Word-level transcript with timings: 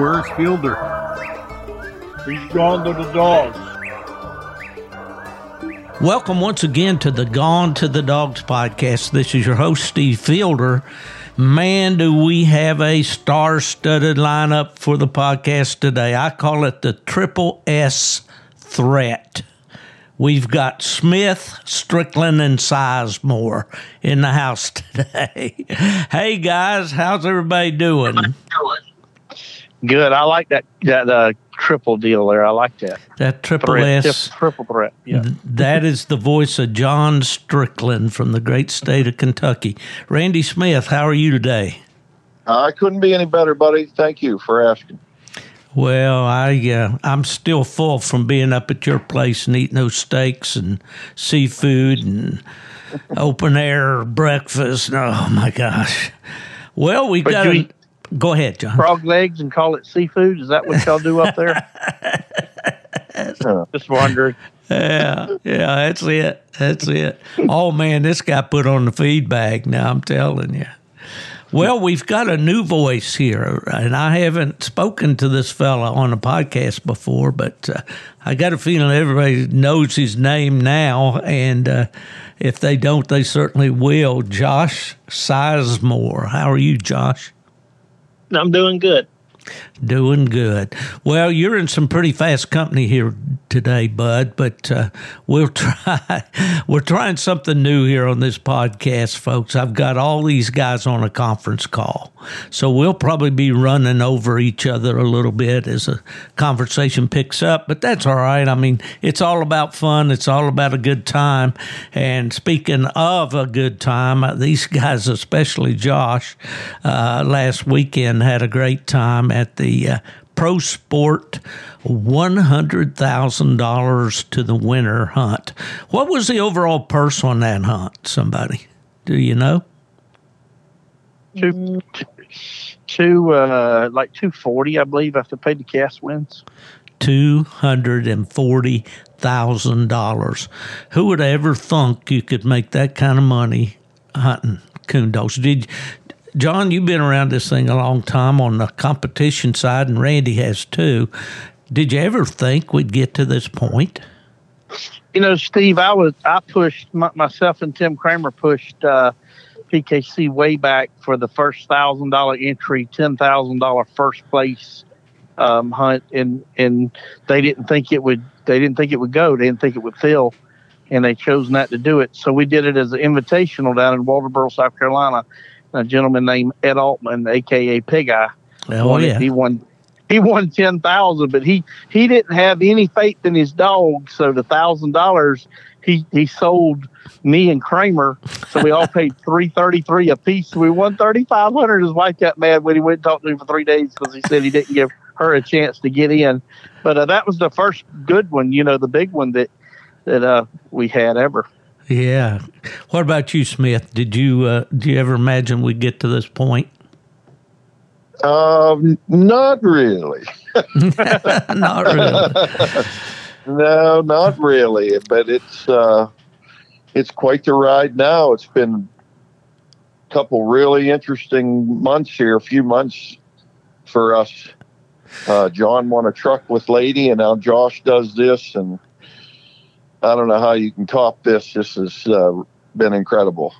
Where's 0.00 0.26
Fielder? 0.30 0.76
He's 2.24 2.52
gone 2.54 2.86
to 2.86 2.94
the 2.94 3.12
dogs. 3.12 3.58
Welcome 6.00 6.40
once 6.40 6.64
again 6.64 6.98
to 7.00 7.10
the 7.10 7.26
Gone 7.26 7.74
to 7.74 7.86
the 7.86 8.00
Dogs 8.00 8.42
podcast. 8.42 9.10
This 9.10 9.34
is 9.34 9.44
your 9.44 9.56
host, 9.56 9.84
Steve 9.84 10.18
Fielder. 10.18 10.82
Man, 11.36 11.98
do 11.98 12.14
we 12.24 12.44
have 12.44 12.80
a 12.80 13.02
star 13.02 13.60
studded 13.60 14.16
lineup 14.16 14.78
for 14.78 14.96
the 14.96 15.06
podcast 15.06 15.80
today. 15.80 16.14
I 16.14 16.30
call 16.30 16.64
it 16.64 16.80
the 16.80 16.94
Triple 16.94 17.62
S 17.66 18.22
Threat. 18.56 19.42
We've 20.16 20.48
got 20.48 20.80
Smith, 20.80 21.60
Strickland, 21.66 22.40
and 22.40 22.58
Sizemore 22.58 23.64
in 24.00 24.22
the 24.22 24.32
house 24.32 24.70
today. 24.94 25.66
hey 26.10 26.38
guys, 26.38 26.90
how's 26.90 27.26
everybody 27.26 27.70
doing? 27.72 28.16
Good. 29.84 30.12
I 30.12 30.24
like 30.24 30.48
that 30.50 30.64
that 30.82 31.08
uh, 31.08 31.32
triple 31.52 31.96
deal 31.96 32.26
there. 32.28 32.44
I 32.44 32.50
like 32.50 32.76
that. 32.78 33.00
That 33.16 33.42
triple 33.42 33.74
Threat, 33.74 34.04
S. 34.04 34.28
triple 34.28 34.64
threat. 34.66 34.92
Yeah. 35.06 35.22
That 35.44 35.84
is 35.84 36.06
the 36.06 36.16
voice 36.16 36.58
of 36.58 36.72
John 36.72 37.22
Strickland 37.22 38.12
from 38.12 38.32
the 38.32 38.40
great 38.40 38.70
state 38.70 39.06
of 39.06 39.16
Kentucky. 39.16 39.76
Randy 40.08 40.42
Smith, 40.42 40.88
how 40.88 41.06
are 41.06 41.14
you 41.14 41.30
today? 41.30 41.78
I 42.46 42.72
couldn't 42.72 43.00
be 43.00 43.14
any 43.14 43.26
better, 43.26 43.54
buddy. 43.54 43.86
Thank 43.86 44.22
you 44.22 44.38
for 44.38 44.60
asking. 44.62 44.98
Well, 45.74 46.24
I 46.26 46.58
uh, 46.70 46.98
I'm 47.04 47.24
still 47.24 47.62
full 47.64 48.00
from 48.00 48.26
being 48.26 48.52
up 48.52 48.70
at 48.70 48.86
your 48.86 48.98
place 48.98 49.46
and 49.46 49.54
eating 49.56 49.76
those 49.76 49.94
steaks 49.94 50.56
and 50.56 50.82
seafood 51.14 52.00
and 52.00 52.42
open 53.16 53.56
air 53.56 54.04
breakfast. 54.04 54.90
Oh 54.92 55.28
my 55.30 55.50
gosh! 55.50 56.10
Well, 56.74 57.08
we 57.08 57.22
But 57.22 57.30
got. 57.30 57.46
you 57.46 57.52
to 57.52 57.58
eat- 57.60 57.72
Go 58.18 58.32
ahead, 58.32 58.58
John. 58.58 58.76
Frog 58.76 59.04
legs 59.04 59.40
and 59.40 59.52
call 59.52 59.76
it 59.76 59.86
seafood. 59.86 60.40
Is 60.40 60.48
that 60.48 60.66
what 60.66 60.84
y'all 60.84 60.98
do 60.98 61.20
up 61.20 61.36
there? 61.36 61.68
Just 63.72 63.88
wondering. 63.88 64.34
Yeah, 64.68 65.36
yeah, 65.42 65.66
that's 65.88 66.02
it. 66.02 66.44
That's 66.58 66.86
it. 66.88 67.20
Oh 67.38 67.72
man, 67.72 68.02
this 68.02 68.22
guy 68.22 68.42
put 68.42 68.66
on 68.66 68.84
the 68.84 68.92
feed 68.92 69.28
bag. 69.28 69.66
Now 69.66 69.90
I'm 69.90 70.00
telling 70.00 70.54
you. 70.54 70.66
Well, 71.52 71.80
we've 71.80 72.06
got 72.06 72.28
a 72.28 72.36
new 72.36 72.62
voice 72.62 73.16
here, 73.16 73.64
and 73.66 73.96
I 73.96 74.18
haven't 74.18 74.62
spoken 74.62 75.16
to 75.16 75.28
this 75.28 75.50
fella 75.50 75.92
on 75.92 76.12
a 76.12 76.16
podcast 76.16 76.86
before, 76.86 77.32
but 77.32 77.68
uh, 77.68 77.82
I 78.24 78.36
got 78.36 78.52
a 78.52 78.58
feeling 78.58 78.92
everybody 78.96 79.48
knows 79.48 79.96
his 79.96 80.16
name 80.16 80.60
now, 80.60 81.18
and 81.18 81.68
uh, 81.68 81.86
if 82.38 82.60
they 82.60 82.76
don't, 82.76 83.08
they 83.08 83.24
certainly 83.24 83.68
will. 83.68 84.22
Josh 84.22 84.94
Sizemore. 85.08 86.28
How 86.28 86.52
are 86.52 86.58
you, 86.58 86.78
Josh? 86.78 87.32
I'm 88.32 88.50
doing 88.50 88.78
good. 88.78 89.08
Doing 89.84 90.26
good. 90.26 90.74
Well, 91.04 91.32
you're 91.32 91.56
in 91.56 91.68
some 91.68 91.88
pretty 91.88 92.12
fast 92.12 92.50
company 92.50 92.86
here 92.86 93.14
today, 93.48 93.88
Bud, 93.88 94.36
but 94.36 94.70
uh, 94.70 94.90
we'll 95.26 95.48
try. 95.54 96.24
We're 96.66 96.80
trying 96.80 97.16
something 97.16 97.62
new 97.62 97.86
here 97.86 98.06
on 98.06 98.20
this 98.20 98.38
podcast, 98.38 99.16
folks. 99.16 99.56
I've 99.56 99.74
got 99.74 99.96
all 99.96 100.22
these 100.22 100.50
guys 100.50 100.86
on 100.86 101.02
a 101.02 101.10
conference 101.10 101.66
call. 101.66 102.12
So 102.50 102.70
we'll 102.70 102.94
probably 102.94 103.30
be 103.30 103.50
running 103.50 104.02
over 104.02 104.38
each 104.38 104.66
other 104.66 104.98
a 104.98 105.08
little 105.08 105.32
bit 105.32 105.66
as 105.66 105.88
a 105.88 106.02
conversation 106.36 107.08
picks 107.08 107.42
up, 107.42 107.66
but 107.66 107.80
that's 107.80 108.06
all 108.06 108.16
right. 108.16 108.46
I 108.46 108.54
mean, 108.54 108.80
it's 109.00 109.20
all 109.20 109.42
about 109.42 109.74
fun, 109.74 110.10
it's 110.10 110.28
all 110.28 110.46
about 110.48 110.74
a 110.74 110.78
good 110.78 111.06
time. 111.06 111.54
And 111.92 112.32
speaking 112.32 112.84
of 112.86 113.34
a 113.34 113.46
good 113.46 113.80
time, 113.80 114.22
uh, 114.22 114.34
these 114.34 114.66
guys, 114.66 115.08
especially 115.08 115.74
Josh, 115.74 116.36
uh, 116.84 117.24
last 117.26 117.66
weekend 117.66 118.22
had 118.22 118.42
a 118.42 118.48
great 118.48 118.86
time 118.86 119.29
at 119.30 119.56
the 119.56 119.88
uh, 119.88 119.98
Pro 120.34 120.58
Sport 120.58 121.38
$100,000 121.84 124.30
to 124.30 124.42
the 124.42 124.54
winner 124.54 125.06
hunt. 125.06 125.50
What 125.90 126.08
was 126.08 126.26
the 126.28 126.40
overall 126.40 126.80
purse 126.80 127.22
on 127.24 127.40
that 127.40 127.62
hunt, 127.62 128.06
somebody? 128.06 128.66
Do 129.04 129.16
you 129.16 129.34
know? 129.34 129.64
Two, 131.36 131.80
two, 132.86 133.32
uh, 133.32 133.88
like 133.92 134.12
two 134.12 134.30
forty, 134.32 134.78
I 134.78 134.84
believe, 134.84 135.16
after 135.16 135.36
pay 135.36 135.54
the 135.54 135.64
cast 135.64 136.02
wins. 136.02 136.44
two 136.98 137.44
hundred 137.44 138.06
and 138.06 138.30
forty 138.32 138.84
thousand 139.18 139.88
dollars. 139.88 140.48
Who 140.90 141.06
would 141.06 141.20
ever 141.20 141.54
thunk 141.54 142.10
you 142.10 142.22
could 142.22 142.44
make 142.44 142.70
that 142.72 142.94
kind 142.96 143.18
of 143.18 143.24
money 143.24 143.76
hunting 144.14 144.58
coon 144.88 145.12
dogs? 145.12 145.36
Did 145.36 145.68
John? 146.36 146.70
You've 146.70 146.86
been 146.86 147.00
around 147.00 147.30
this 147.30 147.48
thing 147.48 147.68
a 147.68 147.76
long 147.76 148.02
time 148.02 148.40
on 148.40 148.58
the 148.58 148.68
competition 148.68 149.54
side, 149.54 149.88
and 149.88 150.00
Randy 150.00 150.34
has 150.34 150.64
too. 150.64 151.08
Did 151.72 151.92
you 151.92 152.00
ever 152.00 152.24
think 152.24 152.72
we'd 152.72 152.92
get 152.92 153.14
to 153.14 153.24
this 153.24 153.48
point? 153.48 154.00
You 155.14 155.20
know, 155.20 155.34
Steve, 155.36 155.78
I 155.78 155.92
was 155.92 156.14
I 156.24 156.40
pushed 156.40 156.92
my, 156.92 157.10
myself 157.14 157.62
and 157.62 157.74
Tim 157.74 157.96
Kramer 157.96 158.30
pushed 158.30 158.84
uh, 158.84 159.12
PKC 159.72 160.28
way 160.30 160.56
back 160.56 160.90
for 161.00 161.16
the 161.16 161.28
first 161.28 161.68
thousand 161.68 162.10
dollar 162.10 162.36
entry, 162.36 162.86
ten 162.86 163.16
thousand 163.16 163.58
dollar 163.58 163.84
first 163.84 164.28
place 164.30 164.84
um, 165.38 165.70
hunt, 165.72 166.04
and 166.12 166.44
and 166.56 166.90
they 167.28 167.40
didn't 167.40 167.64
think 167.64 167.92
it 167.92 168.02
would. 168.02 168.22
They 168.46 168.58
didn't 168.58 168.76
think 168.76 168.92
it 168.92 168.96
would 168.96 169.12
go. 169.12 169.36
They 169.36 169.46
didn't 169.46 169.60
think 169.60 169.76
it 169.76 169.80
would 169.80 169.96
fill, 169.96 170.34
and 170.90 171.04
they 171.04 171.14
chose 171.14 171.50
not 171.50 171.70
to 171.70 171.78
do 171.78 172.00
it. 172.00 172.10
So 172.14 172.32
we 172.32 172.44
did 172.44 172.64
it 172.66 172.76
as 172.76 172.92
an 172.92 173.00
invitational 173.00 173.76
down 173.76 173.94
in 173.94 174.04
Walterboro, 174.04 174.52
South 174.52 174.78
Carolina. 174.78 175.24
A 175.72 175.84
gentleman 175.84 176.24
named 176.24 176.52
Ed 176.62 176.76
Altman, 176.76 177.26
aka 177.28 177.80
Pig 177.80 178.10
Eye, 178.10 178.28
Oh 178.68 178.98
yeah, 178.98 179.18
He 179.18 179.30
won. 179.30 179.64
He 180.08 180.18
won 180.18 180.50
ten 180.50 180.80
thousand, 180.80 181.30
but 181.30 181.44
he 181.44 181.62
he 181.88 182.08
didn't 182.08 182.34
have 182.34 182.62
any 182.62 182.88
faith 182.88 183.18
in 183.24 183.34
his 183.34 183.52
dog. 183.52 184.10
So 184.10 184.32
the 184.32 184.42
thousand 184.42 184.92
dollars 184.92 185.46
he 185.84 186.04
he 186.10 186.26
sold 186.26 186.88
me 187.22 187.50
and 187.50 187.62
Kramer. 187.62 188.18
So 188.48 188.60
we 188.62 188.72
all 188.72 188.88
paid 188.88 189.16
three 189.24 189.48
thirty 189.50 189.82
three 189.82 190.10
a 190.10 190.16
piece. 190.16 190.54
We 190.54 190.68
won 190.70 190.96
thirty 190.96 191.24
five 191.24 191.52
hundred. 191.52 191.82
His 191.82 191.92
wife 191.92 192.18
got 192.18 192.38
mad 192.38 192.64
when 192.64 192.74
he 192.74 192.80
went 192.80 192.96
and 192.96 193.04
talked 193.04 193.22
to 193.22 193.30
him 193.30 193.38
for 193.38 193.46
three 193.46 193.64
days 193.64 193.94
because 193.94 194.12
he 194.12 194.22
said 194.22 194.42
he 194.42 194.50
didn't 194.50 194.74
give 194.74 194.90
her 195.14 195.34
a 195.34 195.42
chance 195.42 195.78
to 195.80 195.90
get 195.90 196.10
in. 196.10 196.42
But 196.82 196.98
uh, 196.98 197.06
that 197.06 197.26
was 197.26 197.38
the 197.38 197.50
first 197.50 197.84
good 198.04 198.30
one. 198.32 198.52
You 198.52 198.64
know, 198.64 198.78
the 198.78 198.88
big 198.88 199.12
one 199.12 199.32
that 199.32 199.50
that 200.06 200.24
uh, 200.24 200.46
we 200.70 200.88
had 200.88 201.16
ever. 201.16 201.46
Yeah. 201.90 202.40
What 202.90 203.02
about 203.02 203.34
you, 203.34 203.44
Smith? 203.44 203.92
Did 203.92 204.16
you 204.16 204.44
uh, 204.44 204.64
do 204.76 204.90
you 204.90 204.98
ever 204.98 205.14
imagine 205.14 205.62
we'd 205.62 205.80
get 205.80 206.00
to 206.00 206.08
this 206.08 206.26
point? 206.26 206.68
Um, 208.24 208.98
not 209.08 209.62
really. 209.62 210.24
Not 211.54 211.86
really. 211.86 212.84
No, 213.46 214.02
not 214.02 214.38
really. 214.38 214.98
But 215.08 215.28
it's 215.28 215.68
uh, 215.68 216.08
it's 216.94 217.10
quite 217.10 217.44
the 217.44 217.54
ride 217.54 217.96
now. 217.96 218.32
It's 218.32 218.46
been 218.46 218.88
a 220.08 220.12
couple 220.12 220.44
really 220.46 220.90
interesting 220.90 221.82
months 221.82 222.10
here. 222.10 222.36
A 222.36 222.40
few 222.40 222.62
months 222.62 223.16
for 223.86 224.14
us. 224.14 224.48
Uh, 225.26 225.48
John 225.48 225.88
won 225.90 226.06
a 226.06 226.12
truck 226.12 226.48
with 226.48 226.68
Lady, 226.68 227.08
and 227.08 227.18
now 227.18 227.34
Josh 227.34 227.82
does 227.82 228.14
this, 228.14 228.54
and 228.54 228.78
I 230.02 230.14
don't 230.14 230.28
know 230.28 230.40
how 230.40 230.52
you 230.52 230.72
can 230.72 230.86
top 230.86 231.22
this. 231.22 231.52
This 231.52 231.74
has 231.74 232.06
uh, 232.06 232.42
been 232.76 232.92
incredible. 232.92 233.54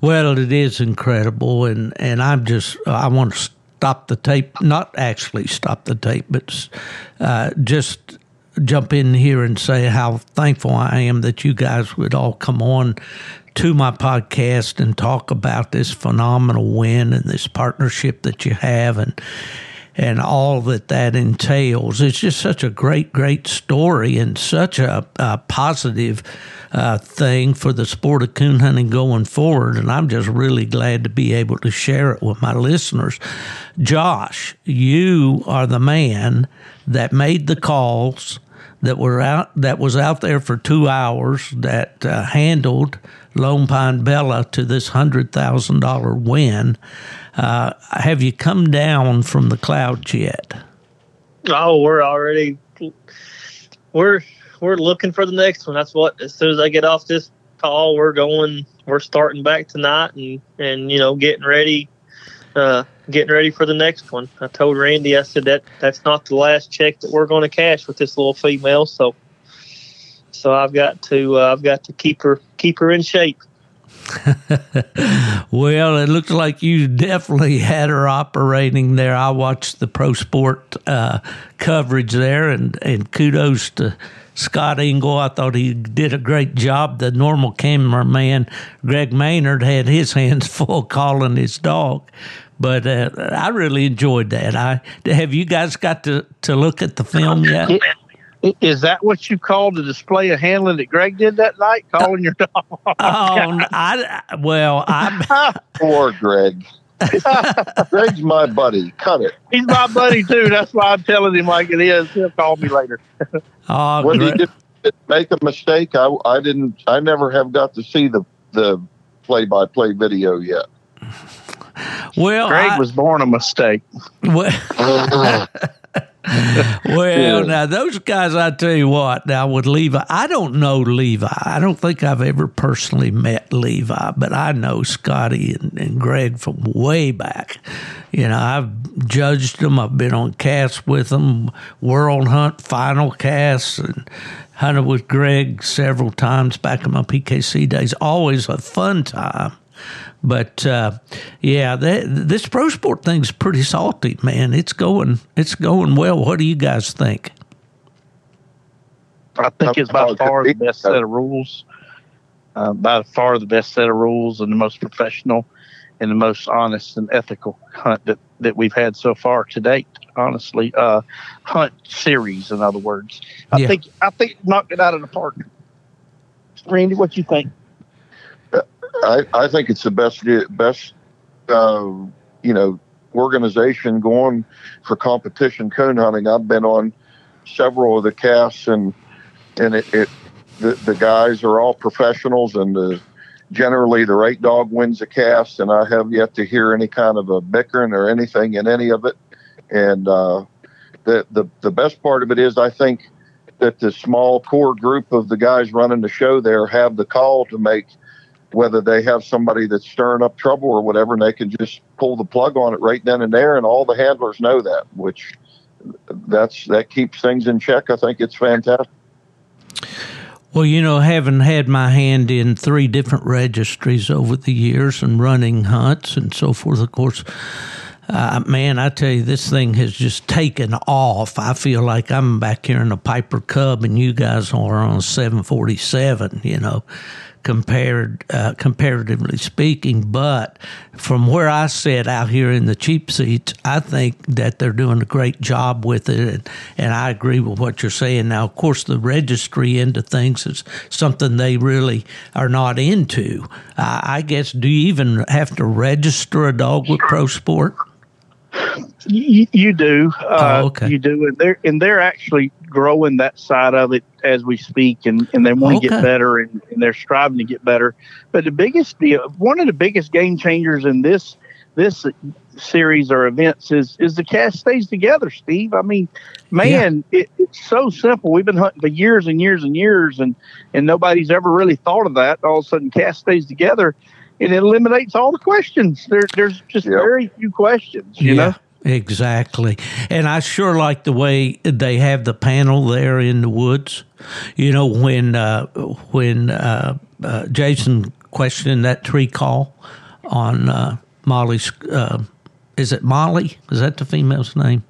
Well, 0.00 0.38
it 0.38 0.52
is 0.52 0.80
incredible, 0.80 1.64
and 1.66 1.92
and 2.00 2.22
I'm 2.22 2.44
just 2.44 2.76
I 2.86 3.08
want 3.08 3.34
to 3.34 3.50
stop 3.78 4.08
the 4.08 4.16
tape, 4.16 4.60
not 4.60 4.94
actually 4.98 5.46
stop 5.46 5.84
the 5.84 5.94
tape, 5.94 6.26
but 6.28 6.68
uh, 7.20 7.50
just 7.62 8.18
jump 8.64 8.92
in 8.92 9.14
here 9.14 9.44
and 9.44 9.58
say 9.58 9.86
how 9.86 10.16
thankful 10.18 10.72
I 10.72 11.00
am 11.00 11.20
that 11.20 11.44
you 11.44 11.54
guys 11.54 11.96
would 11.96 12.14
all 12.14 12.32
come 12.32 12.60
on 12.60 12.96
to 13.54 13.74
my 13.74 13.90
podcast 13.90 14.80
and 14.80 14.96
talk 14.96 15.30
about 15.30 15.72
this 15.72 15.92
phenomenal 15.92 16.74
win 16.74 17.12
and 17.12 17.24
this 17.24 17.46
partnership 17.46 18.22
that 18.22 18.44
you 18.44 18.54
have 18.54 18.98
and 18.98 19.20
and 19.98 20.20
all 20.20 20.60
that 20.60 20.86
that 20.88 21.16
entails. 21.16 22.00
It's 22.00 22.20
just 22.20 22.40
such 22.40 22.62
a 22.62 22.70
great, 22.70 23.12
great 23.12 23.48
story 23.48 24.16
and 24.16 24.38
such 24.38 24.78
a, 24.78 25.04
a 25.16 25.38
positive 25.38 26.22
uh, 26.70 26.98
thing 26.98 27.52
for 27.52 27.72
the 27.72 27.84
sport 27.84 28.22
of 28.22 28.34
coon 28.34 28.60
hunting 28.60 28.90
going 28.90 29.24
forward. 29.24 29.76
And 29.76 29.90
I'm 29.90 30.08
just 30.08 30.28
really 30.28 30.66
glad 30.66 31.02
to 31.02 31.10
be 31.10 31.32
able 31.32 31.58
to 31.58 31.70
share 31.72 32.12
it 32.12 32.22
with 32.22 32.40
my 32.40 32.54
listeners. 32.54 33.18
Josh, 33.80 34.54
you 34.64 35.42
are 35.46 35.66
the 35.66 35.80
man 35.80 36.46
that 36.86 37.12
made 37.12 37.48
the 37.48 37.56
calls 37.56 38.38
that 38.80 38.98
were 38.98 39.20
out 39.20 39.50
that 39.56 39.80
was 39.80 39.96
out 39.96 40.20
there 40.20 40.38
for 40.38 40.56
two 40.56 40.88
hours 40.88 41.50
that 41.50 42.06
uh, 42.06 42.22
handled 42.22 42.96
Lone 43.34 43.66
Pine 43.66 44.04
Bella 44.04 44.44
to 44.52 44.64
this 44.64 44.88
hundred 44.88 45.32
thousand 45.32 45.80
dollar 45.80 46.14
win. 46.14 46.78
Uh, 47.38 47.72
have 47.90 48.20
you 48.20 48.32
come 48.32 48.68
down 48.68 49.22
from 49.22 49.48
the 49.48 49.56
clouds 49.56 50.12
yet? 50.12 50.52
Oh, 51.46 51.80
we're 51.80 52.02
already 52.02 52.58
we're 53.92 54.22
we're 54.60 54.76
looking 54.76 55.12
for 55.12 55.24
the 55.24 55.32
next 55.32 55.64
one. 55.66 55.74
That's 55.74 55.94
what 55.94 56.20
as 56.20 56.34
soon 56.34 56.50
as 56.50 56.58
I 56.58 56.68
get 56.68 56.84
off 56.84 57.06
this 57.06 57.30
call, 57.58 57.94
we're 57.94 58.12
going 58.12 58.66
we're 58.86 58.98
starting 58.98 59.44
back 59.44 59.68
tonight 59.68 60.16
and 60.16 60.40
and 60.58 60.90
you 60.90 60.98
know 60.98 61.14
getting 61.14 61.46
ready 61.46 61.88
uh 62.56 62.82
getting 63.08 63.32
ready 63.32 63.52
for 63.52 63.64
the 63.64 63.74
next 63.74 64.10
one. 64.10 64.28
I 64.40 64.48
told 64.48 64.76
Randy, 64.76 65.16
I 65.16 65.22
said 65.22 65.44
that 65.44 65.62
that's 65.78 66.04
not 66.04 66.24
the 66.24 66.34
last 66.34 66.72
check 66.72 66.98
that 67.00 67.12
we're 67.12 67.26
going 67.26 67.42
to 67.42 67.48
cash 67.48 67.86
with 67.86 67.98
this 67.98 68.18
little 68.18 68.34
female. 68.34 68.84
So, 68.84 69.14
so 70.32 70.52
I've 70.52 70.72
got 70.72 71.00
to 71.02 71.38
uh, 71.38 71.52
I've 71.52 71.62
got 71.62 71.84
to 71.84 71.92
keep 71.92 72.20
her 72.22 72.40
keep 72.56 72.80
her 72.80 72.90
in 72.90 73.02
shape. 73.02 73.38
well, 75.50 75.98
it 75.98 76.08
looks 76.08 76.30
like 76.30 76.62
you 76.62 76.88
definitely 76.88 77.58
had 77.58 77.90
her 77.90 78.08
operating 78.08 78.96
there. 78.96 79.14
I 79.14 79.30
watched 79.30 79.80
the 79.80 79.86
pro 79.86 80.12
sport 80.12 80.76
uh, 80.86 81.20
coverage 81.58 82.12
there, 82.12 82.50
and, 82.50 82.78
and 82.82 83.10
kudos 83.10 83.70
to 83.70 83.96
Scott 84.34 84.78
Engel. 84.78 85.18
I 85.18 85.28
thought 85.28 85.54
he 85.54 85.74
did 85.74 86.12
a 86.12 86.18
great 86.18 86.54
job. 86.54 86.98
The 86.98 87.10
normal 87.10 87.52
cameraman, 87.52 88.46
Greg 88.84 89.12
Maynard, 89.12 89.62
had 89.62 89.88
his 89.88 90.12
hands 90.14 90.46
full 90.46 90.82
calling 90.84 91.36
his 91.36 91.58
dog. 91.58 92.10
But 92.60 92.86
uh, 92.86 93.10
I 93.16 93.48
really 93.48 93.86
enjoyed 93.86 94.30
that. 94.30 94.56
I 94.56 94.80
have 95.06 95.32
you 95.32 95.44
guys 95.44 95.76
got 95.76 96.04
to, 96.04 96.26
to 96.42 96.56
look 96.56 96.82
at 96.82 96.96
the 96.96 97.04
film 97.04 97.44
yet? 97.44 97.70
Is 98.60 98.82
that 98.82 99.04
what 99.04 99.28
you 99.28 99.38
called 99.38 99.74
the 99.74 99.82
display 99.82 100.30
of 100.30 100.38
handling 100.38 100.76
that 100.76 100.86
Greg 100.86 101.18
did 101.18 101.36
that 101.36 101.58
night, 101.58 101.86
calling 101.90 102.22
your 102.22 102.34
dog? 102.34 102.48
oh, 102.86 102.94
I 103.00 104.22
well, 104.38 104.84
I'm. 104.86 105.54
poor 105.74 106.12
Greg. 106.12 106.64
Greg's 107.90 108.22
my 108.22 108.46
buddy. 108.46 108.92
Cut 108.92 109.22
it. 109.22 109.34
He's 109.50 109.66
my 109.66 109.86
buddy 109.88 110.22
too. 110.22 110.48
That's 110.48 110.72
why 110.72 110.92
I'm 110.92 111.02
telling 111.02 111.34
him 111.34 111.46
like 111.46 111.70
it 111.70 111.80
is. 111.80 112.08
He'll 112.10 112.30
call 112.30 112.56
me 112.56 112.68
later. 112.68 113.00
oh, 113.68 114.04
when 114.04 114.20
he 114.20 114.30
did 114.32 114.50
make 115.08 115.30
a 115.30 115.38
mistake, 115.44 115.94
I, 115.94 116.08
I 116.24 116.40
didn't. 116.40 116.82
I 116.86 117.00
never 117.00 117.30
have 117.30 117.52
got 117.52 117.74
to 117.74 117.82
see 117.82 118.08
the 118.08 118.24
the 118.52 118.80
play 119.24 119.46
by 119.46 119.66
play 119.66 119.92
video 119.92 120.38
yet. 120.38 120.66
Well, 122.16 122.48
Greg 122.48 122.72
I, 122.72 122.78
was 122.78 122.92
born 122.92 123.20
a 123.20 123.26
mistake. 123.26 123.82
Well, 124.22 124.50
well, 126.84 127.44
now 127.44 127.66
those 127.66 127.98
guys, 128.00 128.34
I 128.34 128.50
tell 128.50 128.74
you 128.74 128.88
what. 128.88 129.26
Now 129.26 129.48
with 129.48 129.66
Levi, 129.66 130.04
I 130.08 130.26
don't 130.26 130.56
know 130.56 130.78
Levi. 130.80 131.26
I 131.30 131.58
don't 131.60 131.78
think 131.78 132.02
I've 132.02 132.22
ever 132.22 132.46
personally 132.46 133.10
met 133.10 133.52
Levi, 133.52 134.12
but 134.16 134.32
I 134.32 134.52
know 134.52 134.82
Scotty 134.82 135.54
and, 135.54 135.78
and 135.78 136.00
Greg 136.00 136.38
from 136.38 136.58
way 136.74 137.10
back. 137.10 137.58
You 138.12 138.28
know, 138.28 138.38
I've 138.38 139.06
judged 139.06 139.60
them. 139.60 139.78
I've 139.78 139.96
been 139.96 140.14
on 140.14 140.34
casts 140.34 140.86
with 140.86 141.08
them, 141.08 141.50
World 141.80 142.28
Hunt 142.28 142.60
final 142.60 143.10
casts, 143.10 143.78
and 143.78 144.08
hunted 144.54 144.82
with 144.82 145.06
Greg 145.08 145.62
several 145.62 146.10
times 146.10 146.56
back 146.56 146.84
in 146.84 146.90
my 146.90 147.02
PKC 147.02 147.68
days. 147.68 147.92
Always 147.94 148.48
a 148.48 148.58
fun 148.58 149.04
time. 149.04 149.52
But 150.22 150.66
uh, 150.66 150.98
yeah, 151.40 151.76
that, 151.76 152.04
this 152.06 152.46
pro 152.46 152.68
sport 152.68 153.04
thing's 153.04 153.30
pretty 153.30 153.62
salty, 153.62 154.18
man. 154.22 154.52
It's 154.52 154.72
going, 154.72 155.20
it's 155.36 155.54
going 155.54 155.94
well. 155.94 156.24
What 156.24 156.38
do 156.38 156.44
you 156.44 156.56
guys 156.56 156.92
think? 156.92 157.32
I 159.38 159.50
think 159.50 159.78
it's 159.78 159.90
by 159.90 160.14
far 160.16 160.44
the 160.44 160.54
best 160.54 160.80
set 160.80 160.94
of 160.94 161.08
rules. 161.08 161.64
Uh, 162.56 162.72
by 162.72 163.04
far 163.04 163.38
the 163.38 163.46
best 163.46 163.72
set 163.72 163.88
of 163.88 163.94
rules 163.94 164.40
and 164.40 164.50
the 164.50 164.56
most 164.56 164.80
professional 164.80 165.46
and 166.00 166.10
the 166.10 166.14
most 166.16 166.48
honest 166.48 166.96
and 166.96 167.08
ethical 167.12 167.58
hunt 167.72 168.04
that, 168.06 168.18
that 168.40 168.56
we've 168.56 168.72
had 168.72 168.96
so 168.96 169.14
far 169.14 169.44
to 169.44 169.60
date. 169.60 169.86
Honestly, 170.16 170.74
uh, 170.76 171.02
hunt 171.42 171.72
series, 171.84 172.50
in 172.50 172.60
other 172.60 172.78
words. 172.78 173.20
I 173.52 173.58
yeah. 173.58 173.68
think 173.68 173.84
I 174.02 174.10
think 174.10 174.36
knocked 174.44 174.72
it 174.72 174.80
out 174.80 174.94
of 174.94 175.00
the 175.00 175.06
park. 175.06 175.36
Randy, 176.66 176.96
what 176.96 177.16
you 177.16 177.22
think? 177.22 177.52
I, 179.02 179.24
I 179.34 179.48
think 179.48 179.70
it's 179.70 179.82
the 179.82 179.90
best 179.90 180.24
best 180.50 180.94
uh, 181.48 181.90
you 182.42 182.52
know 182.52 182.78
organization 183.14 184.00
going 184.00 184.44
for 184.82 184.96
competition 184.96 185.70
coon 185.70 185.96
hunting. 185.96 186.26
I've 186.26 186.48
been 186.48 186.64
on 186.64 186.92
several 187.46 187.98
of 187.98 188.04
the 188.04 188.12
casts 188.12 188.68
and 188.68 188.92
and 189.58 189.74
it, 189.74 189.94
it 189.94 190.08
the, 190.60 190.74
the 190.84 190.94
guys 190.94 191.42
are 191.42 191.60
all 191.60 191.74
professionals 191.74 192.54
and 192.56 192.74
the, 192.74 193.00
generally 193.52 194.04
the 194.04 194.14
right 194.14 194.40
dog 194.40 194.72
wins 194.72 194.98
the 194.98 195.06
cast 195.06 195.60
and 195.60 195.70
I 195.70 195.88
have 195.88 196.12
yet 196.12 196.34
to 196.34 196.44
hear 196.44 196.74
any 196.74 196.88
kind 196.88 197.16
of 197.16 197.30
a 197.30 197.40
bickering 197.40 197.92
or 197.92 198.08
anything 198.08 198.54
in 198.54 198.66
any 198.66 198.90
of 198.90 199.04
it. 199.04 199.16
And 199.70 200.08
uh, 200.08 200.44
the, 201.04 201.26
the 201.30 201.48
the 201.60 201.70
best 201.70 202.02
part 202.02 202.22
of 202.22 202.30
it 202.30 202.38
is 202.38 202.58
I 202.58 202.70
think 202.70 203.08
that 203.58 203.80
the 203.80 203.90
small 203.90 204.40
core 204.40 204.74
group 204.74 205.12
of 205.12 205.28
the 205.28 205.36
guys 205.36 205.72
running 205.72 206.00
the 206.00 206.08
show 206.08 206.40
there 206.40 206.66
have 206.66 206.96
the 206.96 207.04
call 207.04 207.44
to 207.46 207.58
make 207.58 207.86
whether 208.52 208.80
they 208.80 209.02
have 209.02 209.24
somebody 209.24 209.66
that's 209.66 209.88
stirring 209.88 210.22
up 210.22 210.36
trouble 210.36 210.70
or 210.70 210.82
whatever, 210.82 211.12
and 211.12 211.22
they 211.22 211.32
can 211.32 211.50
just 211.50 211.80
pull 211.98 212.16
the 212.16 212.24
plug 212.24 212.56
on 212.56 212.72
it 212.72 212.80
right 212.80 213.04
then 213.04 213.22
and 213.22 213.32
there, 213.32 213.56
and 213.56 213.66
all 213.66 213.84
the 213.84 213.96
handlers 213.96 214.40
know 214.40 214.60
that, 214.60 214.84
which 214.96 215.34
that's 216.26 216.66
that 216.66 216.90
keeps 216.90 217.20
things 217.20 217.46
in 217.46 217.58
check. 217.58 217.90
I 217.90 217.96
think 217.96 218.20
it's 218.20 218.34
fantastic. 218.34 218.88
Well, 220.54 220.64
you 220.64 220.80
know, 220.80 221.00
having 221.00 221.40
had 221.40 221.68
my 221.68 221.90
hand 221.90 222.30
in 222.30 222.56
three 222.56 222.88
different 222.88 223.26
registries 223.26 224.08
over 224.08 224.34
the 224.34 224.52
years 224.52 225.02
and 225.02 225.20
running 225.20 225.64
hunts 225.64 226.16
and 226.16 226.32
so 226.34 226.54
forth, 226.54 226.80
of 226.80 226.90
course, 226.90 227.22
uh, 228.08 228.42
man, 228.46 228.78
I 228.78 228.88
tell 228.88 229.10
you, 229.10 229.22
this 229.22 229.50
thing 229.50 229.74
has 229.74 229.92
just 229.92 230.26
taken 230.26 230.72
off. 230.72 231.38
I 231.38 231.52
feel 231.52 231.82
like 231.82 232.10
I'm 232.10 232.40
back 232.40 232.64
here 232.64 232.80
in 232.80 232.92
a 232.92 232.96
Piper 232.96 233.40
Cub 233.40 233.84
and 233.84 233.98
you 233.98 234.14
guys 234.14 234.54
are 234.54 234.78
on 234.78 234.96
a 234.96 235.02
747, 235.02 236.40
you 236.42 236.58
know 236.58 236.82
compared 237.42 238.24
uh, 238.30 238.54
comparatively 238.54 239.36
speaking. 239.36 240.10
But 240.10 240.58
from 240.96 241.26
where 241.26 241.48
I 241.48 241.66
sit 241.66 242.06
out 242.06 242.28
here 242.28 242.50
in 242.50 242.66
the 242.66 242.74
cheap 242.74 243.10
seats, 243.10 243.54
I 243.64 243.80
think 243.80 244.24
that 244.26 244.58
they're 244.58 244.72
doing 244.72 245.02
a 245.02 245.06
great 245.06 245.40
job 245.40 245.84
with 245.84 246.08
it, 246.08 246.18
and, 246.18 246.50
and 246.76 246.94
I 246.94 247.10
agree 247.10 247.40
with 247.40 247.58
what 247.58 247.82
you're 247.82 247.90
saying. 247.90 248.28
Now, 248.28 248.44
of 248.44 248.54
course, 248.54 248.84
the 248.84 248.98
registry 248.98 249.78
into 249.78 250.02
things 250.02 250.46
is 250.46 250.64
something 250.90 251.36
they 251.36 251.56
really 251.56 252.04
are 252.34 252.48
not 252.48 252.78
into. 252.78 253.44
Uh, 253.76 254.00
I 254.02 254.22
guess. 254.22 254.52
Do 254.52 254.68
you 254.68 254.88
even 254.88 255.24
have 255.28 255.54
to 255.56 255.64
register 255.64 256.48
a 256.48 256.56
dog 256.56 256.88
with 256.88 257.00
Pro 257.00 257.26
Sport? 257.26 257.76
You, 259.06 259.46
you 259.52 259.72
do. 259.72 260.12
Uh, 260.20 260.60
oh, 260.62 260.66
okay. 260.66 260.88
You 260.88 260.98
do, 260.98 261.26
and 261.26 261.36
they're 261.36 261.58
and 261.64 261.80
they're 261.80 262.00
actually 262.00 262.50
growing 262.66 263.18
that 263.18 263.38
side 263.38 263.74
of 263.74 263.92
it 263.92 264.04
as 264.24 264.44
we 264.44 264.56
speak, 264.56 265.06
and, 265.06 265.28
and 265.32 265.46
they 265.46 265.52
want 265.52 265.82
to 265.82 265.86
okay. 265.86 265.96
get 265.96 266.02
better, 266.02 266.38
and, 266.38 266.60
and, 266.70 266.82
they're 266.82 266.92
striving 266.92 267.38
to 267.38 267.44
get 267.44 267.64
better. 267.64 267.94
But 268.32 268.44
the 268.44 268.50
biggest, 268.50 268.98
the 268.98 269.14
one 269.38 269.60
of 269.60 269.66
the 269.66 269.72
biggest 269.72 270.12
game 270.12 270.36
changers 270.36 270.84
in 270.84 271.02
this 271.02 271.36
this 271.74 272.04
series 272.56 273.12
or 273.12 273.26
events 273.26 273.70
is 273.70 273.96
is 274.00 274.16
the 274.16 274.24
cast 274.24 274.58
stays 274.58 274.88
together. 274.88 275.30
Steve, 275.30 275.74
I 275.74 275.82
mean, 275.82 276.08
man, 276.50 277.04
yeah. 277.10 277.20
it, 277.20 277.30
it's 277.38 277.68
so 277.68 277.90
simple. 277.90 278.32
We've 278.32 278.44
been 278.44 278.56
hunting 278.56 278.80
for 278.80 278.88
years 278.88 279.26
and 279.26 279.40
years 279.40 279.62
and 279.62 279.76
years, 279.76 280.18
and 280.20 280.34
and 280.74 280.86
nobody's 280.86 281.30
ever 281.30 281.52
really 281.52 281.76
thought 281.76 282.06
of 282.06 282.14
that. 282.14 282.42
All 282.42 282.58
of 282.58 282.64
a 282.64 282.68
sudden, 282.68 282.90
cast 282.90 283.20
stays 283.20 283.46
together. 283.46 283.94
It 284.38 284.52
eliminates 284.52 285.14
all 285.14 285.32
the 285.32 285.38
questions. 285.38 286.06
There, 286.08 286.22
there's 286.36 286.62
just 286.68 286.86
yep. 286.86 286.94
very 286.94 287.28
few 287.38 287.50
questions, 287.50 288.20
you 288.20 288.34
yeah. 288.34 288.48
know. 288.48 288.54
Exactly. 288.84 289.76
And 290.08 290.28
I 290.28 290.40
sure 290.40 290.76
like 290.76 291.04
the 291.04 291.12
way 291.12 291.58
they 291.64 291.98
have 291.98 292.24
the 292.24 292.34
panel 292.34 292.86
there 292.86 293.18
in 293.18 293.40
the 293.40 293.48
woods. 293.48 294.04
You 294.56 294.72
know, 294.72 294.86
when 294.86 295.34
uh, 295.34 295.66
when 295.66 296.50
uh, 296.50 296.98
uh, 297.22 297.46
Jason 297.48 298.12
questioned 298.30 298.84
that 298.84 299.02
tree 299.04 299.26
call 299.26 299.74
on 300.24 300.68
uh, 300.68 300.96
Molly's, 301.26 301.72
uh, 301.90 302.22
is 302.76 302.92
it 302.92 303.02
Molly? 303.02 303.58
Is 303.70 303.80
that 303.80 303.96
the 303.96 304.04
female's 304.04 304.54
name? 304.54 304.84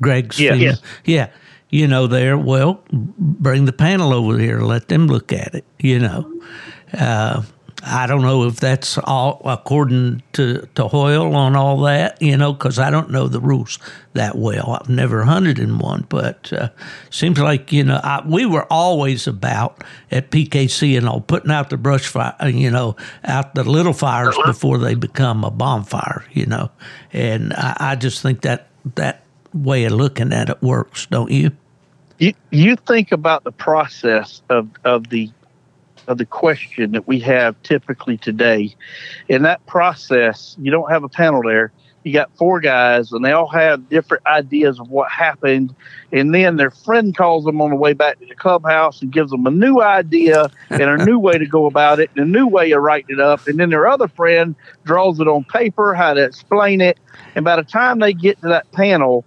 Greg's 0.00 0.38
yeah, 0.38 0.52
female. 0.52 0.76
Yeah. 1.04 1.30
You 1.70 1.86
know, 1.86 2.06
there, 2.06 2.38
well, 2.38 2.82
bring 2.90 3.66
the 3.66 3.74
panel 3.74 4.14
over 4.14 4.38
here, 4.38 4.60
let 4.60 4.88
them 4.88 5.06
look 5.06 5.32
at 5.34 5.54
it, 5.54 5.66
you 5.78 5.98
know. 5.98 6.40
I 7.84 8.06
don't 8.06 8.22
know 8.22 8.44
if 8.44 8.56
that's 8.56 8.98
all 8.98 9.40
according 9.44 10.22
to, 10.32 10.68
to 10.74 10.88
Hoyle 10.88 11.34
on 11.36 11.54
all 11.54 11.80
that, 11.82 12.20
you 12.20 12.36
know, 12.36 12.52
because 12.52 12.78
I 12.78 12.90
don't 12.90 13.10
know 13.10 13.28
the 13.28 13.40
rules 13.40 13.78
that 14.14 14.36
well. 14.36 14.78
I've 14.80 14.88
never 14.88 15.24
hunted 15.24 15.60
in 15.60 15.78
one, 15.78 16.04
but 16.08 16.52
uh, 16.52 16.70
seems 17.10 17.38
like, 17.38 17.72
you 17.72 17.84
know, 17.84 18.00
I, 18.02 18.22
we 18.26 18.46
were 18.46 18.66
always 18.70 19.28
about 19.28 19.84
at 20.10 20.30
PKC 20.30 20.98
and 20.98 21.08
all 21.08 21.20
putting 21.20 21.52
out 21.52 21.70
the 21.70 21.76
brush 21.76 22.08
fire, 22.08 22.34
uh, 22.40 22.46
you 22.46 22.70
know, 22.70 22.96
out 23.24 23.54
the 23.54 23.62
little 23.62 23.92
fires 23.92 24.36
before 24.44 24.78
they 24.78 24.94
become 24.94 25.44
a 25.44 25.50
bonfire, 25.50 26.24
you 26.32 26.46
know. 26.46 26.70
And 27.12 27.52
I, 27.52 27.76
I 27.78 27.94
just 27.94 28.22
think 28.22 28.40
that 28.42 28.66
that 28.96 29.22
way 29.54 29.84
of 29.84 29.92
looking 29.92 30.32
at 30.32 30.50
it 30.50 30.60
works, 30.62 31.06
don't 31.06 31.30
you? 31.30 31.52
You, 32.18 32.32
you 32.50 32.74
think 32.74 33.12
about 33.12 33.44
the 33.44 33.52
process 33.52 34.42
of, 34.50 34.68
of 34.84 35.08
the 35.10 35.30
of 36.08 36.18
the 36.18 36.26
question 36.26 36.92
that 36.92 37.06
we 37.06 37.20
have 37.20 37.62
typically 37.62 38.16
today. 38.16 38.74
In 39.28 39.42
that 39.42 39.64
process, 39.66 40.56
you 40.58 40.70
don't 40.70 40.90
have 40.90 41.04
a 41.04 41.08
panel 41.08 41.42
there. 41.42 41.70
you 42.02 42.12
got 42.14 42.34
four 42.36 42.60
guys, 42.60 43.12
and 43.12 43.24
they 43.24 43.32
all 43.32 43.48
have 43.48 43.88
different 43.90 44.26
ideas 44.26 44.80
of 44.80 44.88
what 44.88 45.10
happened. 45.10 45.74
And 46.10 46.34
then 46.34 46.56
their 46.56 46.70
friend 46.70 47.14
calls 47.14 47.44
them 47.44 47.60
on 47.60 47.70
the 47.70 47.76
way 47.76 47.92
back 47.92 48.18
to 48.20 48.26
the 48.26 48.34
clubhouse 48.34 49.02
and 49.02 49.12
gives 49.12 49.30
them 49.30 49.46
a 49.46 49.50
new 49.50 49.82
idea 49.82 50.50
and 50.70 50.82
a 50.82 51.04
new 51.04 51.18
way 51.18 51.36
to 51.36 51.46
go 51.46 51.66
about 51.66 52.00
it 52.00 52.10
and 52.16 52.24
a 52.24 52.28
new 52.28 52.46
way 52.46 52.72
of 52.72 52.82
writing 52.82 53.16
it 53.16 53.20
up. 53.20 53.46
And 53.46 53.60
then 53.60 53.68
their 53.68 53.86
other 53.86 54.08
friend 54.08 54.54
draws 54.84 55.20
it 55.20 55.28
on 55.28 55.44
paper, 55.44 55.92
how 55.92 56.14
to 56.14 56.24
explain 56.24 56.80
it. 56.80 56.98
And 57.34 57.44
by 57.44 57.56
the 57.56 57.62
time 57.62 57.98
they 57.98 58.14
get 58.14 58.40
to 58.40 58.48
that 58.48 58.70
panel, 58.72 59.26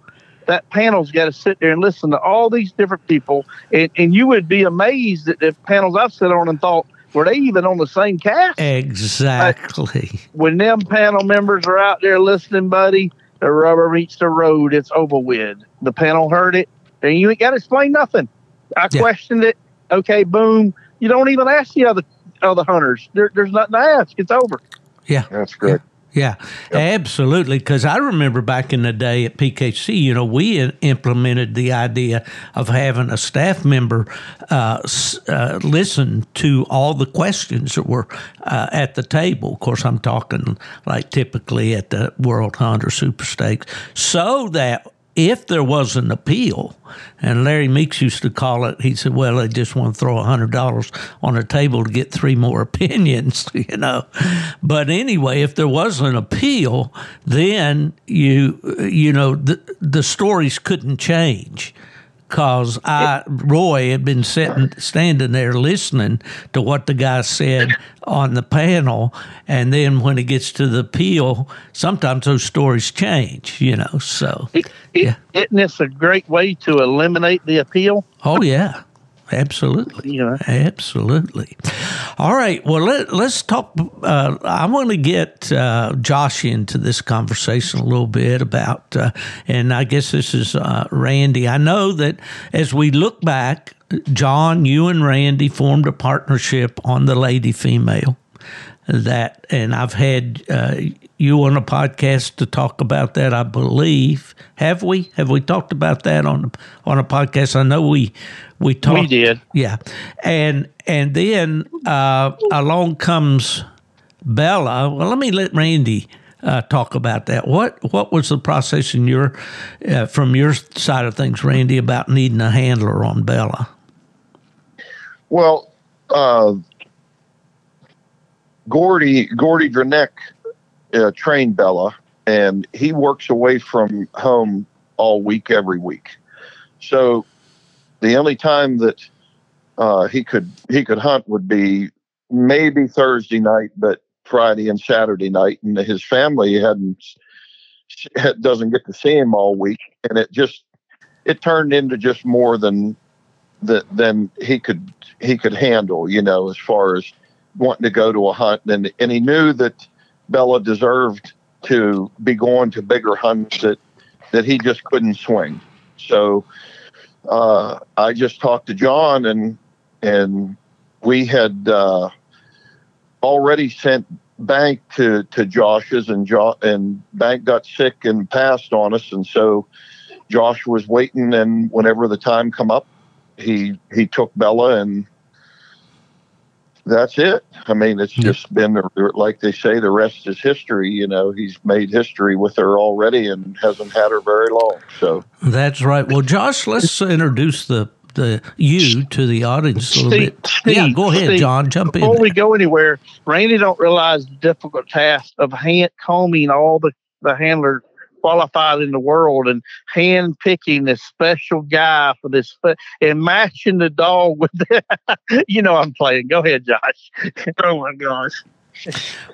that 0.52 0.68
panel's 0.68 1.10
got 1.10 1.24
to 1.24 1.32
sit 1.32 1.58
there 1.60 1.72
and 1.72 1.80
listen 1.80 2.10
to 2.10 2.18
all 2.20 2.50
these 2.50 2.72
different 2.72 3.06
people. 3.06 3.46
And, 3.72 3.90
and 3.96 4.14
you 4.14 4.26
would 4.26 4.46
be 4.46 4.64
amazed 4.64 5.26
at 5.28 5.38
the 5.40 5.56
panels 5.64 5.96
I've 5.96 6.12
sat 6.12 6.30
on 6.30 6.46
and 6.48 6.60
thought, 6.60 6.86
were 7.14 7.24
they 7.24 7.34
even 7.36 7.64
on 7.64 7.78
the 7.78 7.86
same 7.86 8.18
cast? 8.18 8.60
Exactly. 8.60 10.20
when 10.32 10.58
them 10.58 10.80
panel 10.80 11.24
members 11.24 11.66
are 11.66 11.78
out 11.78 12.00
there 12.02 12.20
listening, 12.20 12.68
buddy, 12.68 13.10
the 13.40 13.50
rubber 13.50 13.88
meets 13.88 14.16
the 14.16 14.28
road. 14.28 14.74
It's 14.74 14.90
over 14.94 15.18
with. 15.18 15.58
The 15.80 15.92
panel 15.92 16.28
heard 16.28 16.54
it, 16.54 16.68
and 17.02 17.18
you 17.18 17.30
ain't 17.30 17.38
got 17.38 17.50
to 17.50 17.56
explain 17.56 17.92
nothing. 17.92 18.28
I 18.76 18.88
Yeah. 18.90 19.00
questioned 19.00 19.44
it. 19.44 19.56
Okay, 19.90 20.24
boom. 20.24 20.74
You 21.00 21.08
don't 21.08 21.28
even 21.30 21.48
ask 21.48 21.72
the 21.74 21.86
other 21.86 22.02
other 22.42 22.64
hunters. 22.64 23.08
There, 23.14 23.30
there's 23.34 23.52
nothing 23.52 23.72
to 23.72 23.78
ask. 23.78 24.12
It's 24.18 24.30
over. 24.30 24.60
Yeah. 25.06 25.24
That's 25.30 25.54
great. 25.54 25.80
Yeah, 26.14 26.34
absolutely. 26.72 27.58
Because 27.58 27.86
I 27.86 27.96
remember 27.96 28.42
back 28.42 28.74
in 28.74 28.82
the 28.82 28.92
day 28.92 29.24
at 29.24 29.38
PKC, 29.38 29.98
you 29.98 30.12
know, 30.12 30.26
we 30.26 30.60
implemented 30.82 31.54
the 31.54 31.72
idea 31.72 32.26
of 32.54 32.68
having 32.68 33.08
a 33.08 33.16
staff 33.16 33.64
member 33.64 34.06
uh, 34.50 34.80
s- 34.84 35.18
uh, 35.28 35.58
listen 35.64 36.26
to 36.34 36.66
all 36.68 36.92
the 36.92 37.06
questions 37.06 37.76
that 37.76 37.86
were 37.86 38.08
uh, 38.42 38.66
at 38.72 38.94
the 38.94 39.02
table. 39.02 39.54
Of 39.54 39.60
course, 39.60 39.86
I'm 39.86 39.98
talking 39.98 40.58
like 40.84 41.08
typically 41.10 41.74
at 41.74 41.88
the 41.88 42.12
World 42.18 42.56
Hunt 42.56 42.84
or 42.84 42.90
Super 42.90 43.24
Stakes, 43.24 43.66
so 43.94 44.48
that 44.48 44.86
if 45.14 45.46
there 45.46 45.62
was 45.62 45.96
an 45.96 46.10
appeal, 46.10 46.76
and 47.20 47.44
Larry 47.44 47.68
Meeks 47.68 48.00
used 48.00 48.22
to 48.22 48.30
call 48.30 48.64
it, 48.64 48.80
he 48.80 48.94
said, 48.94 49.14
"Well, 49.14 49.36
they 49.36 49.48
just 49.48 49.76
want 49.76 49.94
to 49.94 49.98
throw 49.98 50.18
a 50.18 50.24
hundred 50.24 50.50
dollars 50.50 50.90
on 51.22 51.36
a 51.36 51.44
table 51.44 51.84
to 51.84 51.90
get 51.90 52.10
three 52.10 52.34
more 52.34 52.60
opinions," 52.70 53.46
you 53.54 53.76
know. 53.76 54.06
But 54.62 54.90
anyway, 54.90 55.42
if 55.42 55.54
there 55.54 55.68
was 55.68 56.00
an 56.00 56.16
appeal, 56.16 56.92
then 57.26 57.92
you 58.06 58.58
you 58.78 59.12
know 59.12 59.34
the 59.34 59.60
the 59.80 60.02
stories 60.02 60.58
couldn't 60.58 60.98
change. 60.98 61.74
Cause 62.32 62.78
I 62.82 63.22
Roy 63.26 63.90
had 63.90 64.06
been 64.06 64.24
sitting 64.24 64.72
standing 64.78 65.32
there 65.32 65.52
listening 65.52 66.22
to 66.54 66.62
what 66.62 66.86
the 66.86 66.94
guy 66.94 67.20
said 67.20 67.72
on 68.04 68.32
the 68.32 68.42
panel, 68.42 69.12
and 69.46 69.70
then 69.70 70.00
when 70.00 70.16
it 70.16 70.22
gets 70.22 70.50
to 70.52 70.66
the 70.66 70.78
appeal, 70.78 71.46
sometimes 71.74 72.24
those 72.24 72.42
stories 72.42 72.90
change, 72.90 73.60
you 73.60 73.76
know. 73.76 73.98
So 74.00 74.48
It, 74.54 74.66
Yeah. 74.94 75.16
Isn't 75.34 75.56
this 75.56 75.78
a 75.78 75.88
great 75.88 76.26
way 76.26 76.54
to 76.54 76.78
eliminate 76.78 77.44
the 77.44 77.58
appeal? 77.58 78.06
Oh 78.24 78.40
yeah, 78.40 78.84
absolutely. 79.32 80.12
You 80.12 80.24
know. 80.24 80.36
Absolutely. 80.46 81.56
All 82.18 82.34
right. 82.34 82.64
Well, 82.64 82.82
let, 82.82 83.12
let's 83.12 83.42
talk. 83.42 83.72
Uh, 84.02 84.38
I 84.42 84.66
want 84.66 84.90
to 84.90 84.96
get 84.96 85.50
uh, 85.52 85.94
Josh 86.00 86.44
into 86.44 86.78
this 86.78 87.00
conversation 87.00 87.80
a 87.80 87.84
little 87.84 88.06
bit 88.06 88.42
about, 88.42 88.96
uh, 88.96 89.10
and 89.48 89.72
I 89.72 89.84
guess 89.84 90.10
this 90.10 90.34
is 90.34 90.54
uh, 90.54 90.86
Randy. 90.90 91.48
I 91.48 91.58
know 91.58 91.92
that 91.92 92.18
as 92.52 92.72
we 92.72 92.90
look 92.90 93.20
back, 93.20 93.74
John, 94.12 94.64
you 94.64 94.88
and 94.88 95.04
Randy 95.04 95.48
formed 95.48 95.86
a 95.86 95.92
partnership 95.92 96.80
on 96.84 97.06
the 97.06 97.14
Lady 97.14 97.52
Female. 97.52 98.16
That, 98.88 99.46
and 99.48 99.74
I've 99.74 99.92
had 99.92 100.42
uh, 100.50 100.74
you 101.22 101.44
on 101.44 101.56
a 101.56 101.62
podcast 101.62 102.36
to 102.36 102.46
talk 102.46 102.80
about 102.80 103.14
that. 103.14 103.32
I 103.32 103.44
believe. 103.44 104.34
Have 104.56 104.82
we? 104.82 105.10
Have 105.14 105.30
we 105.30 105.40
talked 105.40 105.70
about 105.70 106.02
that 106.02 106.26
on 106.26 106.50
on 106.84 106.98
a 106.98 107.04
podcast? 107.04 107.54
I 107.54 107.62
know 107.62 107.86
we 107.86 108.12
we 108.58 108.74
talked. 108.74 109.02
We 109.02 109.06
did. 109.06 109.40
Yeah, 109.54 109.76
and 110.24 110.68
and 110.86 111.14
then 111.14 111.68
uh, 111.86 112.32
along 112.50 112.96
comes 112.96 113.64
Bella. 114.24 114.90
Well, 114.90 115.08
let 115.08 115.18
me 115.18 115.30
let 115.30 115.54
Randy 115.54 116.08
uh, 116.42 116.62
talk 116.62 116.96
about 116.96 117.26
that. 117.26 117.46
What 117.46 117.78
what 117.92 118.12
was 118.12 118.28
the 118.28 118.38
process 118.38 118.92
in 118.92 119.06
your 119.06 119.32
uh, 119.88 120.06
from 120.06 120.34
your 120.34 120.54
side 120.54 121.04
of 121.04 121.14
things, 121.14 121.44
Randy, 121.44 121.78
about 121.78 122.08
needing 122.08 122.40
a 122.40 122.50
handler 122.50 123.04
on 123.04 123.22
Bella? 123.22 123.68
Well, 125.28 125.72
uh, 126.10 126.54
Gordy 128.68 129.26
Gordy 129.26 129.70
Dranek 129.70 130.08
uh, 130.92 131.12
trained 131.14 131.56
Bella, 131.56 131.94
and 132.26 132.66
he 132.72 132.92
works 132.92 133.30
away 133.30 133.58
from 133.58 134.08
home 134.14 134.66
all 134.96 135.22
week, 135.22 135.50
every 135.50 135.78
week. 135.78 136.16
So 136.80 137.24
the 138.00 138.16
only 138.16 138.36
time 138.36 138.78
that 138.78 139.08
uh, 139.78 140.06
he 140.08 140.24
could 140.24 140.50
he 140.68 140.84
could 140.84 140.98
hunt 140.98 141.28
would 141.28 141.48
be 141.48 141.90
maybe 142.30 142.86
Thursday 142.86 143.40
night, 143.40 143.70
but 143.76 144.02
Friday 144.24 144.68
and 144.68 144.80
Saturday 144.80 145.30
night, 145.30 145.60
and 145.62 145.76
his 145.76 146.04
family 146.04 146.60
hadn't 146.60 147.02
doesn't 148.40 148.70
get 148.70 148.84
to 148.86 148.92
see 148.92 149.16
him 149.16 149.34
all 149.34 149.54
week, 149.54 149.80
and 150.08 150.18
it 150.18 150.30
just 150.32 150.64
it 151.24 151.40
turned 151.40 151.72
into 151.72 151.96
just 151.96 152.24
more 152.24 152.58
than 152.58 152.96
that 153.62 153.84
than 153.96 154.30
he 154.40 154.58
could 154.58 154.92
he 155.20 155.38
could 155.38 155.54
handle, 155.54 156.08
you 156.08 156.22
know, 156.22 156.50
as 156.50 156.58
far 156.58 156.96
as 156.96 157.12
wanting 157.56 157.84
to 157.84 157.90
go 157.90 158.12
to 158.12 158.28
a 158.28 158.32
hunt. 158.32 158.62
And 158.68 158.92
and 158.98 159.10
he 159.10 159.20
knew 159.20 159.52
that 159.54 159.86
Bella 160.32 160.60
deserved 160.60 161.32
to 161.64 162.10
be 162.24 162.34
going 162.34 162.70
to 162.72 162.82
bigger 162.82 163.14
hunts 163.14 163.60
that 163.62 163.78
that 164.32 164.44
he 164.44 164.58
just 164.58 164.82
couldn't 164.84 165.14
swing. 165.14 165.60
So 165.96 166.44
uh, 167.28 167.78
I 167.96 168.12
just 168.14 168.40
talked 168.40 168.66
to 168.66 168.74
John 168.74 169.26
and 169.26 169.58
and 170.02 170.56
we 171.02 171.26
had 171.26 171.68
uh, 171.68 172.10
already 173.22 173.68
sent 173.68 174.06
Bank 174.38 174.80
to 174.96 175.22
to 175.24 175.46
Josh's 175.46 176.08
and 176.08 176.26
jo- 176.26 176.56
and 176.62 177.02
Bank 177.12 177.44
got 177.44 177.66
sick 177.66 178.04
and 178.04 178.28
passed 178.28 178.72
on 178.72 178.94
us 178.94 179.12
and 179.12 179.24
so 179.26 179.66
Josh 180.30 180.66
was 180.66 180.88
waiting 180.88 181.32
and 181.34 181.70
whenever 181.70 182.08
the 182.08 182.16
time 182.16 182.50
come 182.50 182.70
up 182.70 182.86
he 183.36 183.78
he 183.94 184.06
took 184.06 184.32
Bella 184.36 184.80
and 184.80 185.06
that's 186.86 187.18
it. 187.18 187.44
I 187.66 187.74
mean, 187.74 188.00
it's 188.00 188.16
Yeah. 188.16 188.24
just 188.24 188.52
been 188.52 188.80
like 189.14 189.40
they 189.40 189.52
say, 189.52 189.78
the 189.80 189.90
rest 189.90 190.26
is 190.26 190.40
history. 190.40 190.90
You 190.90 191.06
know, 191.06 191.30
he's 191.30 191.58
made 191.64 191.90
history 191.90 192.36
with 192.36 192.56
her 192.56 192.78
already 192.78 193.28
and 193.28 193.56
hasn't 193.62 193.92
had 193.92 194.10
her 194.10 194.20
very 194.20 194.48
long. 194.50 194.78
So 194.98 195.24
That's 195.42 195.82
right. 195.82 196.06
Well, 196.06 196.22
Josh, 196.22 196.66
let's 196.66 197.00
introduce 197.00 197.66
the 197.66 197.88
the 198.14 198.42
you 198.58 199.04
to 199.06 199.26
the 199.26 199.44
audience 199.44 199.94
a 199.94 200.02
little 200.02 200.10
Steve, 200.10 200.36
bit. 200.36 200.46
Steve, 200.46 200.76
yeah, 200.76 200.88
go 200.90 201.10
ahead, 201.10 201.24
Steve, 201.28 201.40
John. 201.40 201.70
Jump 201.70 201.96
in. 201.96 202.02
Before 202.02 202.20
we 202.20 202.30
go 202.30 202.52
anywhere, 202.54 202.98
Randy 203.26 203.56
don't 203.56 203.78
realize 203.80 204.26
the 204.26 204.34
difficult 204.34 204.86
task 204.88 205.32
of 205.38 205.50
hand 205.52 205.90
combing 205.98 206.50
all 206.50 206.78
the, 206.78 206.92
the 207.22 207.34
handlers 207.34 207.82
qualified 208.22 208.80
in 208.80 208.92
the 208.92 209.00
world 209.00 209.48
and 209.48 209.62
hand 209.92 210.38
picking 210.38 210.84
this 210.84 211.02
special 211.02 211.60
guy 211.62 212.14
for 212.22 212.30
this 212.30 212.56
and 213.02 213.22
matching 213.22 213.78
the 213.78 213.90
dog 213.90 214.38
with 214.38 214.50
the, 214.54 214.82
you 215.48 215.60
know 215.60 215.76
I'm 215.76 215.92
playing. 215.92 216.28
Go 216.28 216.40
ahead, 216.40 216.64
Josh. 216.64 217.10
Oh 217.62 217.78
my 217.80 217.94
gosh. 217.94 218.32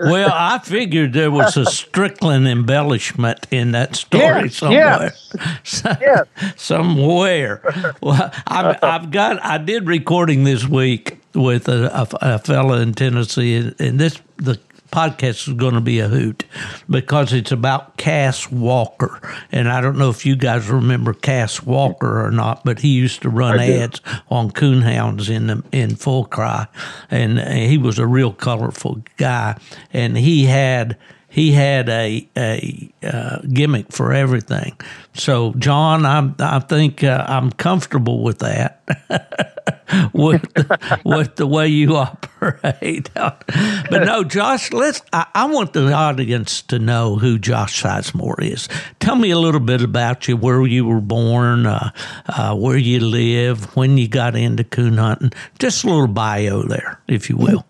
Well, 0.01 0.31
I 0.33 0.59
figured 0.59 1.13
there 1.13 1.31
was 1.31 1.57
a 1.57 1.65
Strickland 1.65 2.49
embellishment 2.49 3.47
in 3.53 3.71
that 3.73 3.95
story 3.95 4.23
Yes, 4.25 4.57
somewhere. 4.57 5.13
yes. 5.65 5.83
Yes. 6.01 6.27
somewhere. 6.57 7.63
Well, 8.03 8.33
I've, 8.47 8.83
I've 8.83 9.11
got. 9.11 9.45
I 9.45 9.59
did 9.59 9.87
recording 9.87 10.45
this 10.45 10.67
week 10.67 11.19
with 11.35 11.69
a, 11.69 11.87
a, 11.95 12.35
a 12.35 12.39
fella 12.41 12.81
in 12.81 12.95
Tennessee, 12.95 13.55
and, 13.57 13.75
and 13.81 13.99
this 13.99 14.21
the 14.39 14.59
podcast 14.91 15.49
is 15.49 15.55
going 15.55 15.75
to 15.75 15.81
be 15.81 16.01
a 16.01 16.09
hoot 16.09 16.45
because 16.89 17.33
it's 17.33 17.53
about 17.53 17.97
Cass 17.97 18.51
Walker, 18.51 19.21
and 19.53 19.69
I 19.69 19.81
don't 19.81 19.99
know 19.99 20.11
if 20.11 20.25
you 20.25 20.37
guys 20.37 20.69
remember 20.69 21.13
Cass 21.13 21.63
Walker 21.63 22.25
or 22.25 22.31
not, 22.31 22.65
but 22.65 22.81
he 22.81 22.89
used 22.89 23.23
to 23.23 23.29
run 23.29 23.59
ads 23.61 24.01
on 24.31 24.51
coonhounds 24.51 25.29
in 25.29 25.47
the, 25.49 25.63
in 25.73 25.97
full 25.97 26.25
cry, 26.25 26.67
and 27.11 27.39
he 27.39 27.79
was 27.79 27.99
a 27.99 28.07
real 28.07 28.33
colorful 28.33 29.03
guy, 29.17 29.59
and 29.93 30.17
he 30.17 30.45
had 30.45 30.97
he 31.29 31.53
had 31.53 31.89
a 31.91 32.27
a 32.37 32.91
uh, 33.03 33.39
gimmick 33.53 33.93
for 33.93 34.13
everything. 34.13 34.77
So, 35.13 35.53
John, 35.55 36.07
I'm 36.07 36.35
I 36.39 36.59
think 36.61 37.05
uh, 37.05 37.25
I'm 37.29 37.53
comfortable 37.53 38.23
with 38.23 38.39
that, 38.39 38.83
with 40.15 40.43
the, 40.55 41.01
with 41.05 41.37
the 41.37 41.47
way 41.47 41.69
you 41.69 41.97
operate. 41.97 43.11
but 43.15 44.05
no, 44.05 44.25
Josh, 44.25 44.73
let's. 44.73 45.03
I, 45.13 45.27
I 45.35 45.45
want 45.45 45.75
the 45.75 45.93
audience 45.93 46.63
to 46.63 46.79
know 46.79 47.17
who 47.17 47.39
Josh 47.39 47.83
Sizemore 47.83 48.43
is. 48.43 48.67
Tell 48.99 49.17
me 49.17 49.31
a 49.31 49.39
little 49.39 49.61
bit 49.61 49.83
about 49.83 50.29
you, 50.29 50.37
where 50.37 50.67
you 50.67 50.87
were 50.87 51.03
born, 51.03 51.67
uh, 51.67 51.91
uh, 52.27 52.57
where 52.57 52.79
you 52.79 53.01
live, 53.01 53.77
when 53.77 53.99
you 53.99 54.09
got 54.09 54.35
into 54.35 54.65
coon 54.65 54.97
hunting. 54.97 55.33
Just 55.59 55.85
a 55.85 55.89
little 55.89 56.09
bio 56.09 56.63
there, 56.63 56.99
if 57.07 57.29
you 57.29 57.37
will. 57.37 57.67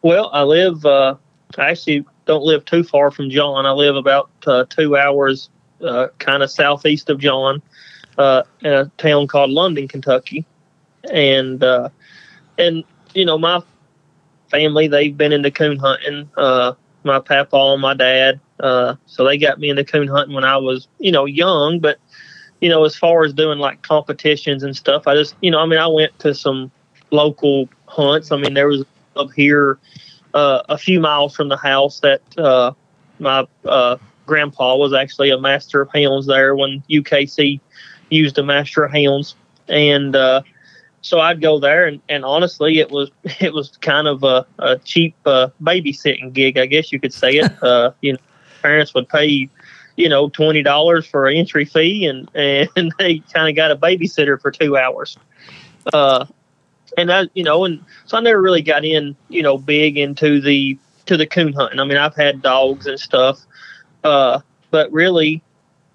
Well, 0.00 0.30
I 0.32 0.42
live. 0.44 0.86
Uh, 0.86 1.16
I 1.58 1.70
actually 1.70 2.06
don't 2.26 2.44
live 2.44 2.64
too 2.64 2.84
far 2.84 3.10
from 3.10 3.30
John. 3.30 3.66
I 3.66 3.72
live 3.72 3.96
about 3.96 4.30
uh, 4.46 4.64
two 4.68 4.96
hours, 4.96 5.50
uh, 5.82 6.08
kind 6.18 6.42
of 6.42 6.50
southeast 6.50 7.10
of 7.10 7.18
John, 7.18 7.62
uh, 8.18 8.42
in 8.60 8.72
a 8.72 8.90
town 8.98 9.26
called 9.26 9.50
London, 9.50 9.88
Kentucky, 9.88 10.44
and 11.12 11.62
uh, 11.62 11.88
and 12.58 12.84
you 13.14 13.24
know 13.24 13.38
my 13.38 13.60
family 14.50 14.88
they've 14.88 15.16
been 15.16 15.32
into 15.32 15.50
coon 15.50 15.78
hunting. 15.78 16.30
Uh, 16.36 16.72
my 17.02 17.18
papa 17.18 17.56
and 17.56 17.82
my 17.82 17.92
dad, 17.94 18.40
uh, 18.60 18.94
so 19.06 19.24
they 19.24 19.36
got 19.36 19.58
me 19.58 19.68
into 19.68 19.84
coon 19.84 20.08
hunting 20.08 20.34
when 20.34 20.44
I 20.44 20.56
was 20.56 20.88
you 20.98 21.12
know 21.12 21.26
young, 21.26 21.80
but 21.80 21.98
you 22.60 22.68
know 22.68 22.84
as 22.84 22.96
far 22.96 23.24
as 23.24 23.32
doing 23.32 23.58
like 23.58 23.82
competitions 23.82 24.62
and 24.62 24.76
stuff, 24.76 25.06
I 25.06 25.14
just 25.14 25.34
you 25.40 25.50
know 25.50 25.58
I 25.58 25.66
mean 25.66 25.78
I 25.78 25.88
went 25.88 26.18
to 26.20 26.34
some 26.34 26.70
local 27.10 27.68
hunts. 27.86 28.32
I 28.32 28.36
mean 28.36 28.54
there 28.54 28.68
was 28.68 28.84
up 29.16 29.30
here 29.32 29.78
uh, 30.34 30.62
a 30.68 30.76
few 30.76 31.00
miles 31.00 31.34
from 31.34 31.48
the 31.48 31.56
house 31.56 32.00
that 32.00 32.20
uh, 32.38 32.72
my 33.18 33.46
uh, 33.64 33.96
grandpa 34.26 34.76
was 34.76 34.92
actually 34.92 35.30
a 35.30 35.38
master 35.38 35.80
of 35.80 35.90
hounds 35.94 36.26
there 36.26 36.54
when 36.54 36.82
UKC 36.90 37.60
used 38.10 38.36
a 38.38 38.42
master 38.42 38.84
of 38.84 38.92
hounds, 38.92 39.36
and 39.68 40.14
uh, 40.14 40.42
so 41.00 41.20
I'd 41.20 41.40
go 41.40 41.58
there, 41.58 41.86
and, 41.86 42.00
and 42.08 42.24
honestly, 42.24 42.78
it 42.80 42.90
was 42.90 43.10
it 43.40 43.54
was 43.54 43.76
kind 43.78 44.08
of 44.08 44.24
a, 44.24 44.46
a 44.58 44.78
cheap 44.78 45.14
uh, 45.24 45.48
babysitting 45.62 46.32
gig, 46.32 46.58
I 46.58 46.66
guess 46.66 46.92
you 46.92 47.00
could 47.00 47.14
say 47.14 47.36
it. 47.36 47.52
uh, 47.62 47.92
you 48.00 48.14
know, 48.14 48.18
parents 48.60 48.92
would 48.94 49.08
pay 49.08 49.48
you 49.96 50.08
know 50.08 50.28
twenty 50.28 50.62
dollars 50.62 51.06
for 51.06 51.28
an 51.28 51.36
entry 51.36 51.64
fee, 51.64 52.06
and 52.06 52.28
and 52.34 52.92
they 52.98 53.20
kind 53.32 53.48
of 53.48 53.54
got 53.54 53.70
a 53.70 53.76
babysitter 53.76 54.40
for 54.40 54.50
two 54.50 54.76
hours. 54.76 55.16
And 56.96 57.12
I, 57.12 57.24
you 57.34 57.42
know, 57.42 57.64
and 57.64 57.84
so 58.06 58.16
I 58.16 58.20
never 58.20 58.40
really 58.40 58.62
got 58.62 58.84
in, 58.84 59.16
you 59.28 59.42
know, 59.42 59.58
big 59.58 59.98
into 59.98 60.40
the 60.40 60.78
to 61.06 61.16
the 61.16 61.26
coon 61.26 61.52
hunting. 61.52 61.80
I 61.80 61.84
mean, 61.84 61.98
I've 61.98 62.14
had 62.14 62.40
dogs 62.40 62.86
and 62.86 62.98
stuff, 62.98 63.40
uh, 64.04 64.40
but 64.70 64.90
really, 64.92 65.42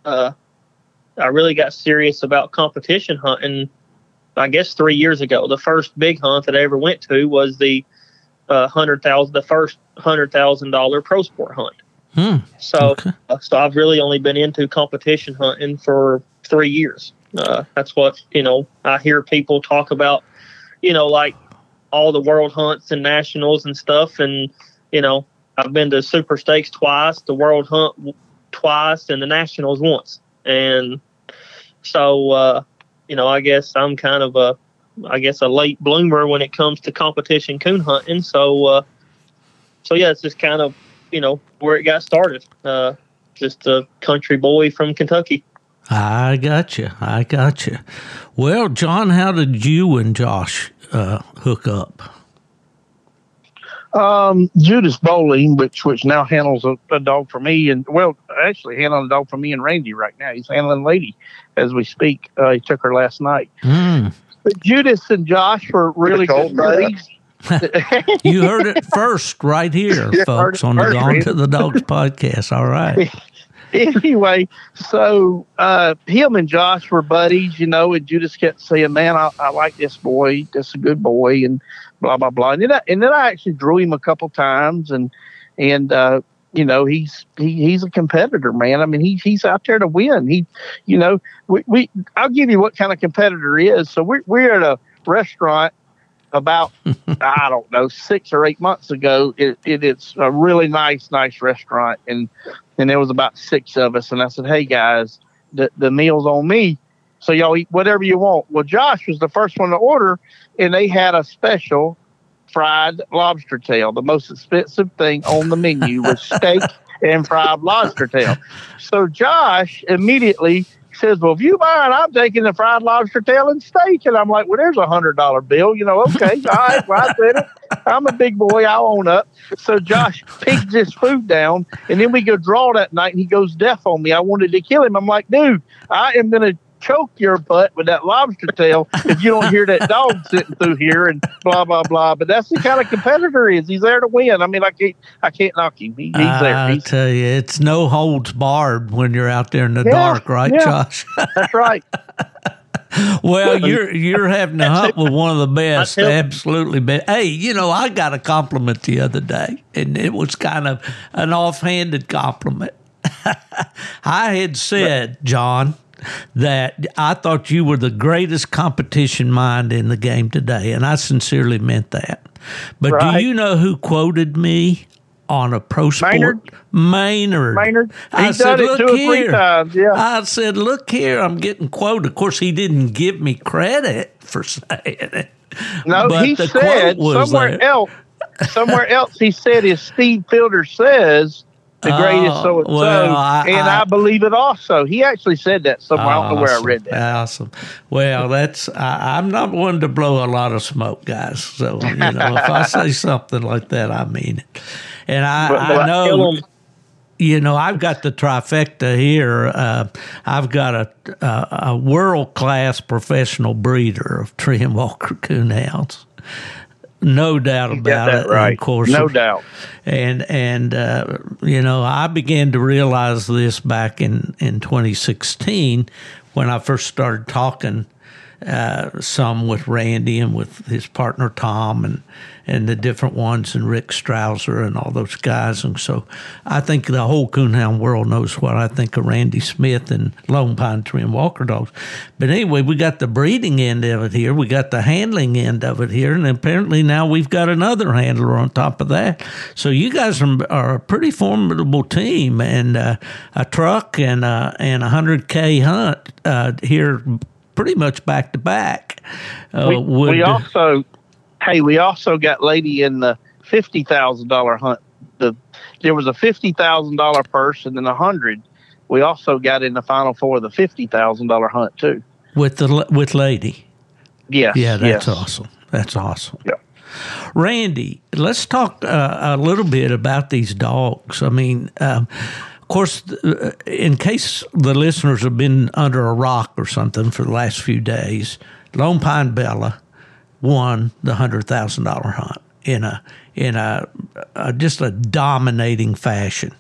uh, 0.06 0.34
I 1.18 1.28
really 1.28 1.54
got 1.54 1.74
serious 1.74 2.24
about 2.24 2.52
competition 2.52 3.18
hunting. 3.18 3.70
I 4.38 4.48
guess 4.48 4.74
three 4.74 4.96
years 4.96 5.20
ago, 5.22 5.48
the 5.48 5.58
first 5.58 5.98
big 5.98 6.20
hunt 6.22 6.46
that 6.46 6.56
I 6.56 6.62
ever 6.62 6.78
went 6.78 7.02
to 7.02 7.26
was 7.26 7.58
the 7.58 7.84
uh, 8.48 8.68
hundred 8.68 9.02
thousand, 9.02 9.34
the 9.34 9.42
first 9.42 9.78
hundred 9.98 10.32
thousand 10.32 10.72
dollar 10.72 11.02
pro 11.02 11.22
sport 11.22 11.56
hunt. 11.56 11.76
Hmm. 12.14 12.38
So, 12.58 12.92
Okay. 12.92 13.12
uh, 13.30 13.40
so 13.40 13.58
I've 13.58 13.76
really 13.76 14.00
only 14.00 14.20
been 14.20 14.38
into 14.38 14.68
competition 14.68 15.34
hunting 15.36 15.78
for 15.78 16.22
three 16.44 16.70
years. 16.70 17.14
Uh, 17.38 17.64
that's 17.76 17.96
what 17.96 18.22
you 18.32 18.42
know. 18.42 18.66
I 18.86 18.98
hear 18.98 19.22
people 19.22 19.62
talk 19.62 19.92
about, 19.92 20.24
you 20.82 20.94
know, 20.94 21.08
like 21.08 21.36
all 21.92 22.12
the 22.12 22.22
world 22.22 22.52
hunts 22.52 22.92
and 22.92 23.02
nationals 23.02 23.66
and 23.66 23.76
stuff. 23.76 24.20
And 24.20 24.50
you 24.92 25.02
know, 25.02 25.26
I've 25.58 25.74
been 25.74 25.90
to 25.92 26.02
Super 26.02 26.38
Stakes 26.38 26.70
twice, 26.70 27.20
the 27.22 27.34
World 27.34 27.68
Hunt 27.68 28.16
twice, 28.52 29.10
and 29.10 29.22
the 29.22 29.28
Nationals 29.28 29.80
once. 29.80 30.20
And 30.46 31.00
so, 31.82 32.32
uh, 32.32 32.64
you 33.08 33.16
know, 33.16 33.28
I 33.28 33.42
guess 33.42 33.74
I'm 33.76 33.96
kind 33.96 34.24
of 34.24 34.36
a, 34.36 34.58
I 35.08 35.20
guess 35.20 35.42
a 35.42 35.48
late 35.48 35.80
bloomer 35.80 36.28
when 36.28 36.42
it 36.42 36.56
comes 36.56 36.80
to 36.82 36.92
competition 36.92 37.60
coon 37.60 37.82
hunting. 37.82 38.22
So, 38.22 38.66
uh, 38.66 38.82
so 39.84 39.96
yeah, 39.96 40.12
it's 40.12 40.22
just 40.22 40.40
kind 40.40 40.62
of 40.62 40.76
you 41.12 41.22
know 41.22 41.40
where 41.60 41.76
it 41.76 41.84
got 41.84 42.04
started. 42.04 42.46
Uh, 42.64 42.94
just 43.36 43.66
a 43.68 43.88
country 44.02 44.38
boy 44.38 44.70
from 44.70 44.94
Kentucky. 44.94 45.44
I 45.90 46.38
got 46.38 46.78
you. 46.78 46.90
I 47.02 47.24
got 47.24 47.66
you. 47.66 47.78
Well, 48.36 48.70
John, 48.70 49.10
how 49.10 49.32
did 49.32 49.66
you 49.66 49.98
and 49.98 50.16
Josh 50.16 50.72
uh, 50.92 51.20
hook 51.40 51.68
up? 51.68 52.02
Um, 53.94 54.52
Judas 54.56 54.98
Bowling, 54.98 55.58
which 55.58 55.84
which 55.84 56.06
now 56.06 56.24
handles 56.24 56.64
a, 56.64 56.76
a 56.92 57.00
dog 57.00 57.32
for 57.32 57.40
me, 57.40 57.72
and 57.72 57.88
well, 57.88 58.16
actually 58.44 58.76
handling 58.76 59.06
a 59.06 59.10
dog 59.10 59.30
for 59.32 59.38
me 59.38 59.52
and 59.52 59.64
Randy 59.64 59.96
right 59.96 60.14
now. 60.20 60.32
He's 60.32 60.48
handling 60.48 60.84
Lady 60.84 61.16
as 61.58 61.74
we 61.74 61.84
speak. 61.84 62.30
Uh, 62.38 62.52
he 62.52 62.60
took 62.60 62.84
her 62.84 62.94
last 62.94 63.20
night. 63.20 63.50
Hmm. 63.64 64.10
But 64.44 64.60
Judas 64.60 65.10
and 65.10 65.26
Josh 65.26 65.72
were 65.72 65.92
really 65.94 66.28
told 66.28 66.56
good 66.56 66.58
buddies. 66.58 67.10
You 68.24 68.42
heard 68.42 68.68
it 68.68 68.86
first 68.94 69.42
right 69.44 69.74
here, 69.74 70.10
Yeah, 70.14 70.26
folks, 70.26 70.64
on 70.64 70.76
the 70.76 70.92
Gone 70.92 71.22
to 71.22 71.34
the 71.34 71.48
Dogs 71.48 71.82
podcast. 71.84 72.56
All 72.56 72.68
right. 72.68 73.10
anyway, 73.74 74.48
so 74.74 75.46
uh, 75.58 75.96
him 76.08 76.36
and 76.36 76.48
Josh 76.48 76.90
were 76.90 77.02
buddies, 77.02 77.60
you 77.60 77.68
know, 77.68 77.94
and 77.94 78.06
Judas 78.06 78.36
kept 78.36 78.62
saying, 78.62 78.94
"Man, 78.94 79.16
I, 79.16 79.30
I 79.38 79.50
like 79.50 79.78
this 79.78 79.98
boy. 79.98 80.48
That's 80.54 80.74
a 80.74 80.78
good 80.78 81.04
boy," 81.04 81.46
and 81.46 81.62
blah 82.02 82.18
blah 82.18 82.32
blah. 82.32 82.52
And 82.52 82.64
then 82.64 82.72
I, 82.72 82.82
and 82.88 83.04
then 83.04 83.14
I 83.14 83.28
actually 83.30 83.54
drew 83.54 83.78
him 83.78 83.94
a 83.94 84.00
couple 84.00 84.30
times, 84.30 84.90
and 84.90 85.12
and 85.58 85.92
uh, 85.92 86.22
you 86.54 86.66
know 86.66 86.86
he's 86.86 87.26
he, 87.38 87.54
he's 87.66 87.84
a 87.84 87.90
competitor, 87.92 88.52
man. 88.54 88.82
I 88.82 88.88
mean, 88.88 89.02
he 89.02 89.16
he's 89.24 89.46
out 89.46 89.66
there 89.66 89.78
to 89.78 89.88
win. 89.88 90.28
He, 90.28 90.48
you 90.86 90.98
know, 90.98 91.22
we, 91.48 91.64
we 91.68 91.90
I'll 92.16 92.30
give 92.30 92.50
you 92.50 92.60
what 92.60 92.76
kind 92.76 92.92
of 92.92 93.00
competitor 93.00 93.58
he 93.58 93.68
is. 93.70 93.90
So 93.90 94.02
we're 94.04 94.24
we're 94.26 94.54
at 94.54 94.64
a 94.64 94.80
restaurant 95.06 95.74
about 96.34 96.72
I 97.22 97.48
don't 97.50 97.70
know 97.72 97.88
six 97.88 98.34
or 98.34 98.46
eight 98.46 98.60
months 98.60 98.92
ago. 98.92 99.34
It, 99.38 99.58
it 99.66 99.84
it's 99.84 100.14
a 100.18 100.32
really 100.32 100.68
nice 100.68 101.12
nice 101.12 101.42
restaurant, 101.42 102.00
and 102.08 102.30
and 102.78 102.90
there 102.90 103.00
was 103.00 103.10
about 103.10 103.38
six 103.38 103.78
of 103.78 103.96
us. 103.96 104.12
And 104.12 104.22
I 104.22 104.28
said, 104.28 104.46
"Hey 104.46 104.66
guys, 104.66 105.20
the 105.54 105.70
the 105.78 105.92
meal's 105.92 106.26
on 106.26 106.48
me, 106.48 106.78
so 107.20 107.32
y'all 107.32 107.58
eat 107.58 107.68
whatever 107.72 108.04
you 108.04 108.18
want." 108.18 108.46
Well, 108.50 108.64
Josh 108.64 109.08
was 109.08 109.20
the 109.20 109.30
first 109.30 109.58
one 109.58 109.70
to 109.72 109.76
order, 109.76 110.20
and 110.58 110.74
they 110.74 110.88
had 110.88 111.16
a 111.16 111.24
special 111.24 111.98
fried 112.52 113.02
lobster 113.12 113.58
tail. 113.58 113.92
The 113.92 114.02
most 114.02 114.32
expensive 114.32 114.92
thing 114.98 115.24
on 115.26 115.50
the 115.50 115.56
menu 115.56 116.02
was 116.02 116.22
steak 116.36 116.62
and 117.02 117.28
fried 117.28 117.62
lobster 117.62 118.08
tail. 118.08 118.36
So 118.80 119.08
Josh 119.08 119.84
immediately 119.88 120.66
says, 121.00 121.20
"Well, 121.20 121.34
if 121.34 121.42
you 121.42 121.58
buy 121.58 121.88
it, 121.88 121.92
I'm 121.92 122.12
taking 122.12 122.44
the 122.44 122.54
fried 122.54 122.84
lobster 122.84 123.22
tail 123.22 123.50
and 123.50 123.62
steak." 123.62 124.06
And 124.06 124.18
I'm 124.18 124.30
like, 124.30 124.48
"Well, 124.48 124.58
there's 124.58 124.78
a 124.78 124.86
hundred 124.86 125.18
dollar 125.18 125.42
bill, 125.42 125.76
you 125.76 125.86
know? 125.86 126.02
Okay, 126.04 126.42
all 126.50 126.56
right, 126.56 126.88
well, 126.88 127.02
I 127.02 127.14
said 127.14 127.38
it. 127.38 127.46
I'm 127.86 128.06
a 128.08 128.12
big 128.12 128.38
boy. 128.38 128.64
I'll 128.64 128.88
own 128.88 129.08
up." 129.08 129.28
So 129.58 129.80
Josh 129.80 130.24
pigs 130.42 130.74
his 130.74 130.94
food 130.94 131.28
down, 131.28 131.66
and 131.90 132.00
then 132.00 132.12
we 132.12 132.22
go 132.22 132.38
draw 132.38 132.74
that 132.74 132.94
night, 132.94 133.14
and 133.14 133.20
he 133.20 133.26
goes 133.26 133.56
deaf 133.56 133.86
on 133.86 134.02
me. 134.02 134.12
I 134.12 134.20
wanted 134.20 134.52
to 134.52 134.62
kill 134.62 134.84
him. 134.84 134.96
I'm 134.96 135.08
like, 135.08 135.28
"Dude, 135.30 135.62
I 135.90 136.14
am 136.14 136.30
gonna." 136.30 136.54
Choke 136.80 137.12
your 137.18 137.38
butt 137.38 137.76
with 137.76 137.88
that 137.88 138.06
lobster 138.06 138.48
tail 138.48 138.88
if 139.06 139.24
you 139.24 139.32
don't 139.32 139.50
hear 139.50 139.66
that 139.66 139.90
dog 139.90 140.26
sitting 140.30 140.56
through 140.56 140.76
here 140.78 141.06
and 141.08 141.24
blah 141.44 141.66
blah 141.66 141.84
blah. 141.84 142.16
But 142.16 142.28
that's 142.28 142.50
the 142.50 142.56
kind 142.58 142.80
of 142.82 142.88
competitor 142.90 143.50
he 143.50 143.58
is. 143.58 143.68
He's 143.68 143.82
there 143.82 144.00
to 144.00 144.08
win. 144.08 144.42
I 144.42 144.48
mean, 144.48 144.64
I 144.64 144.72
can't 144.72 144.96
I 145.22 145.30
can't 145.32 145.56
knock 145.58 145.82
him. 145.82 145.96
He, 145.98 146.06
he's 146.06 146.14
there. 146.14 146.56
I 146.56 146.74
He's, 146.74 146.84
tell 146.84 147.10
you, 147.10 147.26
it's 147.26 147.60
no 147.60 147.88
holds 147.88 148.32
barred 148.34 148.92
when 148.92 149.14
you're 149.14 149.30
out 149.30 149.52
there 149.52 149.66
in 149.66 149.74
the 149.74 149.84
Yeah, 149.84 149.92
dark, 149.92 150.30
right, 150.30 150.52
yeah. 150.54 150.64
Josh? 150.64 151.06
that's 151.36 151.54
right. 151.54 151.84
Well, 153.24 153.60
you're 153.60 153.94
you're 153.94 154.28
having 154.28 154.58
to 154.58 154.68
hunt 154.70 154.98
with 154.98 155.14
one 155.14 155.30
of 155.30 155.38
the 155.38 155.48
best, 155.48 155.98
absolutely 156.00 156.80
best. 156.80 157.08
Hey, 157.08 157.26
you 157.26 157.54
know, 157.54 157.70
I 157.70 157.90
got 157.90 158.16
a 158.16 158.20
compliment 158.20 158.82
the 158.82 159.02
other 159.02 159.22
day, 159.22 159.64
and 159.76 159.96
it 159.96 160.12
was 160.12 160.36
kind 160.36 160.68
of 160.68 160.84
an 161.14 161.32
offhanded 161.32 162.10
compliment. 162.10 162.74
I 164.04 164.34
had 164.34 164.58
said, 164.58 165.20
John, 165.24 165.76
that 166.36 166.86
I 166.98 167.14
thought 167.14 167.50
you 167.52 167.64
were 167.66 167.78
the 167.78 167.90
greatest 167.90 168.52
competition 168.52 169.32
mind 169.32 169.74
in 169.74 169.90
the 169.90 169.98
game 169.98 170.30
today, 170.30 170.72
and 170.72 170.86
I 170.86 170.96
sincerely 170.96 171.60
meant 171.60 171.92
that. 171.92 172.26
But 172.80 173.00
do 173.00 173.20
you 173.24 173.34
know 173.34 173.58
who 173.58 173.78
quoted 173.78 174.38
me 174.38 174.86
on 175.28 175.54
a 175.54 175.60
pro 175.60 175.90
sport? 175.90 176.14
Maynard? 176.14 176.52
Maynard. 176.72 177.56
Maynard. 177.56 177.92
I 178.12 178.32
said, 178.32 178.60
it 178.60 178.64
look 178.66 178.78
two 178.80 178.86
or 178.86 178.90
three 178.90 179.18
here. 179.18 179.32
times, 179.32 179.76
yeah. 179.76 179.92
I 179.94 180.24
said, 180.24 180.58
look 180.58 180.90
here, 180.90 181.20
I'm 181.20 181.38
getting 181.38 181.70
quoted. 181.70 182.08
Of 182.08 182.16
course, 182.16 182.40
he 182.40 182.52
didn't 182.52 182.90
give 182.90 183.20
me 183.22 183.36
credit 183.36 184.16
for 184.20 184.44
saying 184.44 184.70
it. 184.86 185.30
No, 185.86 186.08
But 186.08 186.26
he 186.26 186.36
said 186.36 186.98
somewhere 186.98 187.52
there. 187.58 187.62
else. 187.64 187.90
Somewhere 188.52 188.88
else, 188.88 189.18
he 189.20 189.32
said 189.32 189.66
is 189.66 189.82
Steve 189.82 190.24
Fielder 190.30 190.64
says 190.64 191.44
the 191.82 191.92
greatest 191.96 192.38
Oh, 192.38 192.44
so 192.44 192.58
and 192.60 192.68
so, 192.68 192.74
well, 192.74 193.16
I- 193.16 193.46
and 193.48 193.70
I- 193.70 193.82
I, 193.82 193.86
believe 193.86 194.24
it 194.24 194.34
also. 194.34 194.86
He 194.86 195.04
actually 195.04 195.38
said 195.38 195.64
that 195.64 195.82
somewhere. 195.82 196.08
I 196.08 196.14
don't 196.16 196.36
know 196.36 196.42
where 196.42 196.58
I 196.58 196.62
read 196.62 196.84
that. 196.86 197.16
Awesome. 197.16 197.52
Well, 197.90 198.28
that's 198.30 198.68
I, 198.70 199.18
I'm 199.18 199.30
not 199.32 199.52
one 199.52 199.80
to 199.80 199.88
blow 199.88 200.24
a 200.24 200.28
lot 200.28 200.52
of 200.52 200.62
smoke, 200.62 201.06
guys. 201.06 201.44
So 201.44 201.80
you 201.82 201.96
know, 201.96 202.10
if 202.38 202.50
I 202.50 202.64
say 202.68 202.92
something 202.92 203.42
like 203.42 203.70
that, 203.70 203.92
I 203.92 204.06
mean 204.06 204.40
it. 204.40 204.62
And 205.08 205.26
I, 205.26 205.48
But- 205.50 205.68
but 205.68 205.80
I 205.82 205.86
know, 205.88 206.38
you 207.18 207.42
know, 207.42 207.56
I've 207.56 207.80
got 207.80 208.02
the 208.02 208.12
trifecta 208.12 208.98
here. 208.98 209.52
Uh, 209.54 209.88
I've 210.26 210.50
got 210.50 210.74
a, 210.76 210.92
a, 211.22 211.48
a 211.70 211.78
world 211.78 212.34
class 212.34 212.80
professional 212.80 213.54
breeder 213.54 214.22
of 214.22 214.34
and 214.48 214.74
Walker 214.74 215.16
coonhounds. 215.16 216.06
No 217.02 217.40
doubt 217.40 217.72
about 217.72 218.14
it. 218.14 218.28
Right. 218.28 218.54
of 218.54 218.60
course, 218.60 218.90
no 218.90 219.08
doubt. 219.08 219.44
and 219.86 220.24
and 220.30 220.74
uh, 220.74 221.18
you 221.42 221.62
know 221.62 221.82
I 221.82 222.08
began 222.08 222.52
to 222.52 222.60
realize 222.60 223.28
this 223.28 223.60
back 223.60 224.02
in 224.02 224.36
in 224.40 224.60
2016 224.60 225.88
when 226.34 226.50
I 226.50 226.60
first 226.60 226.88
started 226.88 227.28
talking 227.28 227.86
uh, 228.46 229.00
some 229.02 229.48
with 229.48 229.68
Randy 229.68 230.20
and 230.20 230.34
with 230.34 230.66
his 230.68 230.88
partner 230.88 231.30
Tom 231.30 231.86
and 231.86 232.02
and 232.50 232.68
the 232.68 232.76
different 232.76 233.14
ones 233.14 233.54
and 233.54 233.70
Rick 233.70 233.90
Strouser 233.90 234.66
and 234.66 234.76
all 234.76 234.92
those 234.92 235.16
guys. 235.16 235.64
And 235.64 235.80
so 235.80 236.06
I 236.46 236.60
think 236.62 236.88
the 236.88 237.06
whole 237.06 237.30
coonhound 237.30 237.78
world 237.78 238.08
knows 238.08 238.42
what 238.42 238.58
I 238.58 238.68
think 238.68 238.98
of 238.98 239.06
Randy 239.06 239.40
Smith 239.40 239.92
and 239.92 240.14
Lone 240.28 240.56
Pine 240.56 240.82
Treeing 240.82 241.12
Walker 241.12 241.46
dogs. 241.46 241.72
But 242.18 242.30
anyway, 242.30 242.64
we 242.64 242.76
got 242.76 242.98
the 242.98 243.08
breeding 243.08 243.62
end 243.62 243.86
of 243.86 244.04
it 244.04 244.14
here. 244.14 244.34
We 244.34 244.48
got 244.48 244.72
the 244.72 244.82
handling 244.82 245.38
end 245.38 245.64
of 245.64 245.80
it 245.80 245.92
here. 245.92 246.14
And 246.14 246.26
apparently 246.26 246.82
now 246.82 247.06
we've 247.06 247.30
got 247.30 247.50
another 247.50 247.94
handler 247.94 248.36
on 248.36 248.50
top 248.50 248.82
of 248.82 248.88
that. 248.88 249.24
So 249.54 249.70
you 249.70 249.92
guys 249.92 250.22
are, 250.22 250.52
are 250.52 250.76
a 250.76 250.80
pretty 250.80 251.12
formidable 251.12 251.84
team 251.84 252.42
and 252.42 252.76
uh, 252.76 252.96
a 253.36 253.46
truck 253.46 254.00
and, 254.00 254.26
uh, 254.26 254.54
and 254.60 254.84
a 254.84 254.90
100K 254.90 255.64
hunt 255.64 256.00
uh, 256.26 256.54
here 256.64 257.04
pretty 257.54 257.76
much 257.76 258.04
back 258.06 258.34
to 258.34 258.40
back. 258.40 259.02
Uh, 259.54 259.68
we, 259.70 259.78
would, 259.78 260.12
we 260.12 260.24
also 260.24 260.86
hey, 261.42 261.62
we 261.62 261.78
also 261.78 262.18
got 262.18 262.44
lady 262.44 262.82
in 262.84 263.00
the 263.00 263.18
fifty 263.44 263.84
thousand 263.84 264.28
dollar 264.28 264.58
hunt. 264.58 264.80
The 265.18 265.36
there 265.82 265.96
was 265.96 266.08
a 266.08 266.14
fifty 266.14 266.54
thousand 266.54 266.98
dollar 266.98 267.24
purse 267.24 267.66
and 267.66 267.76
then 267.76 267.86
a 267.86 267.96
hundred. 267.96 268.42
We 268.88 269.02
also 269.02 269.38
got 269.40 269.64
in 269.64 269.74
the 269.74 269.82
final 269.82 270.14
four 270.14 270.38
of 270.38 270.44
the 270.44 270.50
fifty 270.50 270.88
thousand 270.88 271.28
dollar 271.28 271.48
hunt 271.48 271.78
too. 271.78 272.04
With 272.36 272.58
the 272.58 272.86
with 272.90 273.14
lady. 273.14 273.66
Yes. 274.30 274.56
Yeah, 274.56 274.78
that's 274.78 275.08
yes. 275.08 275.18
awesome. 275.18 275.48
That's 275.72 275.96
awesome. 275.96 276.40
Yeah. 276.46 276.54
Randy, 277.36 278.02
let's 278.16 278.46
talk 278.46 278.84
uh, 278.84 279.18
a 279.22 279.38
little 279.38 279.66
bit 279.66 279.92
about 279.92 280.30
these 280.30 280.54
dogs. 280.54 281.22
I 281.22 281.30
mean, 281.30 281.70
um, 281.80 282.08
of 282.62 282.68
course, 282.68 283.04
uh, 283.24 283.52
in 283.68 283.98
case 283.98 284.44
the 284.54 284.74
listeners 284.74 285.24
have 285.24 285.38
been 285.38 285.70
under 285.76 286.08
a 286.08 286.14
rock 286.14 286.54
or 286.58 286.66
something 286.66 287.12
for 287.12 287.24
the 287.24 287.32
last 287.32 287.62
few 287.62 287.80
days, 287.80 288.40
Lone 288.74 289.00
Pine 289.00 289.32
Bella 289.36 289.82
won 290.42 290.92
the 291.04 291.16
hundred 291.16 291.48
thousand 291.48 291.84
dollar 291.84 292.12
hunt 292.12 292.42
in 292.64 292.84
a 292.84 293.04
in 293.36 293.56
a, 293.56 293.88
a, 294.36 294.54
just 294.54 294.82
a 294.82 294.92
dominating 294.92 295.96
fashion. 295.96 296.54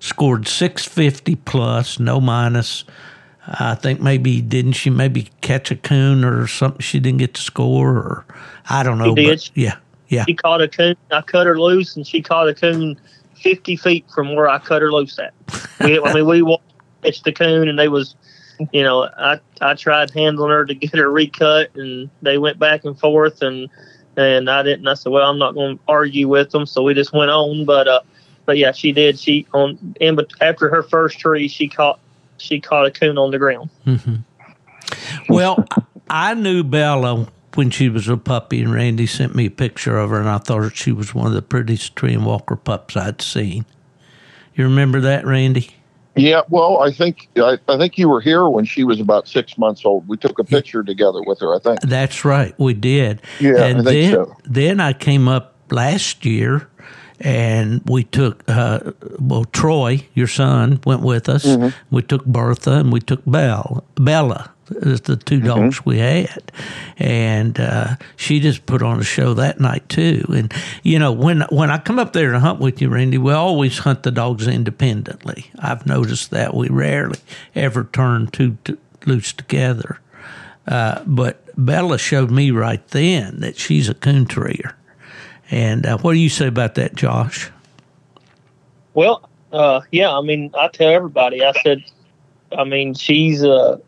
Scored 0.00 0.46
six 0.46 0.84
fifty 0.84 1.36
plus, 1.36 1.98
no 1.98 2.20
minus. 2.20 2.84
I 3.46 3.74
think 3.74 4.00
maybe 4.00 4.40
didn't 4.40 4.72
she 4.72 4.90
maybe 4.90 5.30
catch 5.42 5.70
a 5.70 5.76
coon 5.76 6.24
or 6.24 6.46
something 6.46 6.80
she 6.80 6.98
didn't 6.98 7.18
get 7.18 7.34
to 7.34 7.42
score 7.42 7.90
or 7.90 8.26
I 8.68 8.82
don't 8.82 8.98
know. 8.98 9.14
She 9.14 9.24
did. 9.24 9.50
yeah, 9.54 9.76
yeah. 10.08 10.24
She 10.26 10.34
caught 10.34 10.62
a 10.62 10.68
coon. 10.68 10.96
I 11.10 11.20
cut 11.20 11.46
her 11.46 11.58
loose 11.58 11.96
and 11.96 12.06
she 12.06 12.22
caught 12.22 12.48
a 12.48 12.54
coon 12.54 12.98
fifty 13.36 13.76
feet 13.76 14.06
from 14.14 14.34
where 14.34 14.48
I 14.48 14.58
cut 14.58 14.82
her 14.82 14.92
loose 14.92 15.18
at. 15.18 15.34
We, 15.80 16.00
I 16.00 16.12
mean, 16.14 16.26
we 16.26 16.42
watched 17.04 17.24
the 17.24 17.32
coon 17.32 17.68
and 17.68 17.78
they 17.78 17.88
was 17.88 18.14
you 18.72 18.82
know, 18.82 19.04
I 19.04 19.40
I 19.60 19.74
tried 19.74 20.10
handling 20.10 20.50
her 20.50 20.64
to 20.64 20.74
get 20.74 20.94
her 20.94 21.10
recut, 21.10 21.74
and 21.76 22.10
they 22.22 22.38
went 22.38 22.58
back 22.58 22.84
and 22.84 22.98
forth, 22.98 23.42
and 23.42 23.68
and 24.16 24.48
I 24.48 24.62
didn't. 24.62 24.86
I 24.86 24.94
said, 24.94 25.12
well, 25.12 25.28
I'm 25.28 25.38
not 25.38 25.54
going 25.54 25.78
to 25.78 25.82
argue 25.88 26.28
with 26.28 26.50
them, 26.50 26.66
so 26.66 26.82
we 26.82 26.94
just 26.94 27.12
went 27.12 27.30
on. 27.30 27.64
But 27.64 27.88
uh, 27.88 28.00
but 28.46 28.58
yeah, 28.58 28.72
she 28.72 28.92
did. 28.92 29.18
She 29.18 29.46
on 29.52 29.94
in 30.00 30.16
but 30.16 30.30
after 30.40 30.68
her 30.68 30.82
first 30.82 31.18
tree, 31.18 31.48
she 31.48 31.68
caught 31.68 31.98
she 32.38 32.60
caught 32.60 32.86
a 32.86 32.90
coon 32.90 33.18
on 33.18 33.30
the 33.30 33.38
ground. 33.38 33.70
Mm-hmm. 33.86 34.16
Well, 35.28 35.66
I 36.08 36.34
knew 36.34 36.62
Bella 36.62 37.28
when 37.54 37.70
she 37.70 37.88
was 37.88 38.08
a 38.08 38.16
puppy, 38.16 38.60
and 38.60 38.72
Randy 38.72 39.06
sent 39.06 39.34
me 39.34 39.46
a 39.46 39.50
picture 39.50 39.96
of 39.96 40.10
her, 40.10 40.18
and 40.18 40.28
I 40.28 40.38
thought 40.38 40.76
she 40.76 40.92
was 40.92 41.14
one 41.14 41.26
of 41.26 41.32
the 41.32 41.42
prettiest 41.42 41.96
treeing 41.96 42.24
walker 42.24 42.56
pups 42.56 42.96
I'd 42.96 43.22
seen. 43.22 43.64
You 44.54 44.64
remember 44.64 45.00
that, 45.00 45.24
Randy? 45.24 45.70
Yeah, 46.16 46.42
well, 46.48 46.80
I 46.80 46.92
think 46.92 47.28
I, 47.36 47.58
I, 47.68 47.76
think 47.76 47.98
you 47.98 48.08
were 48.08 48.20
here 48.20 48.48
when 48.48 48.64
she 48.64 48.84
was 48.84 49.00
about 49.00 49.26
six 49.26 49.58
months 49.58 49.84
old. 49.84 50.06
We 50.06 50.16
took 50.16 50.38
a 50.38 50.44
picture 50.44 50.84
together 50.84 51.20
with 51.22 51.40
her. 51.40 51.54
I 51.54 51.58
think 51.58 51.80
that's 51.80 52.24
right. 52.24 52.54
We 52.58 52.72
did. 52.74 53.20
Yeah, 53.40 53.64
and 53.64 53.80
I 53.80 53.82
then, 53.82 54.12
so. 54.12 54.36
Then 54.44 54.80
I 54.80 54.92
came 54.92 55.26
up 55.26 55.56
last 55.70 56.24
year, 56.24 56.68
and 57.18 57.82
we 57.86 58.04
took 58.04 58.44
uh, 58.48 58.92
well, 59.18 59.44
Troy, 59.46 60.06
your 60.14 60.28
son, 60.28 60.80
went 60.86 61.02
with 61.02 61.28
us. 61.28 61.44
Mm-hmm. 61.44 61.94
We 61.94 62.02
took 62.02 62.24
Bertha 62.24 62.74
and 62.74 62.92
we 62.92 63.00
took 63.00 63.22
Belle, 63.26 63.84
Bella, 63.96 64.53
the 64.66 65.20
two 65.22 65.38
mm-hmm. 65.38 65.46
dogs 65.46 65.84
we 65.84 65.98
had, 65.98 66.50
and 66.96 67.58
uh, 67.60 67.96
she 68.16 68.40
just 68.40 68.66
put 68.66 68.82
on 68.82 69.00
a 69.00 69.04
show 69.04 69.34
that 69.34 69.60
night 69.60 69.88
too. 69.88 70.24
And 70.28 70.52
you 70.82 70.98
know, 70.98 71.12
when 71.12 71.42
when 71.50 71.70
I 71.70 71.78
come 71.78 71.98
up 71.98 72.12
there 72.12 72.32
to 72.32 72.40
hunt 72.40 72.60
with 72.60 72.80
you, 72.80 72.88
Randy, 72.88 73.18
we 73.18 73.32
always 73.32 73.78
hunt 73.78 74.02
the 74.02 74.10
dogs 74.10 74.46
independently. 74.46 75.50
I've 75.58 75.86
noticed 75.86 76.30
that 76.30 76.54
we 76.54 76.68
rarely 76.68 77.18
ever 77.54 77.84
turn 77.84 78.28
two 78.28 78.56
to, 78.64 78.78
loose 79.06 79.32
together. 79.32 80.00
Uh, 80.66 81.02
but 81.06 81.42
Bella 81.56 81.98
showed 81.98 82.30
me 82.30 82.50
right 82.50 82.86
then 82.88 83.40
that 83.40 83.58
she's 83.58 83.88
a 83.88 83.94
coon 83.94 84.26
treer. 84.26 84.76
And 85.50 85.86
uh, 85.86 85.98
what 85.98 86.14
do 86.14 86.18
you 86.18 86.30
say 86.30 86.46
about 86.46 86.74
that, 86.76 86.94
Josh? 86.94 87.50
Well, 88.94 89.28
uh, 89.52 89.82
yeah, 89.92 90.16
I 90.16 90.22
mean, 90.22 90.52
I 90.58 90.68
tell 90.68 90.88
everybody, 90.88 91.44
I 91.44 91.52
said, 91.62 91.84
I 92.56 92.64
mean, 92.64 92.94
she's 92.94 93.44
uh, 93.44 93.78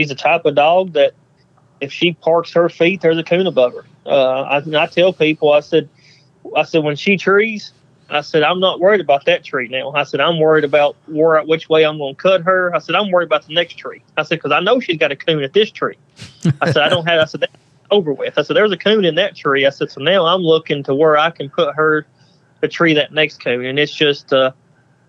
she's 0.00 0.08
the 0.08 0.14
type 0.14 0.46
of 0.46 0.54
dog 0.54 0.94
that 0.94 1.12
if 1.80 1.92
she 1.92 2.14
parks 2.14 2.52
her 2.52 2.70
feet, 2.70 3.02
there's 3.02 3.18
a 3.18 3.22
coon 3.22 3.46
above 3.46 3.74
her. 3.74 3.84
Uh, 4.06 4.42
I, 4.42 4.82
I 4.82 4.86
tell 4.86 5.12
people, 5.12 5.52
I 5.52 5.60
said, 5.60 5.90
I 6.56 6.62
said 6.62 6.82
when 6.84 6.96
she 6.96 7.18
trees, 7.18 7.72
I 8.08 8.22
said 8.22 8.42
I'm 8.42 8.60
not 8.60 8.80
worried 8.80 9.02
about 9.02 9.26
that 9.26 9.44
tree 9.44 9.68
now. 9.68 9.92
I 9.92 10.04
said 10.04 10.20
I'm 10.20 10.40
worried 10.40 10.64
about 10.64 10.96
where 11.06 11.40
which 11.42 11.68
way 11.68 11.84
I'm 11.84 11.98
going 11.98 12.16
to 12.16 12.20
cut 12.20 12.42
her. 12.42 12.74
I 12.74 12.78
said 12.78 12.94
I'm 12.94 13.10
worried 13.10 13.26
about 13.26 13.46
the 13.46 13.54
next 13.54 13.74
tree. 13.74 14.02
I 14.16 14.22
said 14.22 14.36
because 14.36 14.52
I 14.52 14.60
know 14.60 14.80
she's 14.80 14.96
got 14.96 15.12
a 15.12 15.16
coon 15.16 15.42
at 15.44 15.52
this 15.52 15.70
tree. 15.70 15.96
I 16.60 16.72
said 16.72 16.78
I 16.78 16.88
don't 16.88 17.06
have. 17.06 17.20
I 17.20 17.26
said 17.26 17.42
that's 17.42 17.52
over 17.90 18.12
with. 18.12 18.36
I 18.38 18.42
said 18.42 18.56
there's 18.56 18.72
a 18.72 18.76
coon 18.76 19.04
in 19.04 19.14
that 19.16 19.36
tree. 19.36 19.64
I 19.64 19.70
said 19.70 19.90
so 19.92 20.00
now 20.00 20.26
I'm 20.26 20.40
looking 20.40 20.82
to 20.84 20.94
where 20.94 21.16
I 21.18 21.30
can 21.30 21.50
put 21.50 21.74
her 21.76 22.06
the 22.62 22.68
tree 22.68 22.94
that 22.94 23.12
next 23.12 23.44
coon, 23.44 23.64
and 23.64 23.78
it's 23.78 23.94
just 23.94 24.32
uh, 24.32 24.50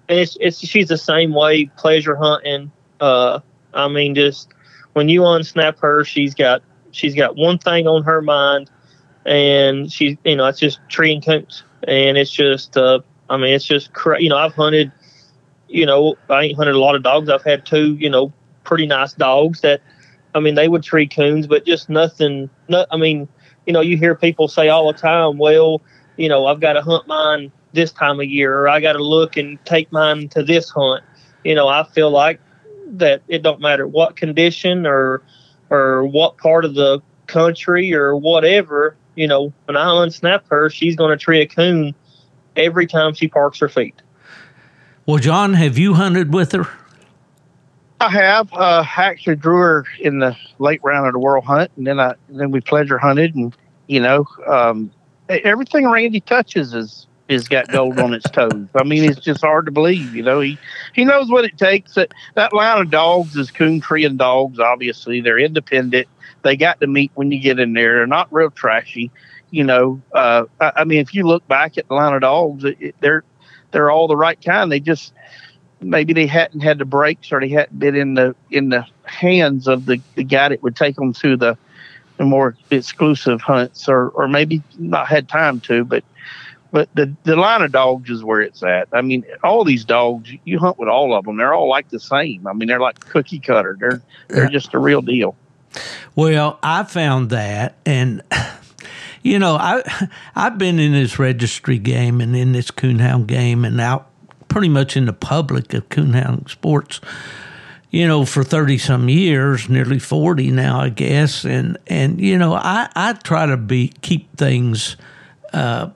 it's 0.10 0.38
it's 0.40 0.60
she's 0.60 0.90
the 0.90 0.98
same 0.98 1.34
way 1.34 1.66
pleasure 1.78 2.16
hunting. 2.16 2.72
Uh, 3.00 3.40
I 3.74 3.88
mean 3.88 4.14
just 4.14 4.50
when 4.94 5.10
you 5.10 5.22
unsnap 5.22 5.80
her, 5.80 6.04
she's 6.04 6.34
got 6.34 6.62
she's 6.92 7.16
got 7.16 7.36
one 7.36 7.58
thing 7.58 7.88
on 7.88 8.04
her 8.04 8.22
mind, 8.22 8.70
and 9.26 9.92
she's 9.92 10.18
you 10.24 10.36
know 10.36 10.46
it's 10.48 10.60
just 10.60 10.80
tree 10.90 11.14
and 11.14 11.26
coons, 11.26 11.64
and 11.88 12.18
it's 12.18 12.32
just 12.32 12.78
uh, 12.78 13.00
I 13.30 13.38
mean 13.38 13.54
it's 13.54 13.66
just 13.66 13.94
cra- 13.94 14.22
you 14.22 14.30
know 14.30 14.38
I've 14.38 14.54
hunted, 14.54 14.92
you 15.68 15.86
know 15.86 16.16
I 16.30 16.44
ain't 16.44 16.58
hunted 16.58 16.76
a 16.76 16.80
lot 16.80 16.96
of 16.96 17.04
dogs. 17.04 17.30
I've 17.30 17.44
had 17.44 17.66
two 17.66 17.96
you 17.96 18.10
know 18.10 18.34
pretty 18.64 18.86
nice 18.86 19.14
dogs 19.14 19.62
that, 19.62 19.82
I 20.36 20.40
mean 20.40 20.56
they 20.56 20.68
would 20.68 20.84
tree 20.84 21.08
coons, 21.08 21.48
but 21.48 21.66
just 21.66 21.90
nothing. 21.90 22.50
Not, 22.68 22.88
I 22.92 22.98
mean 22.98 23.28
you 23.66 23.74
know 23.74 23.82
you 23.82 23.98
hear 23.98 24.16
people 24.16 24.48
say 24.48 24.70
all 24.70 24.92
the 24.92 24.98
time, 24.98 25.38
well 25.38 25.82
you 26.18 26.28
know 26.28 26.46
I've 26.48 26.60
got 26.60 26.74
to 26.74 26.82
hunt 26.82 27.08
mine 27.08 27.52
this 27.74 27.92
time 27.94 28.20
of 28.20 28.26
year, 28.26 28.60
or 28.60 28.68
I 28.68 28.82
got 28.82 28.94
to 28.94 29.04
look 29.04 29.38
and 29.38 29.64
take 29.66 29.92
mine 29.94 30.28
to 30.30 30.44
this 30.44 30.70
hunt. 30.70 31.04
You 31.46 31.56
know 31.56 31.68
I 31.70 31.84
feel 31.84 32.12
like 32.12 32.42
that 32.88 33.22
it 33.28 33.42
don't 33.42 33.62
matter 33.62 33.88
what 33.88 34.16
condition 34.16 34.86
or 34.86 35.22
or 35.70 36.06
what 36.06 36.38
part 36.38 36.66
of 36.66 36.76
the 36.76 37.02
country 37.28 37.94
or 37.94 38.16
whatever, 38.16 38.96
you 39.16 39.28
know, 39.28 39.54
when 39.66 39.78
I 39.78 39.86
unsnap 39.86 40.42
her, 40.50 40.70
she's 40.70 40.96
going 40.96 41.18
to 41.18 41.24
tree 41.24 41.42
a 41.42 41.48
coon 41.48 41.96
every 42.56 42.88
time 42.88 43.14
she 43.14 43.28
parks 43.28 43.60
her 43.60 43.70
feet. 43.70 43.96
Well, 45.06 45.18
John, 45.18 45.54
have 45.54 45.78
you 45.78 45.94
hunted 45.94 46.34
with 46.34 46.52
her? 46.52 46.68
I 48.02 48.10
have. 48.10 48.52
Uh, 48.54 48.84
I 48.98 49.04
actually 49.06 49.36
drew 49.36 49.58
her 49.58 49.86
in 50.00 50.20
the 50.20 50.36
late 50.60 50.82
round 50.84 51.08
of 51.08 51.14
the 51.14 51.20
world 51.20 51.46
hunt, 51.46 51.72
and 51.78 51.86
then 51.86 52.00
I 52.00 52.16
then 52.30 52.52
we 52.52 52.60
pleasure 52.60 52.98
hunted, 52.98 53.36
and 53.36 53.56
you 53.88 54.00
know, 54.00 54.26
um, 54.48 54.92
everything 55.30 55.88
Randy 55.90 56.20
touches 56.20 56.74
is 56.74 57.08
has 57.32 57.48
got 57.48 57.68
gold 57.70 58.00
on 58.00 58.14
its 58.14 58.30
toes. 58.30 58.68
I 58.76 58.84
mean, 58.84 59.04
it's 59.04 59.20
just 59.20 59.42
hard 59.42 59.66
to 59.66 59.72
believe. 59.72 60.16
You 60.16 60.24
know, 60.24 60.40
he 60.40 60.58
he 60.94 61.06
knows 61.06 61.30
what 61.30 61.46
it 61.46 61.58
takes. 61.58 61.96
That 61.96 62.14
that 62.36 62.54
line 62.54 62.82
of 62.82 62.90
dogs 62.90 63.36
is 63.36 63.52
coon 63.52 63.82
treeing 63.82 64.18
dogs. 64.18 64.60
Obviously, 64.60 65.22
they're 65.22 65.40
independent. 65.40 66.08
They 66.44 66.56
got 66.56 66.80
to 66.82 66.88
meet 66.88 67.12
when 67.16 67.32
you 67.32 67.40
get 67.40 67.60
in 67.60 67.74
there. 67.74 67.96
They're 67.96 68.08
not 68.08 68.32
real 68.32 68.52
trashy. 68.52 69.12
You 69.52 69.64
know, 69.66 70.02
uh, 70.14 70.46
I, 70.60 70.72
I, 70.78 70.84
mean, 70.86 71.00
if 71.00 71.14
you 71.14 71.28
look 71.28 71.46
back 71.48 71.78
at 71.78 71.88
the 71.88 71.94
line 71.94 72.14
of 72.14 72.22
dogs, 72.22 72.64
it, 72.64 72.78
it, 72.80 72.96
they're 73.02 73.24
they're 73.72 73.92
all 73.92 74.08
the 74.08 74.16
right 74.16 74.42
kind. 74.44 74.72
They 74.72 74.80
just 74.80 75.14
maybe 75.82 76.14
they 76.14 76.28
hadn't 76.28 76.62
had 76.62 76.78
the 76.78 76.86
breaks 76.86 77.32
or 77.32 77.40
they 77.40 77.50
hadn't 77.50 77.78
been 77.78 77.96
in 77.96 78.14
the 78.14 78.36
in 78.50 78.70
the 78.70 78.86
hands 79.04 79.68
of 79.68 79.86
the, 79.86 80.02
the 80.16 80.24
guy 80.24 80.50
that 80.50 80.64
would 80.64 80.76
take 80.76 80.96
them 80.96 81.14
to 81.14 81.36
the 81.36 81.58
the 82.18 82.26
more 82.26 82.56
exclusive 82.70 83.42
hunts 83.42 83.90
or 83.90 84.10
or 84.10 84.28
maybe 84.28 84.62
not 84.78 85.08
had 85.08 85.28
time 85.28 85.60
to 85.60 85.84
but 85.84 86.04
but 86.72 86.90
the 86.96 87.14
the 87.24 87.36
line 87.36 87.62
of 87.62 87.72
dogs 87.72 88.10
is 88.10 88.24
where 88.24 88.42
it's 88.42 88.64
at. 88.64 88.88
I 88.94 89.02
mean, 89.02 89.26
all 89.44 89.64
these 89.64 89.86
dogs, 89.86 90.32
you 90.46 90.60
hunt 90.60 90.80
with 90.80 90.90
all 90.90 91.16
of 91.16 91.26
them. 91.26 91.38
They're 91.38 91.54
all 91.54 91.70
like 91.70 91.90
the 91.90 92.00
same. 92.00 92.48
I 92.48 92.54
mean, 92.54 92.68
they're 92.68 92.80
like 92.80 93.00
cookie 93.00 93.40
cutter. 93.40 93.78
They're 93.80 94.02
they're 94.30 94.50
just 94.50 94.74
a 94.74 94.80
real 94.80 95.02
deal. 95.02 95.36
Well, 96.16 96.60
I 96.64 96.84
found 96.84 97.30
that, 97.30 97.76
and 97.86 98.22
you 99.22 99.40
know, 99.40 99.56
I 99.56 99.84
I've 100.36 100.58
been 100.58 100.80
in 100.80 100.94
this 100.94 101.20
registry 101.20 101.78
game 101.78 102.22
and 102.22 102.36
in 102.36 102.54
this 102.54 102.72
coonhound 102.72 103.28
game, 103.28 103.66
and 103.66 103.80
out 103.80 104.10
pretty 104.48 104.70
much 104.70 104.98
in 104.98 105.06
the 105.06 105.14
public 105.14 105.74
of 105.74 105.88
coonhound 105.90 106.50
sports. 106.50 107.00
you 107.92 108.08
know, 108.08 108.26
for 108.26 108.44
30 108.44 108.78
some 108.78 109.10
years, 109.10 109.70
nearly 109.70 110.00
40 110.00 110.50
now, 110.52 110.80
I 110.80 110.90
guess. 110.90 111.44
And, 111.44 111.78
and, 111.88 112.20
you 112.22 112.38
know, 112.38 112.54
I, 112.54 112.90
I 112.96 113.14
try 113.14 113.46
to 113.46 113.58
be, 113.58 113.90
keep 114.02 114.36
things, 114.38 114.96
uh, 115.52 115.90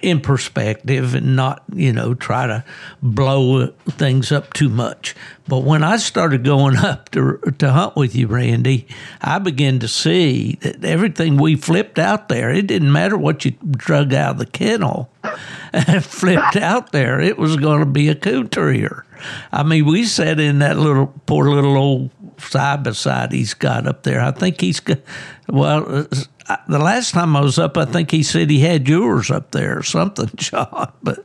in 0.00 0.20
perspective 0.20 1.14
and 1.14 1.34
not, 1.34 1.62
you 1.72 1.92
know, 1.92 2.14
try 2.14 2.46
to 2.46 2.64
blow 3.02 3.66
things 3.88 4.30
up 4.30 4.52
too 4.52 4.68
much. 4.68 5.14
But 5.48 5.64
when 5.64 5.82
I 5.82 5.96
started 5.96 6.44
going 6.44 6.76
up 6.84 7.10
to, 7.10 7.38
to 7.58 7.72
hunt 7.72 7.96
with 7.96 8.14
you, 8.14 8.26
Randy, 8.26 8.86
I 9.20 9.38
began 9.38 9.78
to 9.80 9.88
see 9.88 10.58
that 10.60 10.84
everything 10.84 11.36
we 11.36 11.56
flipped 11.56 11.98
out 11.98 12.28
there, 12.28 12.50
it 12.50 12.66
didn't 12.66 12.92
matter 12.92 13.16
what 13.16 13.44
you 13.44 13.52
drug 13.70 14.14
out 14.14 14.32
of 14.32 14.38
the 14.38 14.46
kennel, 14.46 15.10
flipped 16.00 16.56
out 16.56 16.92
there, 16.92 17.20
it 17.20 17.38
was 17.38 17.56
going 17.56 17.80
to 17.80 17.86
be 17.86 18.08
a 18.08 18.14
coon 18.14 18.48
treer. 18.48 19.04
I 19.50 19.62
mean, 19.64 19.86
we 19.86 20.04
sat 20.04 20.38
in 20.38 20.60
that 20.60 20.78
little 20.78 21.12
poor 21.26 21.50
little 21.50 21.76
old 21.76 22.10
side 22.38 22.84
by 22.84 22.92
side 22.92 23.32
he's 23.32 23.54
got 23.54 23.86
up 23.86 24.04
there. 24.04 24.20
I 24.20 24.30
think 24.30 24.60
he's 24.60 24.78
got, 24.80 25.00
well, 25.48 25.84
uh, 25.88 26.04
the 26.68 26.78
last 26.78 27.12
time 27.12 27.36
I 27.36 27.40
was 27.40 27.58
up, 27.58 27.76
I 27.76 27.84
think 27.84 28.10
he 28.10 28.22
said 28.22 28.50
he 28.50 28.60
had 28.60 28.88
yours 28.88 29.30
up 29.30 29.50
there 29.50 29.78
or 29.78 29.82
something, 29.82 30.30
John. 30.36 30.92
But 31.02 31.24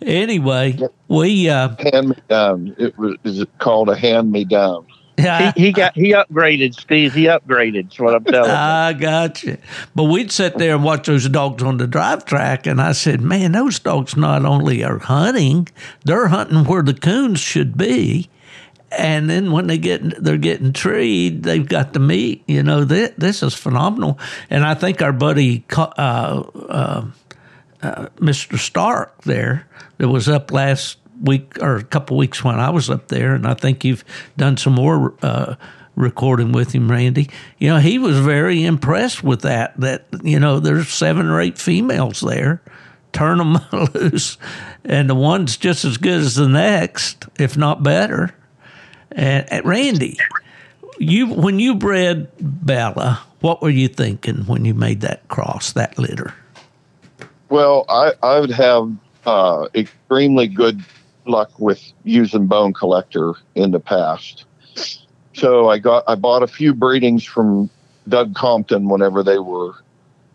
anyway, 0.00 0.78
we 1.08 1.48
uh, 1.48 1.74
hand 1.92 2.10
me 2.10 2.16
down. 2.28 2.74
It 2.78 2.96
was 2.98 3.16
is 3.24 3.40
it 3.40 3.50
called 3.58 3.88
a 3.88 3.96
hand 3.96 4.32
me 4.32 4.44
down? 4.44 4.86
Yeah, 5.18 5.52
he, 5.56 5.62
he, 5.62 5.72
got 5.72 5.96
he 5.96 6.12
upgraded, 6.12 6.74
Steve. 6.74 7.12
He 7.12 7.24
upgraded. 7.24 7.90
Is 7.92 7.98
what 7.98 8.14
I'm 8.14 8.24
telling 8.24 8.50
you. 8.50 8.56
I 8.56 8.92
got 8.92 9.42
you. 9.42 9.58
But 9.96 10.04
we'd 10.04 10.30
sit 10.30 10.58
there 10.58 10.76
and 10.76 10.84
watch 10.84 11.08
those 11.08 11.28
dogs 11.28 11.60
on 11.62 11.78
the 11.78 11.88
drive 11.88 12.24
track, 12.24 12.66
and 12.66 12.80
I 12.80 12.92
said, 12.92 13.20
"Man, 13.20 13.52
those 13.52 13.80
dogs 13.80 14.16
not 14.16 14.44
only 14.44 14.84
are 14.84 14.98
hunting, 14.98 15.66
they're 16.04 16.28
hunting 16.28 16.64
where 16.64 16.82
the 16.82 16.94
coons 16.94 17.40
should 17.40 17.76
be." 17.76 18.28
And 18.90 19.28
then 19.28 19.52
when 19.52 19.66
they 19.66 19.78
get 19.78 20.22
they're 20.22 20.38
getting 20.38 20.72
treed, 20.72 21.42
they've 21.42 21.68
got 21.68 21.92
the 21.92 21.98
meat. 21.98 22.42
You 22.46 22.62
know, 22.62 22.84
this, 22.84 23.12
this 23.18 23.42
is 23.42 23.54
phenomenal. 23.54 24.18
And 24.48 24.64
I 24.64 24.74
think 24.74 25.02
our 25.02 25.12
buddy 25.12 25.64
uh, 25.76 25.80
uh, 25.98 27.04
uh, 27.82 28.06
Mr. 28.16 28.58
Stark 28.58 29.22
there 29.22 29.66
that 29.98 30.08
was 30.08 30.28
up 30.28 30.50
last 30.50 30.98
week 31.20 31.58
or 31.60 31.76
a 31.76 31.84
couple 31.84 32.16
weeks 32.16 32.42
when 32.42 32.58
I 32.58 32.70
was 32.70 32.88
up 32.88 33.08
there, 33.08 33.34
and 33.34 33.46
I 33.46 33.54
think 33.54 33.84
you've 33.84 34.04
done 34.36 34.56
some 34.56 34.74
more 34.74 35.14
uh, 35.22 35.56
recording 35.94 36.52
with 36.52 36.72
him, 36.72 36.90
Randy. 36.90 37.28
You 37.58 37.68
know, 37.68 37.78
he 37.78 37.98
was 37.98 38.18
very 38.18 38.64
impressed 38.64 39.22
with 39.22 39.42
that. 39.42 39.78
That 39.80 40.06
you 40.22 40.38
know, 40.38 40.60
there's 40.60 40.88
seven 40.88 41.26
or 41.26 41.40
eight 41.40 41.58
females 41.58 42.20
there. 42.20 42.62
Turn 43.12 43.38
them 43.38 43.58
loose, 43.94 44.38
and 44.84 45.10
the 45.10 45.14
one's 45.14 45.56
just 45.56 45.84
as 45.84 45.98
good 45.98 46.20
as 46.20 46.36
the 46.36 46.48
next, 46.48 47.26
if 47.38 47.56
not 47.56 47.82
better. 47.82 48.34
And, 49.18 49.52
and 49.52 49.66
Randy, 49.66 50.16
you 50.98 51.26
when 51.26 51.58
you 51.58 51.74
bred 51.74 52.30
Bella, 52.40 53.20
what 53.40 53.60
were 53.60 53.68
you 53.68 53.88
thinking 53.88 54.46
when 54.46 54.64
you 54.64 54.74
made 54.74 55.00
that 55.00 55.26
cross, 55.26 55.72
that 55.72 55.98
litter? 55.98 56.32
Well, 57.48 57.84
I, 57.88 58.12
I 58.22 58.38
would 58.38 58.52
have 58.52 58.92
uh, 59.26 59.66
extremely 59.74 60.46
good 60.46 60.84
luck 61.26 61.50
with 61.58 61.82
using 62.04 62.46
Bone 62.46 62.72
Collector 62.72 63.34
in 63.56 63.72
the 63.72 63.80
past. 63.80 64.44
So 65.34 65.68
I 65.68 65.78
got 65.78 66.04
I 66.06 66.14
bought 66.14 66.44
a 66.44 66.48
few 66.48 66.72
breedings 66.72 67.24
from 67.24 67.68
Doug 68.06 68.36
Compton 68.36 68.88
whenever 68.88 69.24
they 69.24 69.40
were 69.40 69.72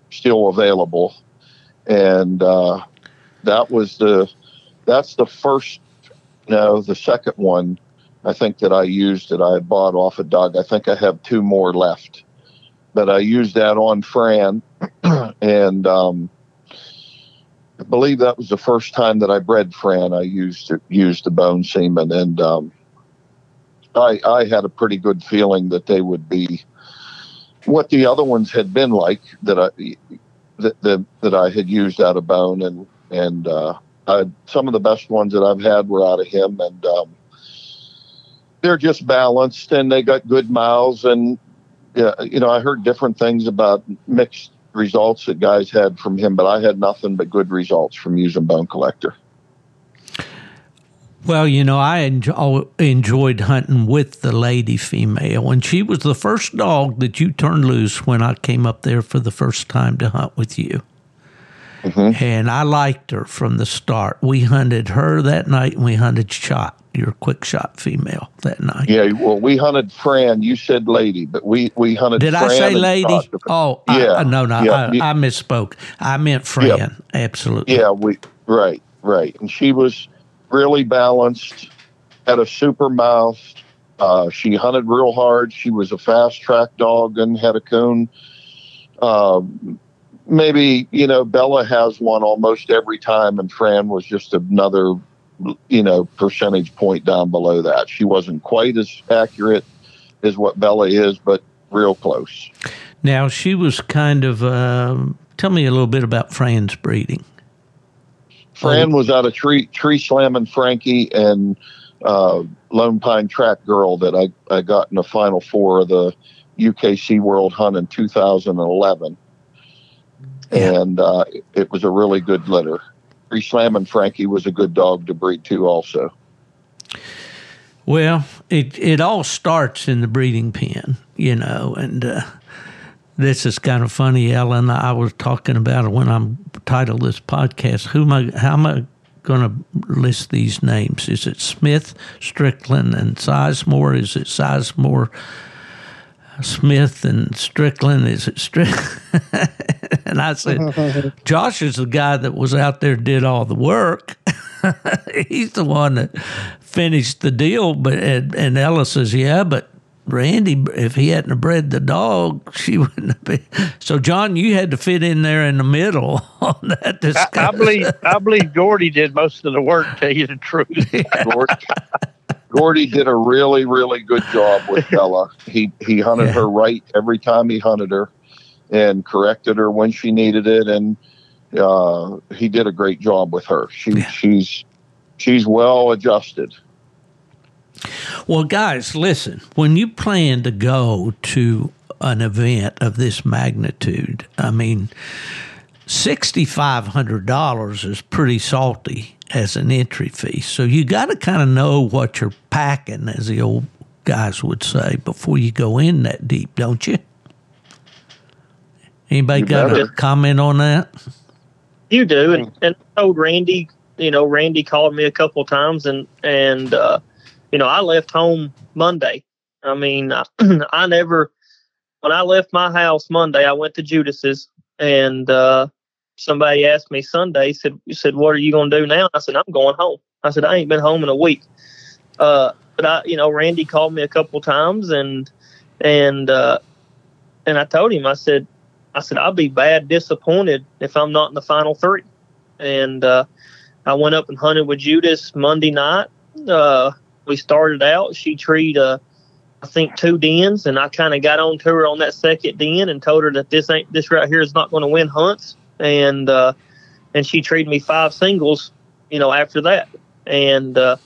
still 0.09 0.49
available, 0.49 1.15
and 1.87 2.43
uh, 2.43 2.83
that 3.45 3.71
was 3.71 3.97
the 3.97 4.29
that's 4.83 5.15
the 5.15 5.25
first 5.25 5.79
no 6.49 6.81
the 6.81 6.95
second 6.95 7.35
one 7.37 7.79
I 8.25 8.33
think 8.33 8.59
that 8.59 8.71
I 8.71 8.83
used 8.83 9.29
that 9.29 9.41
I 9.41 9.59
bought 9.59 9.95
off 9.95 10.19
of 10.19 10.29
Doug. 10.29 10.55
I 10.55 10.63
think 10.63 10.88
I 10.88 10.95
have 10.95 11.21
two 11.23 11.41
more 11.41 11.73
left, 11.73 12.23
but 12.93 13.09
I 13.09 13.19
used 13.19 13.55
that 13.55 13.77
on 13.77 14.01
Fran, 14.01 14.62
and 15.41 15.86
um, 15.86 16.29
I 17.79 17.83
believe 17.83 18.19
that 18.19 18.38
was 18.38 18.49
the 18.49 18.57
first 18.57 18.93
time 18.93 19.19
that 19.19 19.29
I 19.29 19.39
bred 19.39 19.73
Fran. 19.73 20.13
I 20.13 20.21
used 20.21 20.71
used 20.89 21.25
the 21.25 21.31
bone 21.31 21.63
semen, 21.63 22.12
and 22.12 22.39
um, 22.39 22.71
I 23.95 24.19
I 24.25 24.45
had 24.45 24.63
a 24.63 24.69
pretty 24.69 24.97
good 24.97 25.23
feeling 25.23 25.69
that 25.69 25.88
they 25.88 26.01
would 26.01 26.29
be 26.29 26.63
what 27.65 27.89
the 27.89 28.05
other 28.05 28.23
ones 28.23 28.51
had 28.51 28.73
been 28.73 28.91
like 28.91 29.21
that 29.43 29.59
I 29.59 29.69
that 30.59 30.81
that, 30.81 31.05
that 31.21 31.33
I 31.33 31.49
had 31.49 31.69
used 31.69 32.01
out 32.01 32.15
of 32.15 32.25
bone, 32.25 32.62
and 32.62 32.88
and 33.12 33.47
uh, 33.47 33.77
I, 34.07 34.25
some 34.45 34.67
of 34.67 34.73
the 34.73 34.79
best 34.79 35.09
ones 35.09 35.33
that 35.33 35.43
I've 35.43 35.62
had 35.62 35.89
were 35.89 36.05
out 36.05 36.21
of 36.21 36.27
him, 36.27 36.62
and 36.62 36.86
um, 36.86 37.15
they're 38.63 38.78
just 38.78 39.06
balanced 39.06 39.71
and 39.71 39.91
they 39.91 40.02
got 40.02 40.28
good 40.28 40.49
mouths 40.49 41.06
and 41.06 41.38
yeah, 41.95 42.13
you 42.23 42.39
know, 42.39 42.49
I 42.49 42.60
heard 42.60 42.84
different 42.84 43.19
things 43.19 43.45
about 43.45 43.84
mixed 44.08 44.52
results 44.71 45.28
that 45.28 45.39
guys 45.39 45.69
had 45.69 45.99
from 45.99 46.17
him, 46.17 46.36
but 46.36 46.47
I 46.47 46.60
had 46.60 46.80
nothing 46.80 47.15
but 47.15 47.30
good 47.30 47.52
results 47.52 47.95
from 47.95 48.17
using 48.17 48.45
Bone 48.45 48.65
Collector. 48.65 49.13
Well, 51.26 51.47
you 51.47 51.63
know, 51.63 51.78
I 51.78 51.99
enjoy, 51.99 52.34
oh, 52.36 52.69
enjoyed 52.80 53.41
hunting 53.41 53.86
with 53.86 54.21
the 54.21 54.32
lady 54.32 54.78
female, 54.78 55.52
and 55.52 55.63
she 55.63 55.84
was 55.84 55.99
the 55.99 56.15
first 56.15 56.58
dog 56.58 56.99
that 56.99 57.19
you 57.19 57.32
turned 57.32 57.65
loose 57.65 58.08
when 58.08 58.23
I 58.23 58.34
came 58.34 58.65
up 58.65 58.82
there 58.82 59.02
for 59.02 59.19
the 59.19 59.32
first 59.32 59.69
time 59.69 59.97
to 59.99 60.10
hunt 60.10 60.36
with 60.36 60.58
you. 60.58 60.82
Mm-hmm. 61.83 62.23
And 62.23 62.49
I 62.49 62.63
liked 62.63 63.11
her 63.11 63.25
from 63.25 63.57
the 63.57 63.65
start. 63.65 64.17
We 64.21 64.41
hunted 64.41 64.89
her 64.89 65.21
that 65.21 65.47
night, 65.47 65.73
and 65.73 65.83
we 65.83 65.95
hunted 65.95 66.31
shot 66.31 66.79
your 66.93 67.11
quick 67.13 67.43
shot 67.43 67.79
female 67.79 68.29
that 68.43 68.61
night. 68.61 68.87
Yeah, 68.87 69.11
well, 69.13 69.39
we 69.39 69.57
hunted 69.57 69.91
Fran. 69.91 70.43
You 70.43 70.55
said 70.55 70.87
lady, 70.87 71.25
but 71.25 71.45
we 71.45 71.71
we 71.75 71.95
hunted. 71.95 72.19
Did 72.21 72.33
Fran 72.33 72.43
I 72.45 72.47
say 72.57 72.73
lady? 72.73 73.29
Oh, 73.49 73.81
yeah. 73.89 74.13
I, 74.13 74.23
no, 74.23 74.45
no, 74.45 74.61
yeah. 74.61 74.71
I, 74.71 75.11
I, 75.11 75.13
misspoke. 75.13 75.73
I 75.99 76.17
meant 76.17 76.45
Fran. 76.45 76.67
Yeah. 76.67 76.89
Absolutely. 77.13 77.75
Yeah, 77.75 77.91
we 77.91 78.17
right, 78.45 78.81
right, 79.01 79.35
and 79.41 79.51
she 79.51 79.71
was 79.71 80.07
really 80.49 80.83
balanced. 80.83 81.69
Had 82.27 82.39
a 82.39 82.45
super 82.45 82.89
mouth. 82.89 83.39
Uh, 83.99 84.29
she 84.29 84.55
hunted 84.55 84.87
real 84.87 85.11
hard. 85.11 85.51
She 85.51 85.69
was 85.69 85.91
a 85.91 85.97
fast 85.97 86.41
track 86.41 86.69
dog 86.77 87.17
and 87.17 87.37
had 87.37 87.55
a 87.55 87.61
coon. 87.61 88.07
Um, 89.01 89.79
maybe 90.27 90.88
you 90.91 91.07
know 91.07 91.25
Bella 91.25 91.65
has 91.65 91.99
one 91.99 92.23
almost 92.23 92.69
every 92.69 92.97
time, 92.97 93.39
and 93.39 93.51
Fran 93.51 93.88
was 93.88 94.05
just 94.05 94.33
another 94.33 94.95
you 95.67 95.83
know, 95.83 96.05
percentage 96.17 96.75
point 96.75 97.05
down 97.05 97.29
below 97.29 97.62
that. 97.62 97.89
She 97.89 98.03
wasn't 98.03 98.43
quite 98.43 98.77
as 98.77 99.01
accurate 99.09 99.65
as 100.23 100.38
what 100.38 100.59
Bella 100.59 100.88
is, 100.88 101.17
but 101.17 101.43
real 101.71 101.95
close. 101.95 102.49
Now, 103.01 103.27
she 103.27 103.55
was 103.55 103.81
kind 103.81 104.23
of, 104.23 104.43
uh, 104.43 104.97
tell 105.38 105.49
me 105.49 105.65
a 105.65 105.71
little 105.71 105.88
bit 105.88 106.03
about 106.03 106.33
Fran's 106.33 106.75
breeding. 106.75 107.23
Fran 108.53 108.91
was 108.93 109.09
out 109.09 109.25
of 109.25 109.33
Tree, 109.33 109.65
tree 109.67 109.97
Slamming 109.97 110.45
Frankie 110.45 111.12
and 111.12 111.57
uh, 112.05 112.43
Lone 112.69 112.99
Pine 112.99 113.27
Track 113.27 113.65
Girl 113.65 113.97
that 113.97 114.15
I, 114.15 114.53
I 114.53 114.62
got 114.62 114.89
in 114.89 114.95
the 114.95 115.03
final 115.03 115.41
four 115.41 115.81
of 115.81 115.89
the 115.89 116.13
UKC 116.59 117.19
World 117.19 117.51
Hunt 117.51 117.75
in 117.75 117.88
2011. 117.88 119.17
Yeah. 120.53 120.81
And 120.81 120.99
uh, 120.99 121.25
it 121.53 121.71
was 121.71 121.83
a 121.83 121.89
really 121.89 122.21
good 122.21 122.47
litter. 122.47 122.81
Tree 123.29 123.45
and 123.51 123.89
Frankie 123.89 124.27
was 124.27 124.45
a 124.45 124.51
good 124.51 124.73
dog 124.73 125.07
to 125.07 125.13
breed 125.13 125.43
too, 125.43 125.65
also. 125.65 126.13
Well, 127.85 128.25
it 128.49 128.77
it 128.79 129.01
all 129.01 129.23
starts 129.23 129.87
in 129.87 130.01
the 130.01 130.07
breeding 130.07 130.51
pen, 130.51 130.97
you 131.17 131.35
know, 131.35 131.73
and 131.75 132.05
uh, 132.05 132.21
this 133.17 133.45
is 133.45 133.59
kind 133.59 133.83
of 133.83 133.91
funny, 133.91 134.31
Ellen. 134.31 134.69
I 134.69 134.93
was 134.93 135.13
talking 135.13 135.57
about 135.57 135.85
it 135.85 135.91
when 135.91 136.07
I'm 136.07 136.37
titled 136.65 137.01
this 137.01 137.19
podcast. 137.19 137.87
Who 137.87 138.03
am 138.03 138.13
I? 138.13 138.37
How 138.37 138.53
am 138.53 138.65
I 138.65 138.85
going 139.23 139.41
to 139.41 139.91
list 139.91 140.29
these 140.29 140.63
names? 140.63 141.09
Is 141.09 141.27
it 141.27 141.39
Smith, 141.39 141.93
Strickland, 142.19 142.93
and 142.93 143.17
Sizemore? 143.17 143.99
Is 143.99 144.15
it 144.15 144.27
Sizemore? 144.27 145.09
Smith 146.41 147.05
and 147.05 147.35
Strickland. 147.35 148.07
Is 148.07 148.27
it 148.27 148.39
Strickland? 148.39 149.01
and 150.05 150.21
I 150.21 150.33
said, 150.33 151.13
Josh 151.25 151.61
is 151.61 151.75
the 151.75 151.85
guy 151.85 152.17
that 152.17 152.33
was 152.33 152.53
out 152.53 152.81
there 152.81 152.95
did 152.95 153.23
all 153.23 153.45
the 153.45 153.55
work. 153.55 154.17
He's 155.27 155.53
the 155.53 155.65
one 155.65 155.95
that 155.95 156.17
finished 156.59 157.21
the 157.21 157.31
deal. 157.31 157.73
But 157.73 157.99
and, 157.99 158.35
and 158.35 158.57
Ella 158.57 158.85
says, 158.85 159.13
yeah, 159.13 159.43
but 159.43 159.69
Randy, 160.05 160.63
if 160.75 160.95
he 160.95 161.09
hadn't 161.09 161.39
bred 161.39 161.71
the 161.71 161.79
dog, 161.79 162.53
she 162.55 162.77
wouldn't 162.77 163.07
have 163.07 163.23
been. 163.23 163.45
So, 163.79 163.99
John, 163.99 164.35
you 164.35 164.53
had 164.53 164.71
to 164.71 164.77
fit 164.77 165.01
in 165.01 165.21
there 165.21 165.45
in 165.45 165.57
the 165.57 165.63
middle 165.63 166.21
on 166.41 166.57
that 166.61 166.99
discussion. 166.99 167.39
I, 167.39 167.47
I 167.47 167.51
believe 167.51 167.87
I 168.03 168.19
believe 168.19 168.53
Gordy 168.53 168.89
did 168.89 169.15
most 169.15 169.45
of 169.45 169.53
the 169.53 169.61
work. 169.61 169.87
Tell 169.99 170.11
you 170.11 170.27
the 170.27 170.35
truth, 170.35 170.67
Gordy, 171.23 171.65
Gordy 172.53 172.85
did 172.85 173.07
a 173.07 173.15
really, 173.15 173.65
really 173.65 173.99
good 173.99 174.23
job 174.31 174.61
with 174.69 174.87
Bella. 174.91 175.29
He 175.45 175.71
he 175.81 175.99
hunted 175.99 176.27
yeah. 176.27 176.33
her 176.33 176.49
right 176.49 176.83
every 176.95 177.17
time 177.17 177.49
he 177.49 177.59
hunted 177.59 177.89
her, 177.91 178.09
and 178.69 179.03
corrected 179.03 179.57
her 179.57 179.71
when 179.71 179.91
she 179.91 180.11
needed 180.11 180.45
it, 180.45 180.67
and 180.67 180.95
uh, 181.57 182.17
he 182.35 182.47
did 182.49 182.67
a 182.67 182.71
great 182.71 182.99
job 182.99 183.33
with 183.33 183.45
her. 183.45 183.67
She 183.71 183.91
yeah. 183.91 184.07
she's 184.09 184.63
she's 185.17 185.47
well 185.47 185.91
adjusted. 185.91 186.53
Well, 188.27 188.43
guys, 188.43 188.95
listen. 188.95 189.41
When 189.55 189.75
you 189.75 189.87
plan 189.87 190.43
to 190.43 190.51
go 190.51 191.13
to 191.23 191.71
an 191.99 192.21
event 192.21 192.77
of 192.81 192.97
this 192.97 193.25
magnitude, 193.25 194.27
I 194.37 194.51
mean, 194.51 194.89
sixty 195.93 196.45
five 196.45 196.88
hundred 196.88 197.25
dollars 197.25 197.84
is 197.84 198.01
pretty 198.01 198.39
salty 198.39 199.15
as 199.32 199.56
an 199.56 199.71
entry 199.71 200.10
fee. 200.10 200.41
So 200.41 200.63
you 200.63 200.84
got 200.86 201.06
to 201.08 201.15
kind 201.15 201.41
of 201.41 201.47
know 201.47 201.82
what 201.82 202.19
you're 202.19 202.34
packing, 202.49 203.08
as 203.10 203.27
the 203.27 203.41
old 203.41 203.65
guys 204.03 204.43
would 204.43 204.63
say, 204.63 204.97
before 205.03 205.38
you 205.38 205.51
go 205.51 205.77
in 205.77 206.03
that 206.03 206.27
deep, 206.27 206.53
don't 206.56 206.86
you? 206.86 206.97
Anybody 209.10 209.41
You 209.41 209.45
got 209.45 209.69
better. 209.69 209.84
a 209.86 209.89
comment 209.89 210.39
on 210.39 210.58
that? 210.58 210.93
You 211.89 212.06
do, 212.06 212.34
and, 212.34 212.51
and 212.62 212.75
I 212.97 213.01
told 213.01 213.17
Randy. 213.17 213.69
You 213.97 214.10
know, 214.10 214.25
Randy 214.25 214.63
called 214.63 214.95
me 214.95 215.03
a 215.03 215.12
couple 215.12 215.45
times, 215.45 215.86
and 215.86 216.08
and 216.23 216.73
uh, 216.73 216.99
you 217.51 217.60
know, 217.60 217.67
I 217.67 217.82
left 217.82 218.10
home 218.10 218.51
Monday. 218.73 219.23
I 219.62 219.75
mean, 219.75 220.12
I, 220.12 220.25
I 220.71 220.88
never. 220.88 221.32
When 222.01 222.12
I 222.12 222.21
left 222.21 222.51
my 222.51 222.71
house 222.71 223.10
Monday, 223.10 223.45
I 223.45 223.53
went 223.53 223.75
to 223.75 223.84
Judas's, 223.84 224.49
and 224.79 225.29
uh, 225.29 225.67
somebody 226.23 226.65
asked 226.65 226.91
me 226.91 227.01
Sunday. 227.01 227.53
Said, 227.53 227.79
"said 227.91 228.15
What 228.15 228.29
are 228.29 228.38
you 228.38 228.51
going 228.51 228.71
to 228.71 228.79
do 228.79 228.88
now?" 228.88 229.09
I 229.13 229.19
said, 229.19 229.36
"I'm 229.36 229.51
going 229.51 229.75
home." 229.77 229.99
I 230.23 230.29
said, 230.29 230.45
"I 230.45 230.55
ain't 230.55 230.69
been 230.69 230.79
home 230.79 231.03
in 231.03 231.09
a 231.09 231.15
week." 231.15 231.41
Uh, 232.19 232.51
but 232.75 232.86
I, 232.86 233.01
you 233.05 233.17
know, 233.17 233.29
Randy 233.29 233.65
called 233.65 233.93
me 233.93 234.01
a 234.01 234.07
couple 234.07 234.41
times, 234.41 234.89
and 234.89 235.29
and 235.81 236.29
uh, 236.29 236.59
and 237.45 237.57
I 237.57 237.65
told 237.65 237.93
him, 237.93 238.05
I 238.05 238.13
said, 238.13 238.47
I 238.95 239.01
said, 239.01 239.17
I'll 239.17 239.33
be 239.33 239.47
bad 239.47 239.88
disappointed 239.88 240.65
if 240.79 240.95
I'm 240.95 241.12
not 241.12 241.29
in 241.29 241.36
the 241.36 241.41
final 241.41 241.75
three. 241.75 242.03
And 242.59 243.03
uh, 243.03 243.25
I 243.86 243.93
went 243.95 244.15
up 244.15 244.29
and 244.29 244.38
hunted 244.38 244.67
with 244.67 244.79
Judas 244.79 245.36
Monday 245.36 245.71
night. 245.71 246.07
Uh, 246.47 246.91
we 247.25 247.36
started 247.36 247.81
out. 247.81 248.15
She 248.15 248.36
treed, 248.36 248.77
uh, 248.77 248.99
I 249.62 249.67
think, 249.67 249.95
two 249.95 250.17
dens, 250.17 250.65
and 250.65 250.77
I 250.77 250.89
kind 250.89 251.13
of 251.13 251.21
got 251.21 251.39
on 251.39 251.57
to 251.59 251.69
her 251.69 251.88
on 251.88 251.99
that 251.99 252.13
second 252.13 252.57
den 252.57 252.89
and 252.89 253.01
told 253.01 253.23
her 253.23 253.31
that 253.33 253.49
this 253.49 253.69
ain't 253.69 253.91
this 253.91 254.12
right 254.12 254.27
here 254.27 254.41
is 254.41 254.53
not 254.53 254.71
going 254.71 254.81
to 254.81 254.88
win 254.88 255.07
hunts. 255.07 255.57
And 255.83 256.29
uh, 256.29 256.53
and 257.13 257.27
she 257.27 257.41
treated 257.41 257.69
me 257.69 257.77
five 257.77 258.13
singles, 258.13 258.71
you 259.11 259.19
know, 259.19 259.31
after 259.31 259.61
that. 259.61 259.89
And 260.25 260.77
uh, 260.77 260.97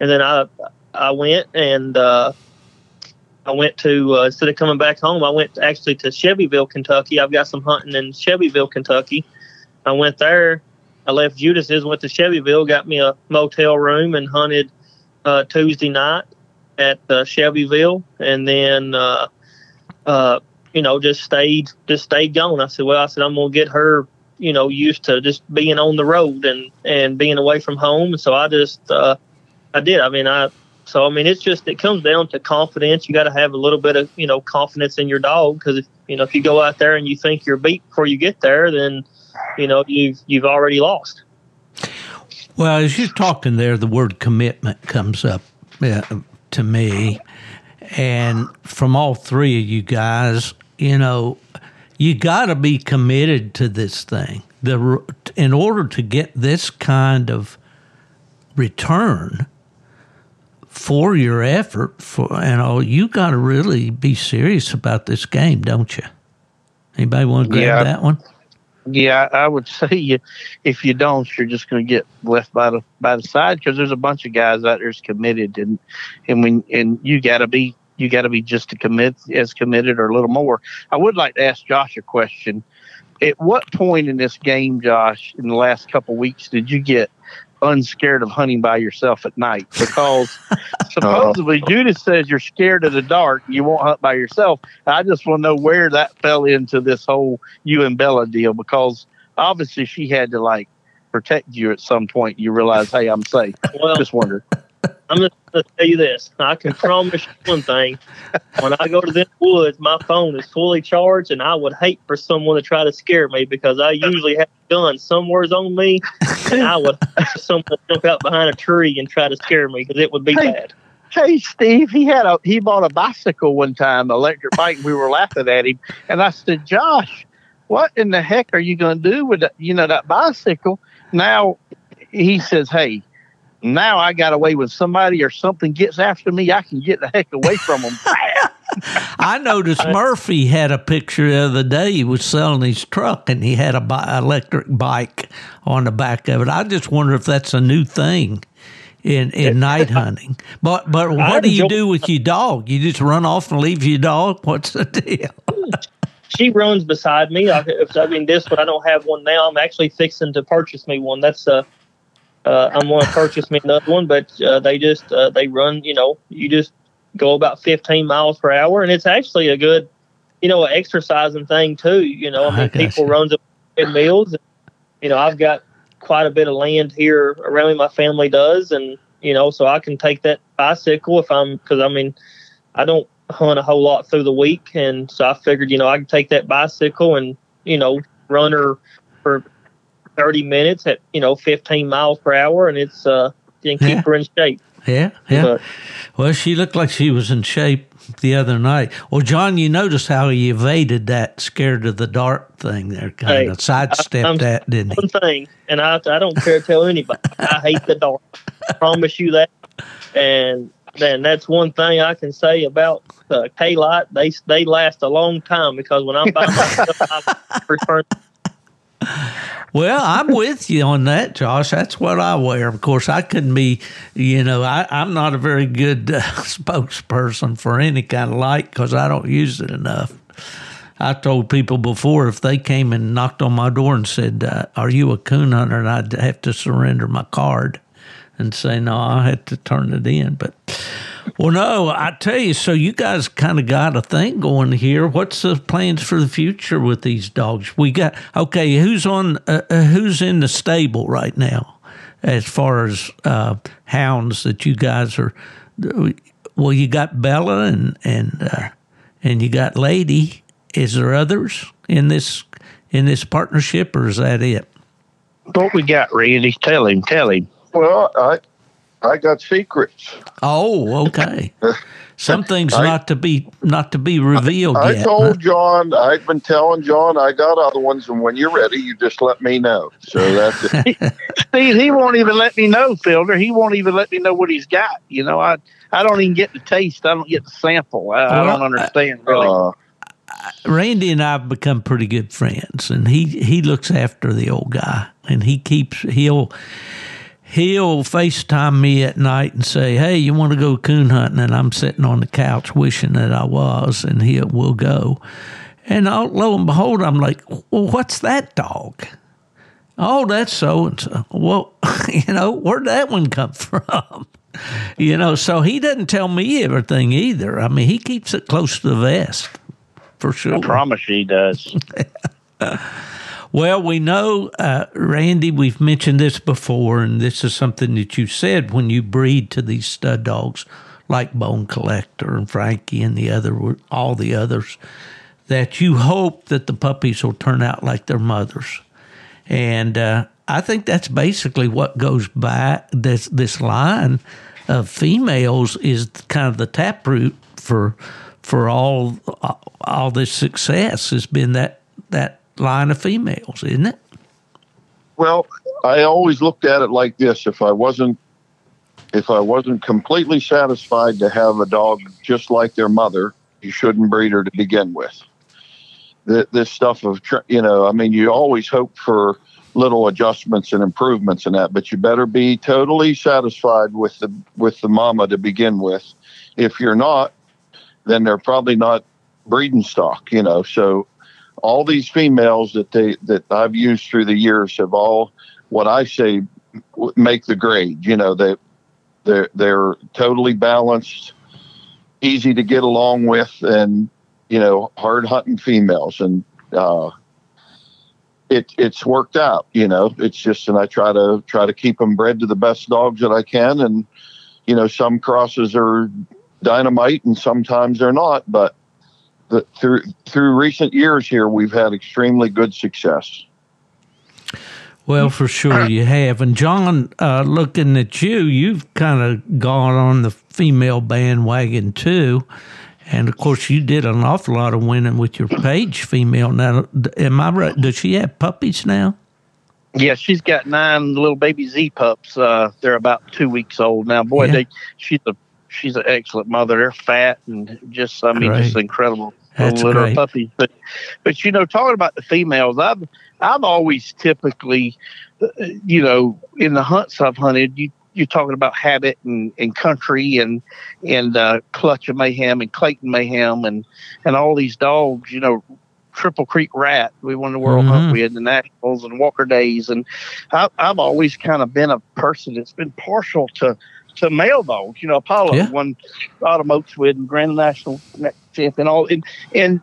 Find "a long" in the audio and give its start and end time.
215.02-215.40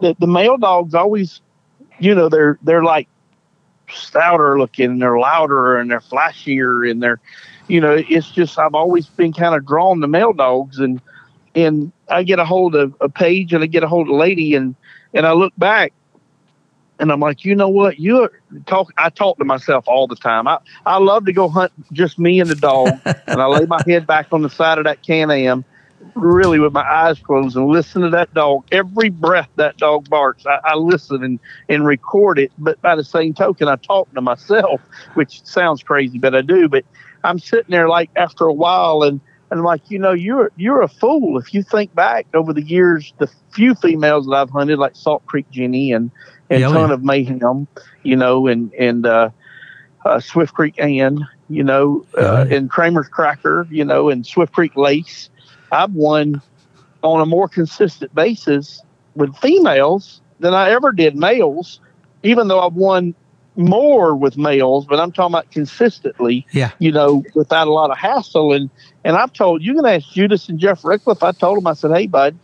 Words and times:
the, 0.00 0.16
the 0.18 0.26
male 0.26 0.56
dogs 0.56 0.94
always, 0.94 1.40
you 1.98 2.14
know, 2.14 2.28
they're 2.28 2.58
they're 2.62 2.84
like 2.84 3.08
stouter 3.88 4.58
looking 4.58 4.92
and 4.92 5.02
they're 5.02 5.18
louder 5.18 5.78
and 5.78 5.90
they're 5.90 6.00
flashier 6.00 6.88
and 6.88 7.02
they're, 7.02 7.20
you 7.68 7.80
know, 7.80 7.96
it's 8.08 8.30
just 8.30 8.58
I've 8.58 8.74
always 8.74 9.06
been 9.06 9.32
kind 9.32 9.54
of 9.54 9.66
drawn 9.66 10.00
to 10.00 10.08
male 10.08 10.32
dogs 10.32 10.78
and 10.78 11.00
and 11.54 11.92
I 12.08 12.22
get 12.22 12.38
a 12.38 12.44
hold 12.44 12.74
of 12.74 12.94
a 13.00 13.08
page 13.08 13.52
and 13.52 13.64
I 13.64 13.66
get 13.66 13.82
a 13.82 13.88
hold 13.88 14.08
of 14.08 14.14
a 14.14 14.16
lady 14.16 14.54
and 14.54 14.74
and 15.14 15.26
I 15.26 15.32
look 15.32 15.52
back 15.58 15.92
and 17.00 17.10
I'm 17.10 17.20
like, 17.20 17.44
you 17.44 17.54
know 17.56 17.68
what? 17.68 17.98
You 17.98 18.28
talk. 18.66 18.92
I 18.98 19.10
talk 19.10 19.38
to 19.38 19.44
myself 19.44 19.84
all 19.88 20.06
the 20.06 20.16
time. 20.16 20.46
I, 20.46 20.58
I 20.86 20.98
love 20.98 21.24
to 21.26 21.32
go 21.32 21.48
hunt 21.48 21.72
just 21.92 22.18
me 22.18 22.40
and 22.40 22.50
the 22.50 22.54
dog, 22.54 23.00
and 23.04 23.40
I 23.42 23.46
lay 23.46 23.66
my 23.66 23.82
head 23.86 24.06
back 24.06 24.28
on 24.32 24.42
the 24.42 24.50
side 24.50 24.78
of 24.78 24.84
that 24.84 25.02
Can 25.02 25.30
Am, 25.30 25.64
really 26.14 26.60
with 26.60 26.72
my 26.72 26.82
eyes 26.82 27.18
closed, 27.18 27.56
and 27.56 27.66
listen 27.68 28.02
to 28.02 28.10
that 28.10 28.32
dog. 28.34 28.64
Every 28.70 29.08
breath 29.08 29.48
that 29.56 29.78
dog 29.78 30.08
barks, 30.08 30.46
I, 30.46 30.60
I 30.64 30.74
listen 30.76 31.24
and 31.24 31.40
and 31.68 31.86
record 31.86 32.38
it. 32.38 32.52
But 32.58 32.80
by 32.82 32.94
the 32.94 33.04
same 33.04 33.34
token, 33.34 33.66
I 33.66 33.76
talk 33.76 34.12
to 34.14 34.20
myself, 34.20 34.80
which 35.14 35.44
sounds 35.44 35.82
crazy, 35.82 36.18
but 36.18 36.34
I 36.34 36.42
do. 36.42 36.68
But 36.68 36.84
I'm 37.24 37.38
sitting 37.38 37.70
there 37.70 37.88
like 37.88 38.10
after 38.16 38.44
a 38.44 38.52
while, 38.52 39.02
and 39.02 39.20
And 39.50 39.58
I'm 39.58 39.64
like, 39.66 39.90
you 39.90 39.98
know, 39.98 40.12
you're 40.12 40.52
you're 40.56 40.82
a 40.82 40.88
fool 40.88 41.38
if 41.38 41.52
you 41.52 41.62
think 41.62 41.92
back 41.94 42.26
over 42.34 42.52
the 42.52 42.62
years, 42.62 43.12
the 43.18 43.28
few 43.52 43.74
females 43.74 44.26
that 44.26 44.36
I've 44.36 44.50
hunted, 44.50 44.78
like 44.78 44.94
Salt 44.94 45.26
Creek 45.26 45.50
Jenny 45.50 45.92
and 45.92 46.10
and 46.50 46.60
Yeah, 46.60 46.68
Ton 46.68 46.88
yeah. 46.88 46.94
of 46.94 47.04
Mayhem, 47.04 47.66
you 48.02 48.16
know, 48.16 48.46
and 48.46 48.72
and 48.74 49.06
uh, 49.06 49.30
uh, 50.04 50.20
Swift 50.20 50.54
Creek 50.54 50.74
Ann, 50.78 51.26
you 51.48 51.62
know, 51.62 52.04
uh, 52.18 52.46
Yeah. 52.48 52.56
and 52.56 52.70
Kramer's 52.70 53.08
Cracker, 53.08 53.66
you 53.70 53.84
know, 53.84 54.10
and 54.10 54.26
Swift 54.26 54.52
Creek 54.52 54.72
Lace. 54.76 55.30
I've 55.72 55.92
won 55.92 56.42
on 57.02 57.20
a 57.20 57.26
more 57.26 57.48
consistent 57.48 58.14
basis 58.14 58.82
with 59.14 59.34
females 59.36 60.20
than 60.40 60.52
I 60.54 60.70
ever 60.70 60.92
did 60.92 61.16
males, 61.16 61.80
even 62.22 62.48
though 62.48 62.60
I've 62.60 62.74
won 62.74 63.14
more 63.56 64.14
with 64.16 64.36
males, 64.36 64.86
but 64.86 65.00
I'm 65.00 65.12
talking 65.12 65.34
about 65.34 65.50
consistently, 65.50 66.46
Yeah. 66.52 66.70
you 66.78 66.92
know, 66.92 67.22
without 67.34 67.66
a 67.68 67.72
lot 67.72 67.90
of 67.90 67.98
hassle. 67.98 68.52
And 68.52 68.70
and 69.04 69.16
I've 69.16 69.32
told 69.32 69.62
you 69.62 69.74
can 69.74 69.86
ask 69.86 70.08
Judas 70.10 70.48
and 70.48 70.58
Jeff 70.58 70.82
Rickliff. 70.82 71.22
I 71.26 71.32
told 71.32 71.58
them, 71.58 71.66
I 71.66 71.74
said, 71.74 71.92
Hey 71.92 72.06
bud, 72.06 72.38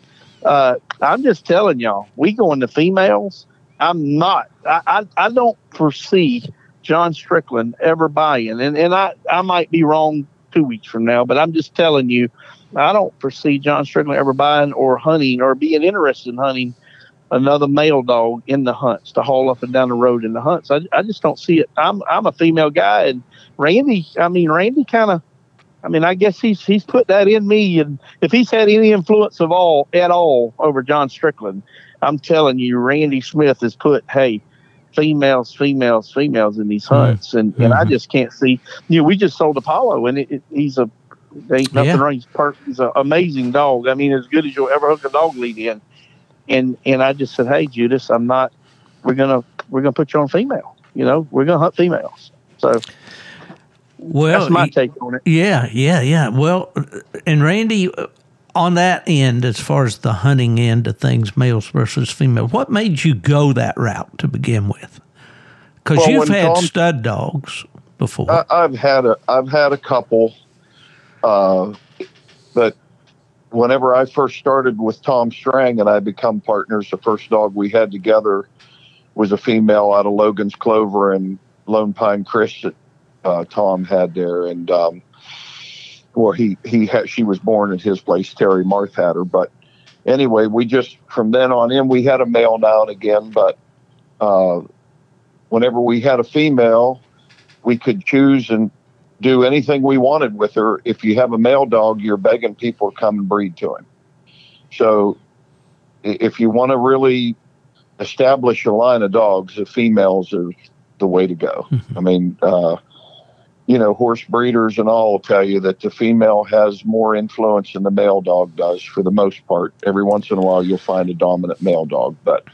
uh, 0.45 0.77
I'm 1.01 1.23
just 1.23 1.47
telling 1.47 1.81
y'all, 1.81 2.07
we 2.17 2.33
going 2.33 2.61
to 2.61 2.69
females. 2.69 3.47
I'm 3.81 4.16
not 4.16 4.51
I, 4.64 4.81
I, 4.87 5.07
I 5.16 5.31
don't 5.31 5.59
foresee 5.70 6.45
John 6.83 7.14
Strickland 7.14 7.74
ever 7.81 8.09
buying 8.09 8.61
and, 8.61 8.77
and 8.77 8.95
I, 8.95 9.14
I 9.31 9.43
might 9.43 9.70
be 9.70 9.83
wrong 9.83 10.27
two 10.53 10.64
weeks 10.64 10.87
from 10.87 11.05
now, 11.05 11.24
but 11.24 11.37
I'm 11.37 11.53
just 11.53 11.74
telling 11.74 12.09
you, 12.09 12.31
I 12.74 12.93
don't 12.93 13.12
foresee 13.20 13.59
John 13.59 13.85
Strickland 13.85 14.18
ever 14.18 14.33
buying 14.33 14.72
or 14.72 14.97
hunting 14.97 15.41
or 15.43 15.55
being 15.55 15.83
interested 15.83 16.31
in 16.31 16.39
hunting 16.39 16.74
another 17.31 17.68
male 17.68 18.03
dog 18.03 18.43
in 18.47 18.64
the 18.64 18.72
hunts 18.72 19.12
to 19.12 19.22
haul 19.22 19.51
up 19.51 19.62
and 19.62 19.72
down 19.72 19.89
the 19.89 19.95
road 19.95 20.24
in 20.24 20.33
the 20.33 20.41
hunts. 20.41 20.70
I, 20.70 20.81
I 20.93 21.03
just 21.03 21.22
don't 21.22 21.39
see 21.39 21.61
it. 21.61 21.70
I'm 21.77 22.03
I'm 22.09 22.27
a 22.27 22.33
female 22.33 22.70
guy, 22.70 23.05
and 23.07 23.22
Randy. 23.59 24.07
I 24.18 24.29
mean, 24.29 24.51
Randy 24.51 24.85
kind 24.85 25.11
of. 25.11 25.22
I 25.85 25.89
mean, 25.89 26.05
I 26.05 26.14
guess 26.14 26.41
he's 26.41 26.64
he's 26.64 26.85
put 26.85 27.07
that 27.09 27.29
in 27.29 27.47
me, 27.47 27.79
and 27.79 27.99
if 28.20 28.33
he's 28.33 28.51
had 28.51 28.68
any 28.68 28.93
influence 28.93 29.41
of 29.41 29.53
all 29.53 29.89
at 29.93 30.11
all 30.11 30.53
over 30.59 30.83
John 30.83 31.09
Strickland, 31.09 31.62
I'm 32.07 32.19
telling 32.19 32.59
you, 32.59 32.79
Randy 32.79 33.21
Smith 33.21 33.61
has 33.61 33.77
put 33.77 34.05
hey. 34.11 34.43
Females, 34.95 35.55
females, 35.55 36.11
females 36.11 36.59
in 36.59 36.69
these 36.69 36.87
hunts, 36.87 37.35
and, 37.35 37.55
and 37.57 37.75
I 37.75 37.85
Mhm. 37.85 37.91
just 37.91 38.09
can't 38.11 38.33
see. 38.33 38.63
You 38.89 39.03
know, 39.03 39.05
we 39.05 39.15
just 39.15 39.37
sold 39.37 39.59
Apollo, 39.59 40.07
and 40.07 40.17
it, 40.17 40.31
it, 40.31 40.43
he's 40.51 40.79
a 40.79 40.89
ain't 41.53 41.75
nothing 41.75 41.91
Yeah. 41.91 41.97
wrong. 41.99 42.15
He's, 42.15 42.25
per, 42.33 42.57
he's 42.65 42.79
an 42.79 42.93
amazing 42.97 43.53
dog. 43.53 43.89
I 43.89 43.95
mean, 43.95 44.15
as 44.15 44.27
good 44.27 44.47
as 44.47 44.57
you'll 44.57 44.71
ever 44.71 44.89
hook 44.89 45.05
a 45.05 45.11
dog 45.11 45.37
lead 45.37 45.59
in 45.59 45.83
and 46.49 46.77
and 46.87 47.03
I 47.03 47.13
just 47.13 47.35
said, 47.35 47.47
"Hey, 47.47 47.67
Judas, 47.67 48.11
I'm 48.11 48.27
not. 48.27 48.53
We're 49.05 49.15
gonna 49.15 49.45
we're 49.69 49.83
gonna 49.83 49.93
put 49.93 50.13
you 50.13 50.21
on 50.21 50.29
female. 50.29 50.77
You 50.95 51.05
know, 51.05 51.27
we're 51.31 51.45
gonna 51.45 51.59
hunt 51.59 51.77
females." 51.77 52.33
So 52.59 52.81
Well, 53.99 54.41
that's 54.41 54.51
my 54.51 54.69
take 54.69 54.91
on 55.03 55.15
it. 55.17 55.23
Yeah, 55.25 55.69
yeah, 55.73 56.01
yeah. 56.01 56.29
Well, 56.29 56.73
and 57.27 57.43
Randy, 57.43 57.93
on 58.57 58.75
that 58.75 59.05
end, 59.07 59.45
as 59.45 59.61
far 59.61 59.85
as 59.85 59.99
the 59.99 60.13
hunting 60.13 60.59
end 60.59 60.87
of 60.87 60.99
things, 60.99 61.37
males 61.37 61.69
versus 61.69 62.11
females, 62.11 62.53
what 62.53 62.71
made 62.71 63.05
you 63.05 63.15
go 63.15 63.53
that 63.53 63.77
route 63.77 64.19
to 64.19 64.29
begin 64.29 64.69
with? 64.69 65.01
Because 65.77 65.99
Well, 65.99 66.11
you've 66.11 66.29
had 66.29 66.55
Tom- 66.55 66.65
stud 66.65 67.03
dogs 67.03 67.65
before. 67.99 68.31
I, 68.31 68.45
I've 68.51 68.75
had 68.75 69.05
a 69.05 69.17
I've 69.29 69.49
had 69.49 69.73
a 69.73 69.77
couple, 69.77 70.35
uh, 71.23 71.75
but 72.55 72.77
whenever 73.51 73.95
I 73.95 74.07
first 74.07 74.39
started 74.39 74.81
with 74.81 75.01
Tom 75.03 75.31
Strang 75.31 75.79
and 75.79 75.89
I 75.89 76.01
become 76.01 76.41
partners, 76.41 76.91
the 76.91 76.99
first 76.99 77.31
dog 77.31 77.55
we 77.55 77.71
had 77.71 77.91
together 77.93 78.49
was 79.15 79.33
a 79.33 79.39
female 79.39 79.93
out 79.93 80.07
of 80.07 80.13
Logan's 80.13 80.55
Clover 80.55 81.13
and 81.13 81.39
Lone 81.67 81.93
Pine 81.93 82.25
Chris 82.25 82.63
that 82.63 82.75
uh, 83.25 83.45
Tom 83.45 83.85
had 83.85 84.15
there, 84.15 84.47
and 84.47 84.71
um, 84.71 85.03
well, 86.17 86.33
he 86.33 86.59
he 86.64 86.87
had 86.87 87.09
she 87.09 87.23
was 87.23 87.39
born 87.39 87.73
at 87.73 87.81
his 87.81 88.01
place. 88.01 88.35
Terry 88.35 88.64
Marth 88.64 88.95
had 88.95 89.14
her, 89.14 89.25
but 89.25 89.53
anyway, 90.05 90.47
we 90.47 90.64
just 90.64 90.99
from 91.09 91.31
then 91.31 91.53
on 91.53 91.71
in 91.71 91.87
we 91.87 92.03
had 92.03 92.21
a 92.21 92.27
male 92.27 92.59
now 92.59 92.83
and 92.83 92.91
again, 92.91 93.31
but 93.31 93.57
uh, 94.21 94.62
whenever 95.51 95.81
we 95.81 96.01
had 96.01 96.19
a 96.19 96.25
female 96.25 97.01
we 97.67 97.77
could 97.77 98.05
choose 98.05 98.49
and 98.49 98.71
do 99.21 99.43
anything 99.43 99.83
we 99.83 99.99
wanted 99.99 100.39
with 100.39 100.55
her. 100.55 100.81
If 100.85 101.03
you 101.05 101.17
have 101.17 101.33
a 101.33 101.39
male 101.39 101.67
dog, 101.67 102.01
you're 102.01 102.17
begging 102.17 102.55
people 102.55 102.93
to 102.93 102.97
come 102.97 103.19
and 103.19 103.29
breed 103.29 103.57
to 103.59 103.75
him. 103.75 103.87
So 104.73 105.19
if 106.05 106.39
you 106.39 106.49
want 106.49 106.71
to 106.71 106.79
really 106.79 107.35
establish 107.99 108.64
a 108.67 108.73
line 108.73 109.03
of 109.03 109.11
dogs, 109.11 109.57
the 109.57 109.67
females 109.67 110.33
are 110.33 110.51
the 110.99 111.09
way 111.09 111.27
to 111.27 111.35
go. 111.35 111.67
I 111.97 112.01
mean, 112.01 112.39
uh, 112.41 112.77
you 113.67 113.79
know, 113.79 113.95
horse 113.95 114.23
breeders 114.25 114.79
and 114.79 114.89
all 114.89 115.12
will 115.12 115.19
tell 115.19 115.43
you 115.43 115.61
that 115.61 115.81
the 115.81 115.91
female 115.91 116.45
has 116.45 116.85
more 116.85 117.17
influence 117.17 117.73
than 117.73 117.83
the 117.83 117.91
male 117.91 118.21
dog 118.21 118.55
does 118.57 118.83
for 118.83 119.03
the 119.03 119.11
most 119.11 119.45
part. 119.47 119.75
Every 119.85 120.05
once 120.05 120.31
in 120.31 120.39
a 120.39 120.41
while, 120.41 120.64
you'll 120.64 120.79
find 120.79 121.11
a 121.11 121.14
dominant 121.14 121.61
male 121.61 121.85
dog, 121.85 122.17
but 122.25 122.45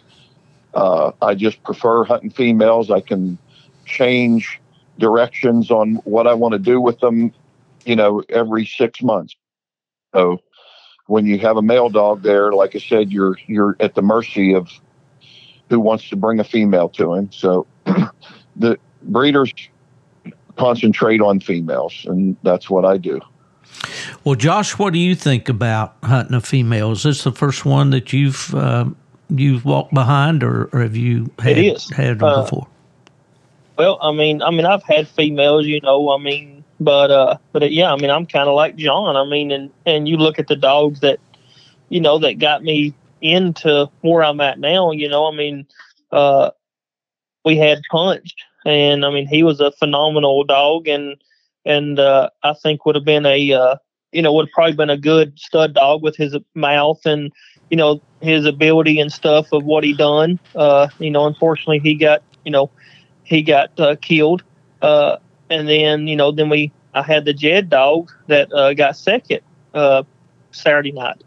uh, 0.75 1.13
I 1.21 1.35
just 1.35 1.63
prefer 1.65 2.05
hunting 2.05 2.31
females. 2.31 2.91
I 2.91 3.01
can 3.01 3.37
change 3.85 4.59
directions 4.99 5.71
on 5.71 5.97
what 6.05 6.27
I 6.27 6.35
want 6.35 6.53
to 6.53 6.59
do 6.59 6.81
with 6.81 6.99
them, 7.01 7.33
you 7.85 7.97
know, 7.97 8.23
every 8.31 8.65
six 8.65 9.03
months. 9.03 9.37
So 10.15 10.41
when 11.07 11.27
you 11.27 11.39
have 11.41 11.59
a 11.59 11.63
male 11.63 11.91
dog 11.91 12.23
there, 12.23 12.53
like 12.53 12.75
I 12.75 12.79
said, 12.79 13.13
you're 13.13 13.37
you're 13.47 13.77
at 13.81 13.95
the 13.95 14.03
mercy 14.03 14.55
of 14.55 14.71
who 15.69 15.79
wants 15.79 16.09
to 16.11 16.17
bring 16.17 16.41
a 16.41 16.45
female 16.45 16.89
to 16.91 17.15
him. 17.15 17.31
So 17.33 17.67
the 18.57 18.79
breeders 19.03 19.53
concentrate 20.57 21.21
on 21.21 21.41
females, 21.41 22.05
and 22.09 22.37
that's 22.43 22.69
what 22.71 22.85
I 22.85 22.97
do. 22.99 23.21
well, 24.25 24.35
Josh, 24.35 24.79
what 24.79 24.93
do 24.93 24.99
you 24.99 25.15
think 25.15 25.49
about 25.49 25.97
hunting 26.03 26.35
a 26.35 26.41
female? 26.41 26.93
Is 26.93 27.03
this 27.03 27.25
the 27.25 27.33
first 27.33 27.65
one 27.65 27.91
that 27.91 28.13
you've 28.13 28.55
uh, 28.55 28.87
you've 29.31 29.65
walked 29.65 29.95
behind, 29.95 30.43
or, 30.43 30.69
or 30.73 30.81
have 30.81 30.97
you 30.97 31.31
had, 31.39 31.59
It 31.59 31.65
is. 31.77 31.89
had 31.91 32.19
them 32.19 32.29
Uh, 32.29 32.43
before? 32.43 32.67
Well, 33.79 33.99
I 34.03 34.13
mean, 34.13 34.43
I 34.43 34.51
mean, 34.51 34.67
I've 34.67 34.83
had 34.85 35.09
females, 35.09 35.67
you 35.67 35.81
know. 35.81 36.11
I 36.11 36.19
mean, 36.19 36.63
but 36.79 37.11
uh, 37.11 37.39
but 37.53 37.63
uh, 37.63 37.67
yeah, 37.67 37.93
I 37.93 37.97
mean, 37.97 38.11
I'm 38.11 38.27
kind 38.27 38.49
of 38.49 38.55
like 38.55 38.77
John. 38.77 39.17
I 39.17 39.25
mean, 39.25 39.51
and 39.51 39.71
and 39.87 40.07
you 40.07 40.17
look 40.19 40.39
at 40.39 40.49
the 40.49 40.57
dogs 40.57 41.01
that, 41.01 41.19
you 41.89 42.01
know, 42.01 42.19
that 42.19 42.39
got 42.39 42.63
me 42.63 42.93
into 43.23 43.89
where 44.03 44.23
I'm 44.23 44.41
at 44.41 44.59
now. 44.59 44.91
You 44.91 45.09
know, 45.09 45.27
I 45.27 45.35
mean, 45.35 45.67
uh, 46.13 46.51
we 47.45 47.57
had 47.57 47.81
Punch, 47.91 48.35
and 48.65 49.05
I 49.05 49.11
mean, 49.11 49.27
he 49.27 49.43
was 49.43 49.61
a 49.61 49.73
phenomenal 49.73 50.45
dog, 50.45 50.89
and 50.89 51.17
and 51.65 51.99
uh, 51.99 52.31
I 52.43 52.55
think 52.55 52.85
would 52.85 52.97
have 52.97 53.05
been 53.05 53.27
a, 53.27 53.53
uh, 53.53 53.77
you 54.13 54.23
know, 54.23 54.33
would 54.33 54.47
have 54.47 54.53
probably 54.53 54.75
been 54.75 54.91
a 54.91 54.97
good 54.97 55.39
stud 55.39 55.75
dog 55.75 56.03
with 56.03 56.17
his 56.17 56.37
mouth 56.55 57.01
and 57.05 57.33
you 57.71 57.77
know 57.77 58.01
his 58.21 58.45
ability 58.47 59.01
and 59.01 59.13
stuff 59.13 59.53
of 59.53 59.65
what 59.65 59.85
he 59.85 59.95
done. 59.95 60.39
Uh, 60.55 60.89
you 60.99 61.11
know, 61.11 61.27
unfortunately, 61.27 61.79
he 61.79 61.95
got 61.95 62.23
you 62.45 62.51
know 62.51 62.71
he 63.25 63.43
got 63.43 63.79
uh, 63.81 63.97
killed. 64.01 64.43
Uh, 64.81 65.17
and 65.49 65.69
then, 65.69 66.07
you 66.07 66.17
know, 66.17 66.33
then 66.33 66.49
we, 66.49 66.73
I 66.95 67.03
had 67.03 67.25
the 67.25 67.33
Jed 67.33 67.71
dog 67.71 68.11
that 68.27 68.53
uh, 68.53 68.75
got 68.75 68.97
second 68.97 69.41
uh, 69.75 70.03
Saturday 70.51 70.93
night. 70.93 71.23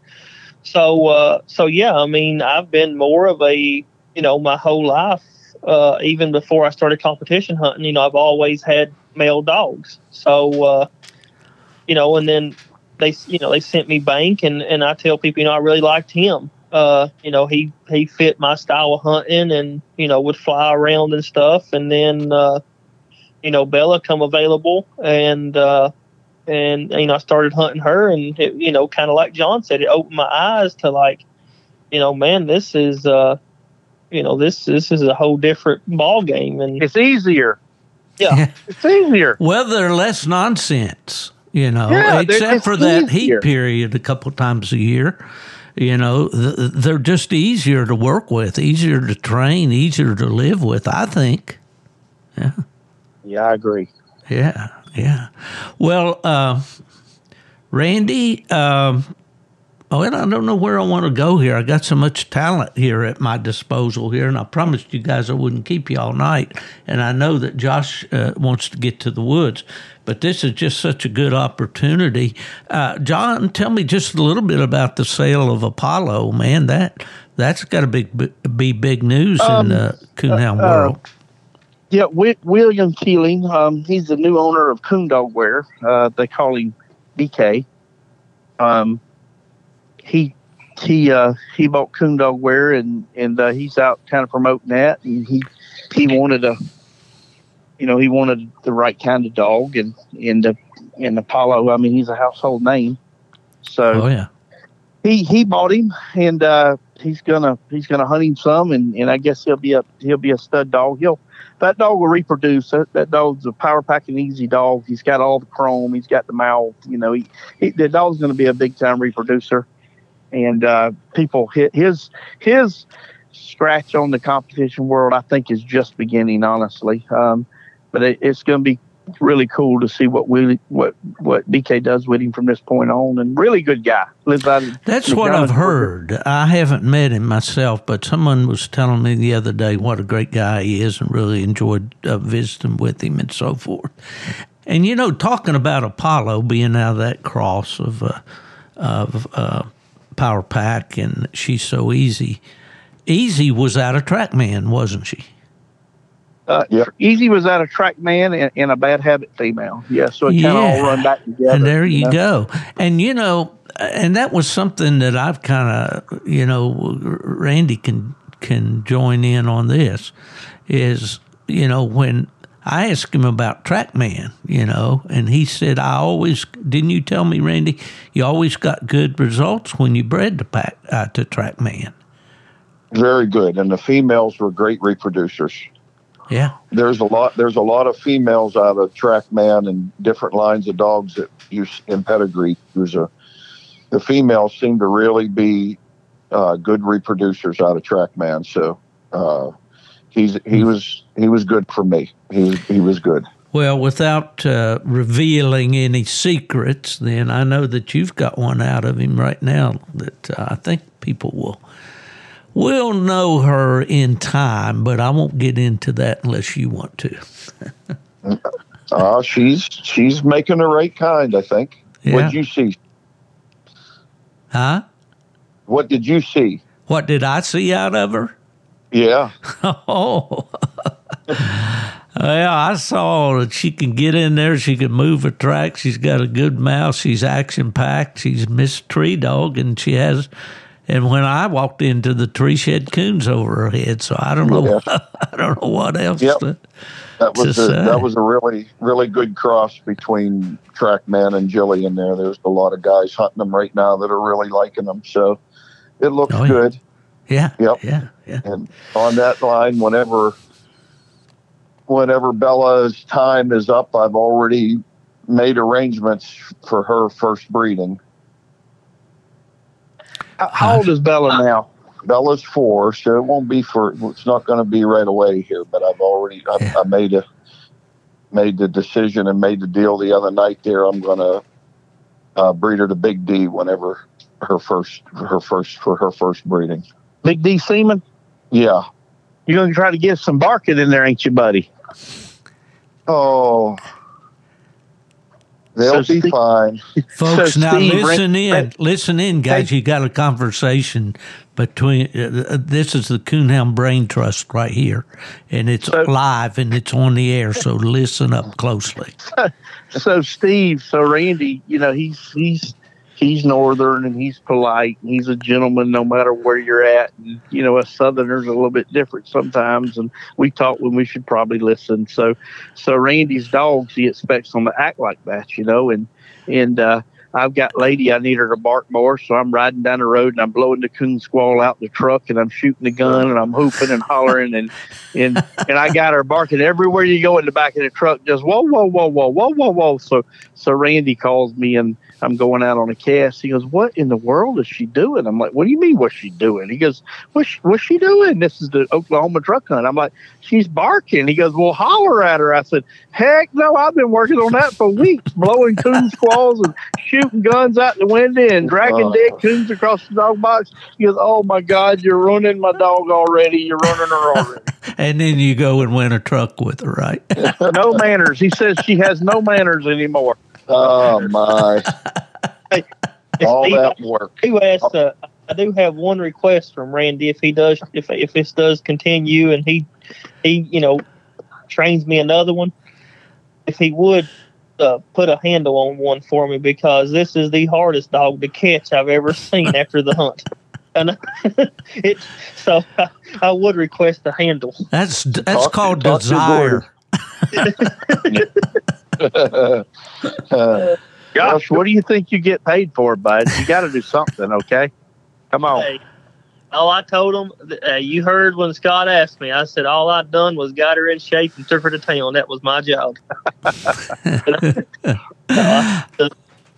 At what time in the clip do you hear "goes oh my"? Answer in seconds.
361.04-361.60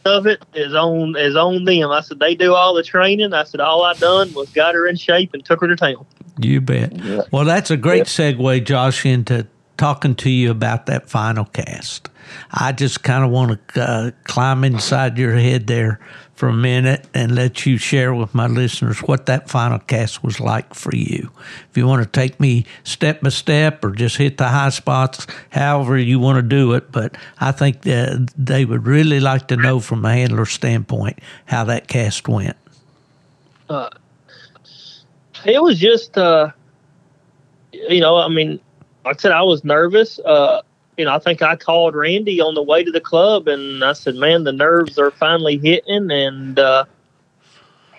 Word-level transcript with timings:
of 0.05 0.27
it 0.27 0.43
is 0.55 0.75
on 0.75 1.17
is 1.17 1.37
on 1.37 1.65
them. 1.65 1.91
I 1.91 2.01
said 2.01 2.19
they 2.19 2.35
do 2.35 2.55
all 2.55 2.75
the 2.75 2.83
training. 2.83 3.33
I 3.33 3.45
said 3.45 3.61
all 3.61 3.85
I 3.85 3.95
done 3.95 4.33
was 4.33 4.51
got 4.51 4.75
her 4.75 4.87
in 4.87 4.97
shape 4.97 5.35
and 5.35 5.45
took 5.45 5.61
her 5.61 5.69
to 5.69 5.77
town. 5.77 6.07
You 6.41 6.61
bet. 6.61 6.93
Yeah. 6.97 7.23
Well, 7.31 7.45
that's 7.45 7.71
a 7.71 7.77
great 7.77 8.05
segue, 8.05 8.65
Josh, 8.65 9.05
into 9.05 9.47
talking 9.77 10.15
to 10.17 10.31
you 10.31 10.51
about 10.51 10.87
that 10.87 11.09
final 11.09 11.45
cast. 11.47 12.09
I 12.51 12.73
just 12.73 13.03
kind 13.03 13.25
of 13.25 13.31
want 13.31 13.69
to 13.69 13.83
uh, 13.83 14.11
climb 14.25 14.65
inside 14.65 15.19
your 15.19 15.35
head 15.35 15.67
there 15.67 16.01
for 16.39 16.49
a 16.49 16.53
minute 16.53 17.05
and 17.15 17.35
let 17.35 17.67
you 17.67 17.77
share 17.77 18.15
with 18.15 18.33
my 18.33 18.47
listeners 18.47 19.01
what 19.01 19.27
that 19.27 19.51
final 19.51 19.81
cast 19.81 20.23
was 20.23 20.39
like 20.39 20.73
for 20.73 20.95
you. 20.95 21.33
If 21.69 21.77
you 21.77 21.85
want 21.85 22.05
to 22.05 22.09
take 22.09 22.39
me 22.39 22.65
step 22.85 23.23
by 23.23 23.31
step 23.31 23.85
or 23.85 23.91
just 23.91 24.19
hit 24.19 24.37
the 24.37 24.47
high 24.47 24.69
spots, 24.69 25.27
however 25.51 25.99
you 25.99 26.21
want 26.21 26.37
to 26.37 26.43
do 26.43 26.75
it, 26.75 26.93
but 26.93 27.17
I 27.41 27.51
think 27.51 27.83
that 27.83 28.31
they 28.39 28.65
would 28.65 28.87
really 28.87 29.19
like 29.19 29.49
to 29.49 29.57
know 29.57 29.81
from 29.81 30.05
a 30.05 30.13
handler 30.13 30.47
standpoint 30.47 31.19
how 31.47 31.65
that 31.65 31.89
cast 31.89 32.29
went. 32.29 32.57
It 35.45 35.61
was 35.61 35.77
just, 35.81 36.17
uh, 36.17 36.53
you 37.73 37.99
know, 38.01 38.17
I 38.17 38.29
mean, 38.29 38.61
like 39.05 39.17
I 39.17 39.19
said, 39.19 39.33
I 39.33 39.43
was 39.43 39.65
nervous. 39.65 40.21
Uh, 40.21 40.63
you 40.99 41.05
know, 41.05 41.15
I 41.15 41.21
think 41.21 41.41
I 41.41 41.55
called 41.55 41.95
Randy 41.95 42.41
on 42.41 42.55
the 42.55 42.63
way 42.63 42.83
to 42.83 42.91
the 42.91 43.01
club, 43.01 43.47
and 43.47 43.85
I 43.85 43.93
said, 43.93 44.17
"Man, 44.17 44.43
the 44.43 44.53
nerves 44.53 44.99
are 44.99 45.13
finally 45.13 45.57
hitting." 45.57 46.11
And 46.11 46.59
uh, 46.59 46.85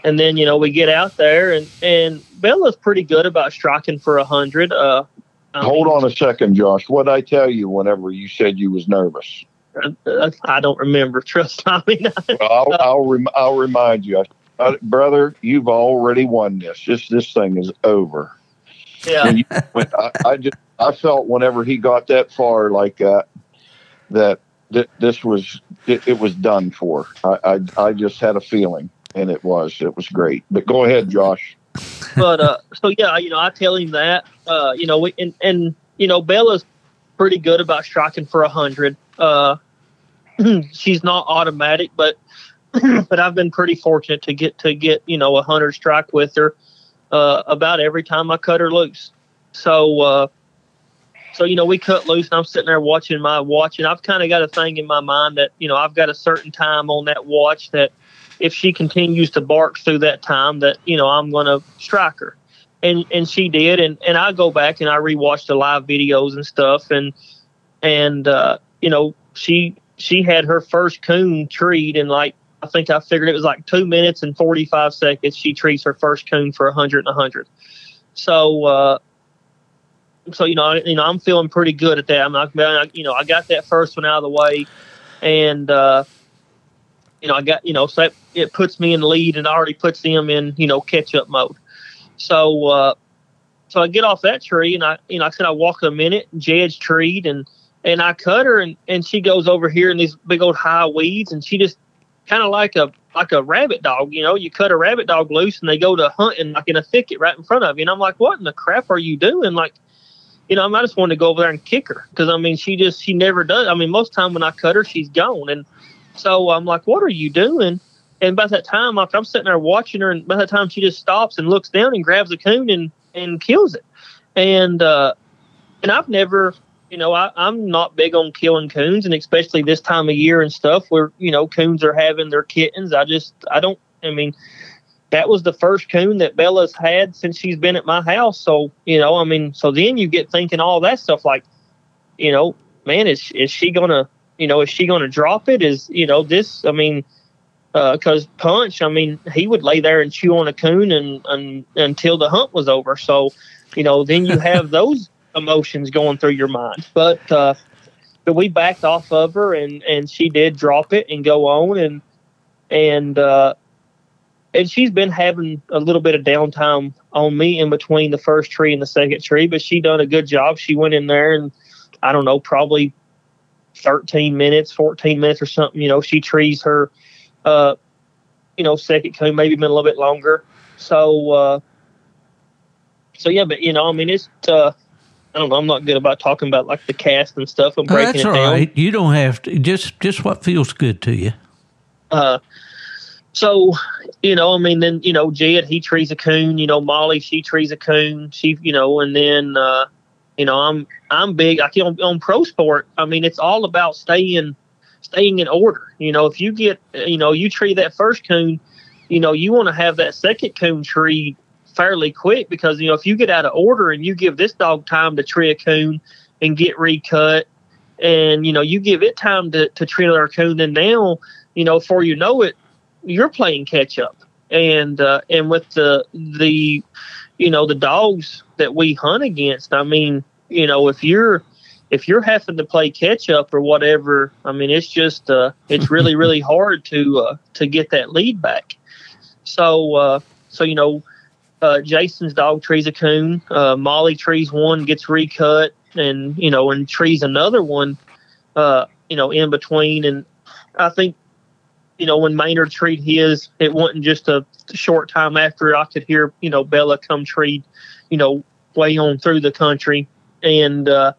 and 0.03 0.19
then 0.19 0.35
you 0.35 0.45
know 0.45 0.57
we 0.57 0.69
get 0.69 0.89
out 0.89 1.15
there, 1.15 1.51
and 1.53 1.67
and 1.81 2.21
Bella's 2.41 2.75
pretty 2.75 3.03
good 3.03 3.25
about 3.25 3.53
striking 3.53 3.99
for 3.99 4.17
a 4.17 4.25
hundred. 4.25 4.73
Uh, 4.73 5.05
I 5.53 5.63
Hold 5.63 5.87
mean, 5.87 5.95
on 5.95 6.05
a 6.05 6.13
second, 6.13 6.55
Josh. 6.55 6.89
What 6.89 7.07
I 7.07 7.21
tell 7.21 7.49
you 7.49 7.69
whenever 7.69 8.11
you 8.11 8.27
said 8.27 8.59
you 8.59 8.69
was 8.69 8.87
nervous? 8.89 9.45
uh, 10.05 10.31
I 10.43 10.59
don't 10.59 10.77
remember. 10.77 11.21
Trust 11.25 11.63
I 11.65 11.81
mean, 11.87 12.05
I'll 12.41 12.75
I'll, 12.79 13.05
rem- 13.05 13.27
I'll 13.33 13.55
remind 13.55 14.05
you, 14.05 14.25
uh, 14.59 14.75
brother. 14.81 15.35
You've 15.41 15.69
already 15.69 16.25
won 16.25 16.59
this. 16.59 16.83
This 16.85 17.07
this 17.07 17.31
thing 17.31 17.57
is 17.57 17.71
over. 17.85 18.35
yeah. 19.07 19.29
You, 19.29 19.45
I, 19.51 20.11
I 20.25 20.37
just 20.37 20.57
I 20.79 20.93
felt 20.93 21.27
whenever 21.27 21.63
he 21.63 21.77
got 21.77 22.07
that 22.07 22.31
far 22.31 22.71
like 22.71 22.97
that 22.97 23.27
that 24.11 24.39
th- 24.71 24.89
this 24.99 25.23
was 25.23 25.61
it, 25.87 26.07
it 26.07 26.19
was 26.19 26.33
done 26.35 26.71
for. 26.71 27.07
I, 27.23 27.37
I 27.43 27.59
I 27.85 27.93
just 27.93 28.19
had 28.19 28.35
a 28.35 28.41
feeling, 28.41 28.89
and 29.15 29.29
it 29.29 29.43
was 29.43 29.77
it 29.81 29.95
was 29.95 30.07
great. 30.07 30.43
But 30.49 30.65
go 30.65 30.85
ahead, 30.85 31.09
Josh. 31.09 31.57
but 32.15 32.39
uh, 32.39 32.57
so 32.73 32.91
yeah, 32.97 33.17
you 33.17 33.29
know, 33.29 33.39
I 33.39 33.49
tell 33.49 33.75
him 33.75 33.91
that, 33.91 34.25
uh, 34.47 34.73
you 34.75 34.87
know, 34.87 34.99
we, 34.99 35.13
and 35.17 35.33
and 35.41 35.75
you 35.97 36.07
know, 36.07 36.21
Bella's 36.21 36.65
pretty 37.17 37.37
good 37.37 37.59
about 37.59 37.85
striking 37.85 38.25
for 38.25 38.43
a 38.43 38.49
hundred. 38.49 38.95
Uh, 39.17 39.57
she's 40.71 41.03
not 41.03 41.25
automatic, 41.27 41.91
but 41.95 42.15
but 42.71 43.19
I've 43.19 43.35
been 43.35 43.51
pretty 43.51 43.75
fortunate 43.75 44.21
to 44.23 44.33
get 44.33 44.57
to 44.59 44.73
get 44.73 45.03
you 45.05 45.17
know 45.17 45.35
a 45.35 45.43
hundred 45.43 45.73
strike 45.73 46.13
with 46.13 46.35
her 46.35 46.55
uh, 47.11 47.43
about 47.47 47.79
every 47.79 48.03
time 48.03 48.31
I 48.31 48.37
cut 48.37 48.61
her 48.61 48.71
loose. 48.71 49.11
So 49.51 50.01
uh, 50.01 50.27
so 51.31 51.43
you 51.45 51.55
know, 51.55 51.65
we 51.65 51.77
cut 51.77 52.07
loose, 52.07 52.27
and 52.31 52.37
I'm 52.37 52.43
sitting 52.43 52.65
there 52.65 52.81
watching 52.81 53.19
my 53.21 53.39
watch, 53.39 53.79
and 53.79 53.87
I've 53.87 54.01
kind 54.01 54.23
of 54.23 54.29
got 54.29 54.41
a 54.41 54.47
thing 54.47 54.77
in 54.77 54.87
my 54.87 54.99
mind 55.01 55.37
that 55.37 55.51
you 55.59 55.67
know 55.67 55.75
I've 55.75 55.93
got 55.93 56.09
a 56.09 56.15
certain 56.15 56.51
time 56.51 56.89
on 56.89 57.05
that 57.05 57.25
watch 57.25 57.71
that 57.71 57.91
if 58.39 58.53
she 58.53 58.73
continues 58.73 59.29
to 59.31 59.41
bark 59.41 59.77
through 59.79 59.99
that 59.99 60.21
time 60.21 60.59
that 60.61 60.77
you 60.85 60.97
know 60.97 61.07
I'm 61.07 61.29
going 61.31 61.45
to 61.45 61.63
strike 61.79 62.19
her, 62.19 62.35
and 62.81 63.05
and 63.11 63.29
she 63.29 63.49
did, 63.49 63.79
and 63.79 63.97
and 64.07 64.17
I 64.17 64.31
go 64.31 64.51
back 64.51 64.81
and 64.81 64.89
I 64.89 64.97
rewatch 64.97 65.47
the 65.47 65.55
live 65.55 65.85
videos 65.85 66.33
and 66.33 66.45
stuff, 66.45 66.89
and 66.89 67.13
and 67.83 68.27
uh, 68.27 68.57
you 68.81 68.89
know 68.89 69.13
she 69.33 69.75
she 69.97 70.23
had 70.23 70.45
her 70.45 70.61
first 70.61 71.01
coon 71.03 71.47
treed 71.47 71.95
in 71.95 72.07
like 72.07 72.35
I 72.63 72.67
think 72.67 72.89
I 72.89 72.99
figured 73.01 73.29
it 73.29 73.33
was 73.33 73.43
like 73.43 73.65
two 73.67 73.85
minutes 73.85 74.23
and 74.23 74.35
forty 74.35 74.65
five 74.65 74.93
seconds. 74.95 75.37
She 75.37 75.53
treats 75.53 75.83
her 75.83 75.93
first 75.93 76.29
coon 76.29 76.51
for 76.51 76.67
a 76.67 76.73
hundred 76.73 76.99
and 76.99 77.09
a 77.09 77.13
hundred. 77.13 77.47
So. 78.15 78.65
uh 78.65 78.99
so 80.33 80.45
you 80.45 80.55
know, 80.55 80.73
you 80.73 80.95
know, 80.95 81.03
I'm 81.03 81.19
feeling 81.19 81.49
pretty 81.49 81.73
good 81.73 81.99
at 81.99 82.07
that. 82.07 82.21
I'm 82.21 82.31
not, 82.31 82.95
you 82.95 83.03
know, 83.03 83.13
I 83.13 83.23
got 83.23 83.47
that 83.47 83.65
first 83.65 83.97
one 83.97 84.05
out 84.05 84.17
of 84.17 84.23
the 84.23 84.29
way, 84.29 84.65
and 85.21 85.69
uh, 85.69 86.03
you 87.21 87.27
know, 87.27 87.35
I 87.35 87.41
got, 87.41 87.65
you 87.65 87.73
know, 87.73 87.87
so 87.87 88.01
that, 88.01 88.13
it 88.33 88.53
puts 88.53 88.79
me 88.79 88.93
in 88.93 89.01
lead 89.01 89.35
and 89.35 89.47
already 89.47 89.73
puts 89.73 90.01
them 90.01 90.29
in, 90.29 90.53
you 90.57 90.67
know, 90.67 90.81
catch 90.81 91.13
up 91.15 91.27
mode. 91.29 91.55
So, 92.17 92.65
uh, 92.67 92.95
so 93.67 93.81
I 93.81 93.87
get 93.87 94.03
off 94.03 94.21
that 94.21 94.41
tree 94.41 94.75
and 94.75 94.83
I, 94.83 94.97
you 95.09 95.19
know, 95.19 95.25
I 95.25 95.29
said 95.29 95.45
I 95.45 95.51
walk 95.51 95.83
a 95.83 95.91
minute, 95.91 96.27
Jed's 96.37 96.77
treed 96.77 97.25
and, 97.25 97.47
and 97.83 98.01
I 98.01 98.13
cut 98.13 98.45
her 98.45 98.59
and, 98.59 98.75
and 98.87 99.05
she 99.05 99.21
goes 99.21 99.47
over 99.47 99.69
here 99.69 99.89
in 99.89 99.97
these 99.97 100.15
big 100.27 100.41
old 100.41 100.55
high 100.55 100.85
weeds 100.85 101.31
and 101.31 101.43
she 101.43 101.57
just 101.57 101.77
kind 102.27 102.43
of 102.43 102.51
like 102.51 102.75
a, 102.75 102.91
like 103.15 103.31
a 103.31 103.43
rabbit 103.43 103.81
dog, 103.81 104.13
you 104.13 104.21
know, 104.21 104.35
you 104.35 104.51
cut 104.51 104.71
a 104.71 104.77
rabbit 104.77 105.07
dog 105.07 105.31
loose 105.31 105.59
and 105.59 105.69
they 105.69 105.77
go 105.77 105.95
to 105.95 106.09
hunting 106.09 106.53
like 106.53 106.67
in 106.67 106.75
a 106.75 106.83
thicket 106.83 107.19
right 107.19 107.37
in 107.37 107.43
front 107.43 107.63
of 107.63 107.77
you. 107.77 107.83
And 107.83 107.89
I'm 107.89 107.99
like, 107.99 108.19
what 108.19 108.37
in 108.37 108.45
the 108.45 108.53
crap 108.53 108.89
are 108.89 108.99
you 108.99 109.17
doing? 109.17 109.53
Like, 109.53 109.73
you 110.49 110.55
know, 110.55 110.73
I 110.73 110.81
just 110.81 110.97
wanted 110.97 111.15
to 111.15 111.19
go 111.19 111.29
over 111.29 111.41
there 111.41 111.49
and 111.49 111.63
kick 111.63 111.87
her 111.87 112.05
because 112.09 112.27
I 112.27 112.37
mean, 112.37 112.57
she 112.57 112.75
just, 112.75 113.01
she 113.01 113.13
never 113.13 113.43
does. 113.43 113.67
I 113.67 113.75
mean, 113.75 113.89
most 113.89 114.11
time 114.13 114.33
when 114.33 114.43
I 114.43 114.51
cut 114.51 114.75
her, 114.75 114.83
she's 114.83 115.09
gone. 115.09 115.49
And, 115.49 115.65
so 116.15 116.49
I'm 116.49 116.65
like, 116.65 116.85
what 116.85 117.01
are 117.01 117.09
you 117.09 117.29
doing? 117.29 117.79
And 118.21 118.35
by 118.35 118.47
that 118.47 118.65
time, 118.65 118.97
after 118.97 119.17
I'm 119.17 119.23
sitting 119.23 119.45
there 119.45 119.57
watching 119.57 120.01
her, 120.01 120.11
and 120.11 120.27
by 120.27 120.35
that 120.35 120.49
time 120.49 120.69
she 120.69 120.81
just 120.81 120.99
stops 120.99 121.37
and 121.37 121.47
looks 121.49 121.69
down 121.69 121.95
and 121.95 122.03
grabs 122.03 122.31
a 122.31 122.37
coon 122.37 122.69
and, 122.69 122.91
and 123.13 123.39
kills 123.39 123.75
it. 123.75 123.85
And 124.35 124.81
uh, 124.81 125.13
and 125.81 125.91
I've 125.91 126.09
never, 126.09 126.53
you 126.91 126.97
know, 126.97 127.13
I, 127.13 127.31
I'm 127.35 127.67
not 127.67 127.95
big 127.95 128.13
on 128.15 128.31
killing 128.33 128.69
coons, 128.69 129.05
and 129.05 129.13
especially 129.13 129.63
this 129.63 129.81
time 129.81 130.09
of 130.09 130.15
year 130.15 130.41
and 130.41 130.51
stuff 130.51 130.85
where 130.89 131.11
you 131.17 131.31
know 131.31 131.47
coons 131.47 131.83
are 131.83 131.93
having 131.93 132.29
their 132.29 132.43
kittens. 132.43 132.93
I 132.93 133.05
just, 133.05 133.33
I 133.49 133.59
don't. 133.59 133.79
I 134.03 134.11
mean, 134.11 134.35
that 135.11 135.27
was 135.29 135.43
the 135.43 135.53
first 135.53 135.89
coon 135.89 136.19
that 136.19 136.35
Bella's 136.35 136.75
had 136.75 137.15
since 137.15 137.37
she's 137.37 137.57
been 137.57 137.75
at 137.75 137.85
my 137.85 138.01
house. 138.01 138.39
So 138.39 138.71
you 138.85 138.99
know, 138.99 139.15
I 139.15 139.23
mean, 139.23 139.53
so 139.53 139.71
then 139.71 139.97
you 139.97 140.07
get 140.07 140.29
thinking 140.29 140.59
all 140.59 140.79
that 140.81 140.99
stuff 140.99 141.25
like, 141.25 141.43
you 142.17 142.31
know, 142.31 142.55
man, 142.85 143.07
is 143.07 143.31
is 143.33 143.51
she 143.51 143.71
gonna 143.71 144.09
you 144.39 144.47
know, 144.47 144.61
is 144.61 144.69
she 144.69 144.87
going 144.87 145.01
to 145.01 145.07
drop 145.07 145.47
it? 145.47 145.61
Is 145.61 145.87
you 145.91 146.07
know 146.07 146.23
this? 146.23 146.65
I 146.65 146.71
mean, 146.71 147.03
because 147.73 148.25
Punch, 148.37 148.81
I 148.81 148.87
mean, 148.87 149.19
he 149.33 149.45
would 149.45 149.61
lay 149.61 149.81
there 149.81 150.01
and 150.01 150.11
chew 150.11 150.35
on 150.37 150.47
a 150.47 150.53
coon 150.53 150.91
and, 150.91 151.23
and 151.25 151.65
until 151.75 152.17
the 152.17 152.29
hunt 152.29 152.53
was 152.53 152.67
over. 152.67 152.95
So, 152.95 153.31
you 153.75 153.83
know, 153.83 154.03
then 154.03 154.25
you 154.25 154.39
have 154.39 154.69
those 154.71 155.09
emotions 155.35 155.91
going 155.91 156.17
through 156.17 156.31
your 156.31 156.47
mind. 156.47 156.87
But 156.93 157.31
uh, 157.31 157.53
but 158.25 158.33
we 158.33 158.47
backed 158.47 158.85
off 158.85 159.11
of 159.11 159.33
her 159.33 159.53
and 159.53 159.83
and 159.83 160.09
she 160.09 160.29
did 160.29 160.57
drop 160.57 160.93
it 160.93 161.07
and 161.09 161.23
go 161.23 161.47
on 161.47 161.77
and 161.77 162.01
and 162.71 163.19
uh, 163.19 163.55
and 164.53 164.69
she's 164.69 164.89
been 164.89 165.11
having 165.11 165.61
a 165.69 165.79
little 165.79 166.01
bit 166.01 166.15
of 166.15 166.21
downtime 166.21 166.93
on 167.13 167.37
me 167.37 167.59
in 167.59 167.69
between 167.69 168.11
the 168.11 168.17
first 168.17 168.51
tree 168.51 168.73
and 168.73 168.81
the 168.81 168.87
second 168.87 169.23
tree, 169.23 169.47
but 169.47 169.61
she 169.61 169.79
done 169.79 169.99
a 169.99 170.05
good 170.05 170.27
job. 170.27 170.57
She 170.57 170.75
went 170.75 170.93
in 170.93 171.07
there 171.07 171.33
and 171.33 171.51
I 172.01 172.11
don't 172.11 172.25
know, 172.25 172.39
probably 172.39 172.93
13 173.75 174.37
minutes, 174.37 174.71
14 174.71 175.19
minutes 175.19 175.41
or 175.41 175.45
something. 175.45 175.81
You 175.81 175.87
know, 175.87 176.01
she 176.01 176.19
trees 176.19 176.61
her, 176.63 176.91
uh, 177.45 177.75
you 178.57 178.63
know, 178.63 178.75
second 178.75 179.17
coon, 179.17 179.35
maybe 179.35 179.55
been 179.55 179.65
a 179.65 179.73
little 179.73 179.83
bit 179.83 179.97
longer. 179.97 180.43
So, 180.77 181.31
uh, 181.31 181.59
so 183.17 183.29
yeah, 183.29 183.45
but 183.45 183.61
you 183.61 183.73
know, 183.73 183.87
I 183.87 183.91
mean, 183.91 184.09
it's, 184.09 184.29
uh, 184.47 184.73
I 185.35 185.37
don't 185.37 185.49
know. 185.49 185.57
I'm 185.57 185.67
not 185.67 185.85
good 185.85 185.97
about 185.97 186.19
talking 186.19 186.47
about 186.47 186.65
like 186.65 186.85
the 186.87 186.93
cast 186.93 187.37
and 187.37 187.47
stuff. 187.47 187.77
I'm 187.77 187.85
Oh, 187.85 187.93
breaking 187.93 188.13
that's 188.13 188.19
it 188.21 188.25
all 188.25 188.33
down. 188.33 188.51
right. 188.51 188.77
You 188.77 188.89
don't 188.89 189.13
have 189.13 189.41
to. 189.43 189.59
Just 189.59 189.99
just 189.99 190.25
what 190.25 190.43
feels 190.43 190.73
good 190.73 191.01
to 191.03 191.13
you. 191.15 191.33
Uh, 192.09 192.39
so, 193.39 193.71
you 194.21 194.35
know, 194.35 194.53
I 194.53 194.57
mean, 194.57 194.81
then 194.81 194.99
you 195.01 195.13
know, 195.13 195.31
Jed 195.31 195.65
he 195.65 195.79
trees 195.79 196.11
a 196.11 196.15
coon. 196.15 196.57
You 196.57 196.67
know, 196.67 196.81
Molly 196.81 197.21
she 197.21 197.41
trees 197.41 197.71
a 197.71 197.77
coon. 197.77 198.31
She, 198.31 198.57
you 198.61 198.73
know, 198.73 198.99
and 198.99 199.15
then 199.15 199.55
uh, 199.55 199.85
you 200.37 200.45
know, 200.45 200.59
I'm 200.59 200.85
I'm 201.09 201.35
big. 201.35 201.61
I 201.61 201.69
on, 201.79 201.99
on 202.01 202.19
pro 202.19 202.43
sport. 202.43 202.85
I 202.97 203.05
mean, 203.05 203.23
it's 203.23 203.39
all 203.39 203.63
about 203.63 203.95
staying 203.95 204.57
staying 205.01 205.39
in 205.39 205.47
order. 205.47 205.93
You 205.99 206.11
know, 206.11 206.25
if 206.25 206.41
you 206.41 206.51
get, 206.51 206.79
you 206.93 207.17
know, 207.17 207.31
you 207.31 207.49
tree 207.49 207.73
that 207.75 207.93
first 207.93 208.27
coon, 208.27 208.59
you 209.07 209.21
know, 209.21 209.31
you 209.31 209.53
want 209.53 209.67
to 209.67 209.73
have 209.73 209.95
that 209.95 210.13
second 210.15 210.59
coon 210.59 210.83
tree 210.83 211.37
fairly 211.75 212.11
quick 212.11 212.49
because 212.49 212.81
you 212.81 212.87
know 212.89 212.93
if 212.93 213.05
you 213.05 213.15
get 213.15 213.29
out 213.29 213.45
of 213.45 213.53
order 213.55 213.89
and 213.89 214.05
you 214.05 214.13
give 214.13 214.35
this 214.35 214.51
dog 214.51 214.85
time 214.85 215.15
to 215.15 215.23
tree 215.23 215.49
a 215.49 215.55
coon 215.55 216.01
and 216.41 216.57
get 216.57 216.77
recut, 216.77 217.47
and 217.99 218.45
you 218.45 218.51
know 218.51 218.61
you 218.61 218.81
give 218.81 219.01
it 219.01 219.15
time 219.15 219.49
to 219.51 219.69
to 219.69 219.85
tree 219.85 220.03
another 220.03 220.27
coon, 220.27 220.59
and 220.59 220.73
now 220.73 221.17
you 221.55 221.63
know 221.63 221.79
before 221.79 222.03
you 222.03 222.17
know 222.17 222.41
it, 222.41 222.55
you're 223.03 223.29
playing 223.29 223.65
catch 223.65 223.99
up. 223.99 224.17
And 224.51 224.99
uh, 224.99 225.21
and 225.29 225.49
with 225.49 225.69
the 225.71 226.05
the 226.13 226.83
you 227.37 227.49
know 227.51 227.67
the 227.67 227.75
dogs 227.75 228.43
that 228.57 228.73
we 228.73 228.93
hunt 228.95 229.23
against, 229.23 229.73
I 229.73 229.83
mean, 229.83 230.23
you 230.49 230.65
know 230.65 230.87
if 230.87 231.03
you're 231.03 231.43
if 231.91 232.07
you're 232.07 232.21
having 232.21 232.57
to 232.57 232.65
play 232.65 232.89
catch 232.89 233.29
up 233.29 233.53
or 233.53 233.61
whatever, 233.61 234.31
I 234.45 234.51
mean, 234.51 234.69
it's 234.69 234.87
just 234.87 235.29
uh, 235.29 235.51
it's 235.69 235.91
really 235.91 236.15
really 236.15 236.39
hard 236.39 236.85
to 236.85 237.19
uh, 237.19 237.37
to 237.55 237.67
get 237.67 237.91
that 237.91 238.11
lead 238.11 238.41
back. 238.41 238.75
So 239.43 239.95
uh, 239.95 240.19
so 240.49 240.63
you 240.63 240.75
know, 240.75 241.03
uh, 241.61 241.81
Jason's 241.81 242.33
dog 242.33 242.61
trees 242.61 242.87
a 242.87 242.91
coon, 242.91 243.41
uh, 243.49 243.75
Molly 243.75 244.15
trees 244.15 244.51
one, 244.51 244.85
gets 244.85 245.09
recut, 245.09 245.73
and 245.95 246.37
you 246.37 246.51
know, 246.51 246.71
and 246.71 246.87
trees 246.87 247.23
another 247.23 247.63
one, 247.63 247.97
uh, 248.55 248.85
you 249.09 249.15
know, 249.15 249.31
in 249.31 249.49
between. 249.49 250.05
And 250.05 250.25
I 250.75 250.89
think 250.89 251.15
you 251.99 252.07
know 252.07 252.17
when 252.17 252.35
Maynard 252.35 252.71
treed 252.71 253.01
his, 253.01 253.49
it 253.59 253.73
wasn't 253.73 254.03
just 254.03 254.27
a 254.27 254.45
short 254.73 255.09
time 255.09 255.37
after 255.37 255.75
I 255.75 255.85
could 255.85 256.03
hear 256.03 256.33
you 256.41 256.49
know 256.49 256.63
Bella 256.63 256.97
come 256.97 257.23
treat, 257.25 257.63
you 258.09 258.17
know, 258.17 258.43
way 258.75 258.97
on 258.97 259.19
through 259.19 259.41
the 259.41 259.51
country, 259.51 260.07
and 260.41 260.89
uh, 260.89 261.13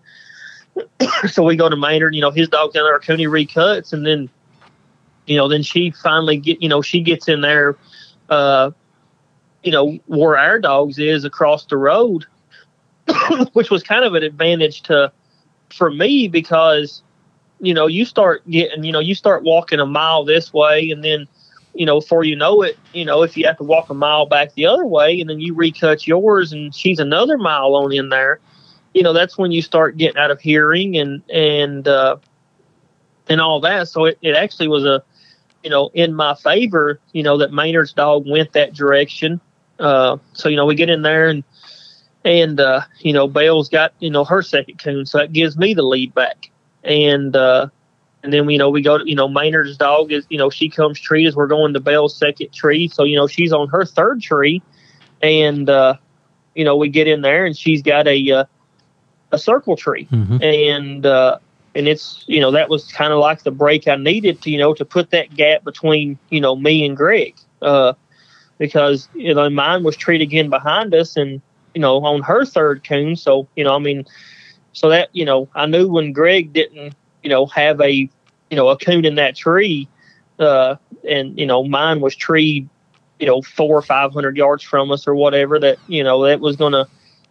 so 1.28 1.42
we 1.42 1.56
go 1.56 1.68
to 1.68 1.76
Maynard, 1.76 2.14
you 2.14 2.20
know, 2.20 2.30
his 2.30 2.48
dog 2.48 2.72
down 2.72 2.84
there, 2.84 2.98
Cooney 2.98 3.26
recuts, 3.26 3.92
and 3.92 4.06
then, 4.06 4.28
you 5.26 5.36
know, 5.36 5.48
then 5.48 5.62
she 5.62 5.90
finally 5.90 6.36
get, 6.36 6.62
you 6.62 6.68
know, 6.68 6.82
she 6.82 7.00
gets 7.00 7.28
in 7.28 7.40
there, 7.40 7.76
uh, 8.28 8.70
you 9.62 9.72
know, 9.72 9.98
where 10.06 10.36
our 10.38 10.58
dogs 10.58 10.98
is 10.98 11.24
across 11.24 11.66
the 11.66 11.76
road, 11.76 12.26
which 13.52 13.70
was 13.70 13.82
kind 13.82 14.04
of 14.04 14.14
an 14.14 14.22
advantage 14.22 14.82
to, 14.82 15.12
for 15.70 15.90
me 15.90 16.28
because, 16.28 17.02
you 17.60 17.74
know, 17.74 17.86
you 17.86 18.04
start 18.04 18.48
getting, 18.48 18.84
you 18.84 18.92
know, 18.92 19.00
you 19.00 19.14
start 19.14 19.42
walking 19.42 19.80
a 19.80 19.86
mile 19.86 20.24
this 20.24 20.52
way, 20.52 20.90
and 20.90 21.04
then, 21.04 21.28
you 21.74 21.86
know, 21.86 22.00
before 22.00 22.24
you 22.24 22.36
know 22.36 22.62
it, 22.62 22.78
you 22.92 23.04
know, 23.04 23.22
if 23.22 23.36
you 23.36 23.46
have 23.46 23.58
to 23.58 23.64
walk 23.64 23.90
a 23.90 23.94
mile 23.94 24.26
back 24.26 24.54
the 24.54 24.66
other 24.66 24.86
way, 24.86 25.20
and 25.20 25.30
then 25.30 25.40
you 25.40 25.54
recut 25.54 26.06
yours, 26.06 26.52
and 26.52 26.74
she's 26.74 26.98
another 26.98 27.38
mile 27.38 27.74
on 27.74 27.92
in 27.92 28.08
there 28.08 28.40
you 28.94 29.02
know 29.02 29.12
that's 29.12 29.38
when 29.38 29.52
you 29.52 29.62
start 29.62 29.96
getting 29.96 30.18
out 30.18 30.30
of 30.30 30.40
hearing 30.40 30.96
and 30.96 31.22
and 31.30 31.86
uh, 31.86 32.16
and 33.28 33.40
all 33.40 33.60
that. 33.60 33.88
So 33.88 34.06
it, 34.06 34.18
it 34.22 34.34
actually 34.34 34.68
was 34.68 34.84
a 34.84 35.02
you 35.62 35.70
know 35.70 35.90
in 35.94 36.14
my 36.14 36.34
favor. 36.34 37.00
You 37.12 37.22
know 37.22 37.38
that 37.38 37.52
Maynard's 37.52 37.92
dog 37.92 38.28
went 38.28 38.52
that 38.52 38.74
direction. 38.74 39.40
Uh, 39.78 40.18
so 40.32 40.48
you 40.48 40.56
know 40.56 40.66
we 40.66 40.74
get 40.74 40.90
in 40.90 41.02
there 41.02 41.28
and 41.28 41.44
and 42.24 42.60
uh, 42.60 42.82
you 42.98 43.12
know 43.12 43.28
Belle's 43.28 43.68
got 43.68 43.94
you 44.00 44.10
know 44.10 44.24
her 44.24 44.42
second 44.42 44.78
coon, 44.78 45.06
so 45.06 45.18
that 45.18 45.32
gives 45.32 45.56
me 45.56 45.74
the 45.74 45.82
lead 45.82 46.14
back. 46.14 46.50
And 46.82 47.36
uh, 47.36 47.68
and 48.22 48.32
then 48.32 48.48
you 48.50 48.58
know 48.58 48.70
we 48.70 48.82
go 48.82 48.98
to 48.98 49.08
you 49.08 49.14
know 49.14 49.28
Maynard's 49.28 49.76
dog 49.76 50.12
is 50.12 50.26
you 50.30 50.38
know 50.38 50.50
she 50.50 50.68
comes 50.68 51.00
treat 51.00 51.26
as 51.26 51.36
we're 51.36 51.46
going 51.46 51.74
to 51.74 51.80
Belle's 51.80 52.16
second 52.16 52.52
tree, 52.52 52.88
so 52.88 53.04
you 53.04 53.16
know 53.16 53.26
she's 53.26 53.52
on 53.52 53.68
her 53.68 53.84
third 53.84 54.20
tree, 54.20 54.62
and 55.22 55.68
uh, 55.68 55.94
you 56.54 56.64
know 56.64 56.76
we 56.76 56.88
get 56.88 57.06
in 57.06 57.22
there 57.22 57.44
and 57.44 57.56
she's 57.56 57.82
got 57.82 58.06
a 58.06 58.30
uh, 58.30 58.44
a 59.32 59.38
circle 59.38 59.76
tree, 59.76 60.06
mm-hmm. 60.10 60.42
and 60.42 61.06
uh, 61.06 61.38
and 61.74 61.88
it's 61.88 62.24
you 62.26 62.40
know 62.40 62.50
that 62.50 62.68
was 62.68 62.90
kind 62.92 63.12
of 63.12 63.18
like 63.18 63.42
the 63.42 63.50
break 63.50 63.88
I 63.88 63.96
needed 63.96 64.42
to 64.42 64.50
you 64.50 64.58
know 64.58 64.74
to 64.74 64.84
put 64.84 65.10
that 65.10 65.34
gap 65.34 65.64
between 65.64 66.18
you 66.30 66.40
know 66.40 66.56
me 66.56 66.84
and 66.84 66.96
Greg, 66.96 67.34
uh, 67.62 67.94
because 68.58 69.08
you 69.14 69.34
know 69.34 69.48
mine 69.48 69.82
was 69.82 69.96
treed 69.96 70.20
again 70.20 70.50
behind 70.50 70.94
us, 70.94 71.16
and 71.16 71.40
you 71.74 71.80
know 71.80 72.04
on 72.04 72.22
her 72.22 72.44
third 72.44 72.84
coon, 72.84 73.16
so 73.16 73.46
you 73.56 73.64
know 73.64 73.74
I 73.74 73.78
mean, 73.78 74.04
so 74.72 74.88
that 74.88 75.08
you 75.12 75.24
know 75.24 75.48
I 75.54 75.66
knew 75.66 75.88
when 75.88 76.12
Greg 76.12 76.52
didn't 76.52 76.94
you 77.22 77.30
know 77.30 77.46
have 77.46 77.80
a 77.80 77.92
you 77.92 78.56
know 78.56 78.68
a 78.68 78.76
coon 78.76 79.04
in 79.04 79.16
that 79.16 79.36
tree, 79.36 79.88
uh, 80.38 80.76
and 81.08 81.38
you 81.38 81.46
know 81.46 81.64
mine 81.64 82.00
was 82.00 82.14
treed 82.14 82.68
you 83.18 83.26
know 83.26 83.42
four 83.42 83.76
or 83.76 83.82
five 83.82 84.12
hundred 84.12 84.36
yards 84.36 84.62
from 84.62 84.90
us 84.90 85.06
or 85.06 85.14
whatever 85.14 85.58
that 85.58 85.78
you 85.86 86.02
know 86.02 86.24
that 86.24 86.40
was 86.40 86.56
gonna 86.56 86.86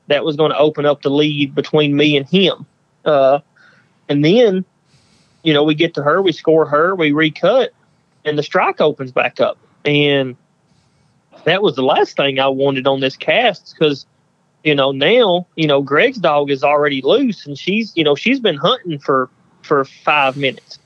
that 0.10 0.26
was 0.26 0.36
to 0.36 0.58
open 0.58 0.86
up 0.86 1.04
the 1.04 1.10
lead 1.10 1.56
between 1.56 1.96
me 1.96 2.18
and 2.18 2.28
him. 2.28 2.66
Uh, 3.06 3.40
and 4.10 4.26
then, 4.26 4.66
you 5.44 5.54
know, 5.54 5.64
we 5.64 5.76
get 5.76 5.94
to 5.94 6.04
her, 6.04 6.22
we 6.22 6.32
score 6.32 6.66
her, 6.66 6.96
we 6.96 7.12
recut, 7.12 7.72
and 8.26 8.38
the 8.38 8.44
strike 8.44 8.82
opens 8.82 9.12
back 9.12 9.40
up. 9.40 9.58
And 9.86 10.36
that 11.46 11.62
was 11.62 11.76
the 11.76 11.84
last 11.84 12.18
thing 12.18 12.40
I 12.40 12.48
wanted 12.48 12.88
on 12.88 13.00
this 13.00 13.16
cast 13.16 13.74
because, 13.74 14.06
you 14.64 14.76
know, 14.76 14.92
now, 14.92 15.48
you 15.56 15.68
know, 15.68 15.82
Greg's 15.82 16.18
dog 16.18 16.52
is 16.52 16.64
already 16.64 17.02
loose 17.02 17.46
and 17.46 17.58
she's, 17.58 17.96
you 17.96 18.04
know, 18.04 18.16
she's 18.16 18.40
been 18.40 18.58
hunting 18.58 19.00
for, 19.00 19.30
for 19.62 19.86
five 19.86 20.38
minutes. 20.38 20.80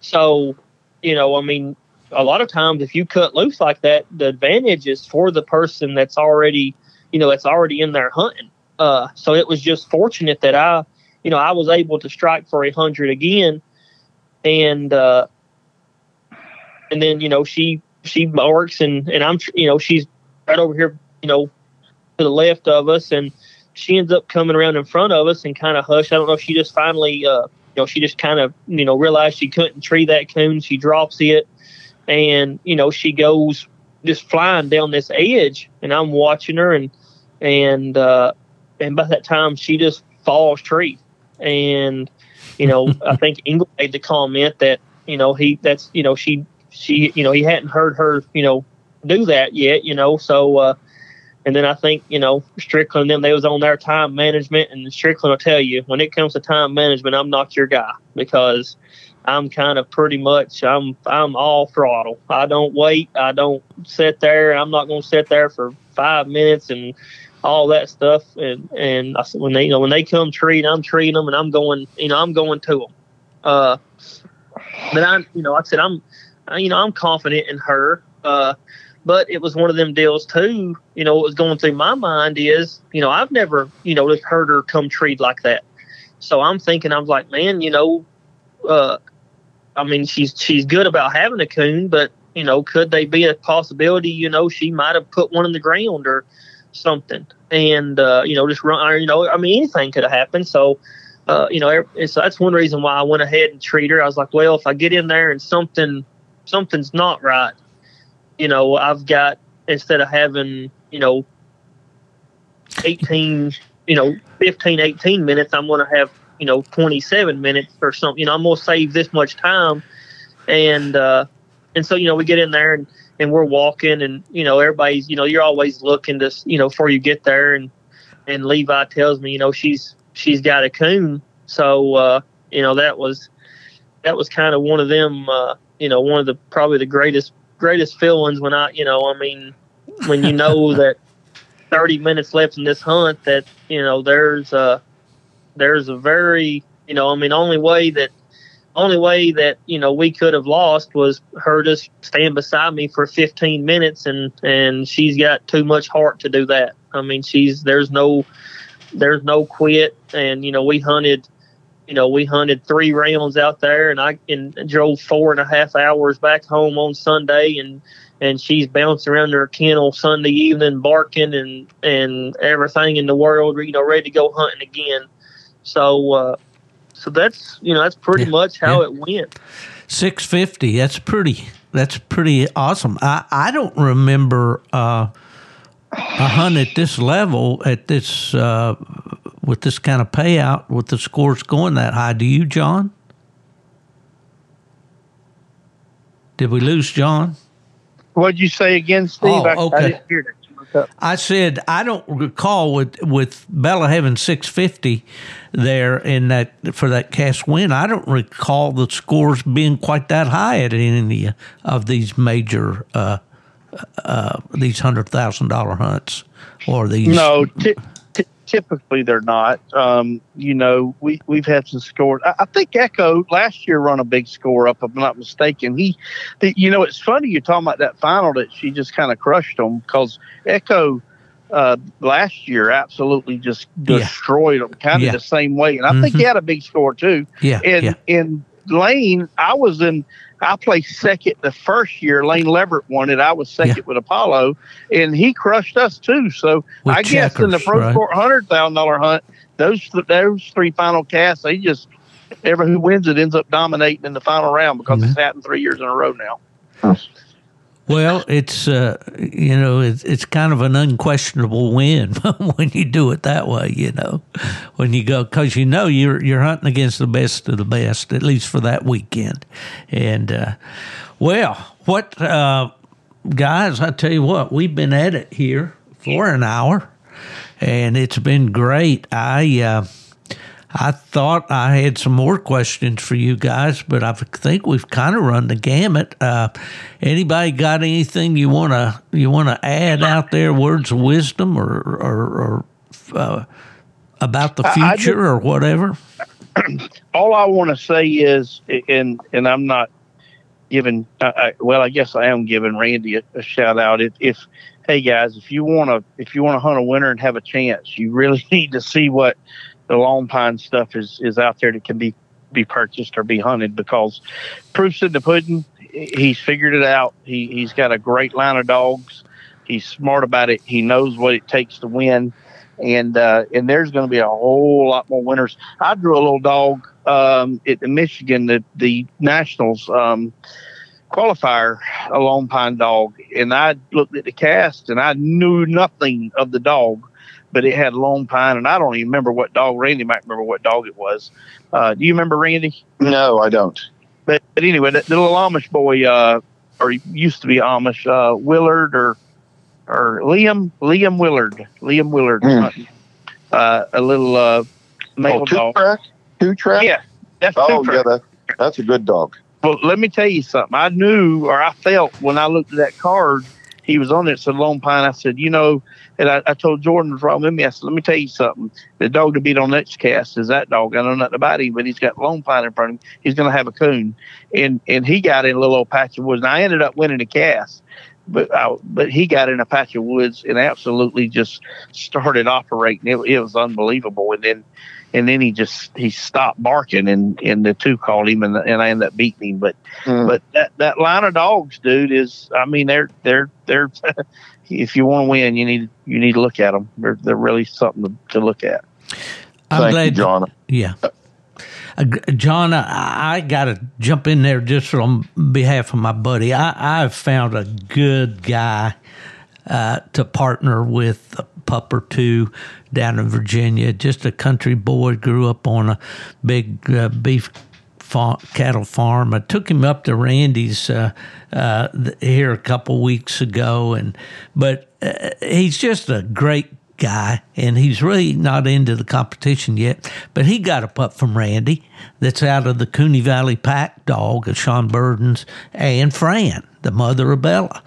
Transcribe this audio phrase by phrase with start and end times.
[0.00, 0.56] So,
[1.02, 1.76] you know, I mean,
[2.12, 5.42] a lot of times if you cut loose like that, the advantage is for the
[5.42, 6.74] person that's already,
[7.12, 8.50] you know, that's already in there hunting.
[8.78, 10.84] Uh, so it was just fortunate that I,
[11.22, 13.60] you know, I was able to strike for a hundred again,
[14.42, 15.26] and uh,
[16.90, 20.06] and then you know she she works and and I'm you know she's
[20.48, 21.50] right over here you know
[22.20, 23.32] to the left of us and
[23.72, 26.12] she ends up coming around in front of us and kind of hush.
[26.12, 27.48] I don't know if she just finally uh, you
[27.78, 30.60] know she just kind of you know realized she couldn't tree that coon.
[30.60, 31.48] She drops it
[32.06, 33.66] and you know she goes
[34.04, 36.90] just flying down this edge and I'm watching her and
[37.40, 38.34] and uh,
[38.80, 40.98] and by that time she just falls tree.
[41.38, 42.10] And
[42.58, 46.14] you know, I think Engel made the comment that you know he that's you know
[46.14, 48.62] she she you know he hadn't heard her you know
[49.06, 49.84] do that yet.
[49.84, 50.58] You know, so.
[50.58, 50.74] uh
[51.46, 54.92] and then I think, you know, Strickland them, they was on their time management and
[54.92, 58.76] Strickland will tell you when it comes to time management, I'm not your guy because
[59.24, 62.18] I'm kind of pretty much I'm I'm all throttle.
[62.28, 63.08] I don't wait.
[63.14, 64.52] I don't sit there.
[64.52, 66.94] I'm not going to sit there for five minutes and
[67.42, 68.22] all that stuff.
[68.36, 71.36] And and I when they you know when they come treat, I'm treating them, and
[71.36, 72.94] I'm going you know I'm going to them.
[73.44, 73.76] Uh,
[74.92, 76.02] but I'm you know like I said I'm
[76.48, 78.02] I, you know I'm confident in her.
[78.24, 78.54] Uh,
[79.10, 80.76] but it was one of them deals too.
[80.94, 84.16] You know what was going through my mind is you know I've never you know
[84.22, 85.64] heard her come treat like that.
[86.20, 88.04] So I'm thinking I'm like man you know.
[88.68, 88.98] Uh,
[89.74, 93.24] I mean, she's she's good about having a coon, but you know, could they be
[93.24, 94.10] a possibility?
[94.10, 96.24] You know, she might have put one in the ground, or
[96.70, 99.00] something, and uh, you know, just run.
[99.00, 100.46] You know, I mean, anything could have happened.
[100.46, 100.78] So,
[101.26, 104.00] uh, you know, so that's one reason why I went ahead and treat her.
[104.00, 106.04] I was like, well, if I get in there and something
[106.44, 107.54] something's not right,
[108.40, 109.38] you know, I've got
[109.68, 111.24] instead of having you know
[112.84, 113.52] 18
[113.86, 118.18] you know 15 18 minutes i'm going to have you know 27 minutes or something
[118.18, 119.82] you know i'm going to save this much time
[120.48, 121.24] and uh
[121.74, 122.86] and so you know we get in there and
[123.18, 126.68] and we're walking and you know everybody's you know you're always looking to you know
[126.68, 127.70] before you get there and
[128.26, 132.20] and Levi tells me you know she's she's got a coon so uh,
[132.50, 133.28] you know that was
[134.04, 136.86] that was kind of one of them uh, you know one of the probably the
[136.86, 139.54] greatest greatest feelings when I you know I mean
[140.06, 140.96] when you know that
[141.70, 144.82] 30 minutes left in this hunt that you know there's a
[145.54, 148.10] there's a very you know I mean only way that
[148.74, 152.88] only way that you know we could have lost was her just stand beside me
[152.88, 156.74] for 15 minutes and and she's got too much heart to do that.
[156.92, 158.24] I mean she's there's no
[158.92, 161.28] there's no quit and you know we hunted
[161.90, 165.44] you know we hunted three rounds out there and i and drove four and a
[165.44, 167.82] half hours back home on sunday and
[168.20, 173.58] and she's bouncing around her kennel sunday evening barking and and everything in the world
[173.58, 175.02] you know ready to go hunting again
[175.64, 176.36] so uh
[176.94, 178.86] so that's you know that's pretty Yeah, much how yeah.
[178.86, 179.38] it went.
[179.88, 180.76] Six fifty.
[180.76, 181.48] That's pretty.
[181.72, 182.98] That's pretty awesome.
[183.02, 185.08] I I don't remember uh,
[185.92, 188.76] a hunt at this level at this uh,
[189.44, 192.12] with this kind of payout with the scores going that high.
[192.12, 192.92] Do you, John?
[196.36, 197.36] Did we lose John?
[198.14, 199.30] What'd you say again, Steve?
[199.30, 199.76] Oh, I, okay.
[199.76, 200.48] I didn't hear that.
[200.48, 200.90] You broke up.
[200.98, 205.04] I said I don't recall with with Bella having six fifty
[205.52, 207.72] there in that for that cast win.
[207.72, 211.32] I don't recall the scores being quite that high at any
[211.64, 213.18] of these major uh,
[214.04, 216.24] uh, these hundred thousand dollar hunts
[216.68, 217.08] or these.
[217.08, 217.74] No, ty-
[218.12, 219.60] ty- typically they're not.
[219.74, 222.20] Um, you know, we we've had some scores.
[222.24, 225.76] I, I think Echo last year run a big score up, if I'm not mistaken.
[225.76, 225.96] He,
[226.40, 229.18] the, you know, it's funny you're talking about that final that she just kind of
[229.18, 231.02] crushed them because Echo.
[231.52, 233.98] Uh, last year, absolutely just Yeah.
[233.98, 235.10] destroyed them, kind of Yeah.
[235.10, 235.78] the same way.
[235.78, 237.26] And I think he had a big score too.
[237.42, 240.04] yeah, in yeah, in Lane, I was in.
[240.40, 242.24] I placed second the first year.
[242.24, 243.20] Lane Leverett won it.
[243.20, 243.82] I was second Yeah.
[243.86, 244.56] with Apollo,
[244.92, 246.30] and he crushed us too.
[246.30, 247.92] So With I guess in the checkers, pro right?
[247.92, 249.22] sport hundred thousand dollar hunt,
[249.58, 251.88] those th- those three final casts, they just
[252.44, 255.60] ever who wins it ends up dominating in the final round because it's happened three
[255.60, 256.38] years in a row now.
[257.90, 262.12] Well, it's uh, you know it's it's kind of an unquestionable win
[262.56, 263.72] when you do it that way.
[263.74, 264.22] You know,
[264.76, 268.12] when you go because you know you're you're hunting against the best of the best
[268.12, 269.44] at least for that weekend.
[269.88, 270.52] And uh,
[271.18, 272.70] well, what uh,
[273.28, 273.80] guys?
[273.80, 276.88] I tell you what, we've been at it here for an hour,
[277.60, 279.08] and it's been great.
[279.10, 279.88] I.
[280.72, 285.16] I thought I had some more questions for you guys, but I think we've kind
[285.16, 286.14] of run the gamut.
[286.20, 286.50] Uh,
[287.00, 290.54] anybody got anything you want to you want to add out there?
[290.54, 292.64] Words of wisdom or or, or
[293.14, 293.44] uh,
[294.20, 295.96] about the future or whatever.
[297.14, 299.90] all I want to say is, and and I'm not
[300.68, 301.04] giving.
[301.20, 304.00] I, well, I guess I am giving Randy a, a shout out.
[304.00, 304.38] If, if
[304.86, 307.36] hey guys, if you want to if you want to hunt a winter and have
[307.36, 309.36] a chance, you really need to see what
[309.90, 312.14] the Lone Pine stuff is is out there that can be
[312.52, 314.20] be purchased or be hunted because
[314.72, 315.64] proof's in the pudding.
[315.78, 317.12] He's figured it out.
[317.24, 319.24] He he's got a great line of dogs.
[319.66, 320.62] He's smart about it.
[320.64, 322.32] He knows what it takes to win
[322.78, 325.56] and uh, and there's going to be a whole lot more winners.
[325.80, 330.32] I drew a little dog um, at the Michigan, the the Nationals um,
[331.10, 331.78] qualifier,
[332.10, 336.52] a Lone Pine dog, and I looked at the cast and I knew nothing of
[336.52, 337.09] the dog,
[337.52, 339.76] but it had Lone Pine, and I don't even remember what dog.
[339.78, 341.30] Randy might remember what dog it was.
[341.72, 342.74] Uh, do you remember Randy?
[343.00, 343.78] No, I don't.
[344.26, 346.40] But, but anyway, that little Amish boy, uh,
[346.78, 349.16] or used to be Amish, uh, Willard or
[349.86, 352.44] or Liam Liam Willard, Liam Willard,
[353.52, 354.64] uh, a little uh,
[355.16, 355.74] male Oh, two dog.
[355.74, 356.00] track,
[356.38, 356.84] two track.
[356.84, 357.00] Yeah,
[357.40, 358.22] that's Oh two yeah, that,
[358.58, 359.34] that's a good dog.
[359.62, 360.74] Well, let me tell you something.
[360.74, 363.46] I knew, or I felt when I looked at that card,
[363.82, 364.38] he was on it.
[364.38, 365.06] Said Lone Pine.
[365.06, 365.82] I said, you know,
[366.20, 367.64] and I, I told Jordan was wrong with me.
[367.64, 368.70] I said, let me tell you something.
[368.98, 370.94] The dog to beat on next cast is that dog.
[370.94, 373.10] I know nothing about him, but he's got Lone Pine in front of him.
[373.22, 374.14] He's going to have a coon,
[374.54, 376.42] and and he got in a little old patch of woods.
[376.42, 377.82] And I ended up winning the cast.
[378.28, 381.60] But I, but he got in a patch of woods and absolutely just
[381.90, 383.10] started operating.
[383.10, 384.32] It, it was unbelievable.
[384.32, 384.64] And then
[385.12, 388.82] and then he just he stopped barking and and the two called him and and
[388.82, 389.58] I ended up beating him.
[389.58, 390.26] But Hmm.
[390.26, 393.90] but that that line of dogs, dude, is I mean they're they're they're
[394.70, 396.88] if you want to win, you need you need to look at them.
[396.98, 398.84] They're they're really something to, to look at.
[399.70, 400.52] I'm Thank glad, you, John.
[400.68, 400.94] Yeah.
[401.96, 402.04] Uh,
[402.36, 406.52] John, I, I got to jump in there just on behalf of my buddy.
[406.52, 408.94] I, I've found a good guy
[409.66, 412.50] uh, to partner with a pup or two
[412.92, 413.92] down in Virginia.
[413.92, 415.98] Just a country boy, grew up on a
[416.44, 417.50] big uh, beef
[418.10, 419.32] fa- cattle farm.
[419.32, 421.12] I took him up to Randy's uh,
[421.52, 421.88] uh,
[422.20, 424.16] here a couple weeks ago, and
[424.56, 430.10] but uh, he's just a great guy, and he's really not into the competition yet.
[430.34, 431.88] But he got a pup from Randy
[432.18, 437.30] that's out of the Cooney Valley Pack dog of Sean Burden's and Fran, the mother
[437.32, 437.82] of Bella.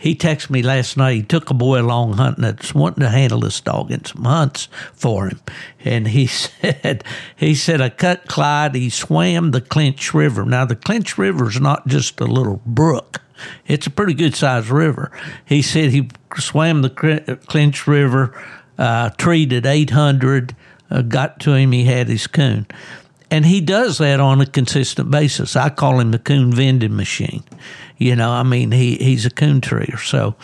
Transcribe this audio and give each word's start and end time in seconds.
He 0.00 0.14
texted 0.14 0.48
me 0.48 0.62
last 0.62 0.96
night. 0.96 1.14
He 1.14 1.22
took 1.22 1.50
a 1.50 1.54
boy 1.54 1.78
along 1.78 2.14
hunting 2.14 2.42
that's 2.42 2.74
wanting 2.74 3.02
to 3.02 3.10
handle 3.10 3.40
this 3.40 3.60
dog 3.60 3.90
in 3.90 4.02
some 4.02 4.24
hunts 4.24 4.66
for 4.94 5.28
him. 5.28 5.40
And 5.84 6.08
he 6.08 6.26
said, 6.26 7.04
he 7.36 7.54
said, 7.54 7.82
I 7.82 7.90
cut 7.90 8.26
Clyde. 8.26 8.74
He 8.74 8.88
swam 8.88 9.50
the 9.50 9.60
Clinch 9.60 10.14
River. 10.14 10.46
Now, 10.46 10.64
the 10.64 10.74
Clinch 10.74 11.18
River 11.18 11.48
is 11.48 11.60
not 11.60 11.86
just 11.86 12.18
a 12.18 12.24
little 12.24 12.62
brook. 12.64 13.20
It's 13.66 13.86
a 13.86 13.90
pretty 13.90 14.14
good 14.14 14.34
sized 14.34 14.70
river. 14.70 15.12
He 15.44 15.60
said 15.60 15.90
he 15.90 16.08
swam 16.38 16.80
the 16.80 17.38
Clinch 17.46 17.86
River, 17.86 18.42
uh, 18.78 19.10
treated 19.10 19.66
800, 19.66 20.56
uh, 20.90 21.02
got 21.02 21.40
to 21.40 21.52
him. 21.52 21.72
He 21.72 21.84
had 21.84 22.08
his 22.08 22.26
coon. 22.26 22.66
And 23.30 23.46
he 23.46 23.60
does 23.60 23.98
that 23.98 24.18
on 24.18 24.40
a 24.40 24.46
consistent 24.46 25.10
basis. 25.10 25.54
I 25.54 25.70
call 25.70 26.00
him 26.00 26.10
the 26.10 26.18
coon 26.18 26.52
vending 26.52 26.96
machine. 26.96 27.44
You 27.96 28.16
know, 28.16 28.30
I 28.30 28.42
mean, 28.42 28.72
he, 28.72 28.96
he's 28.96 29.24
a 29.24 29.30
coon 29.30 29.60
treer. 29.60 29.98
So, 29.98 30.34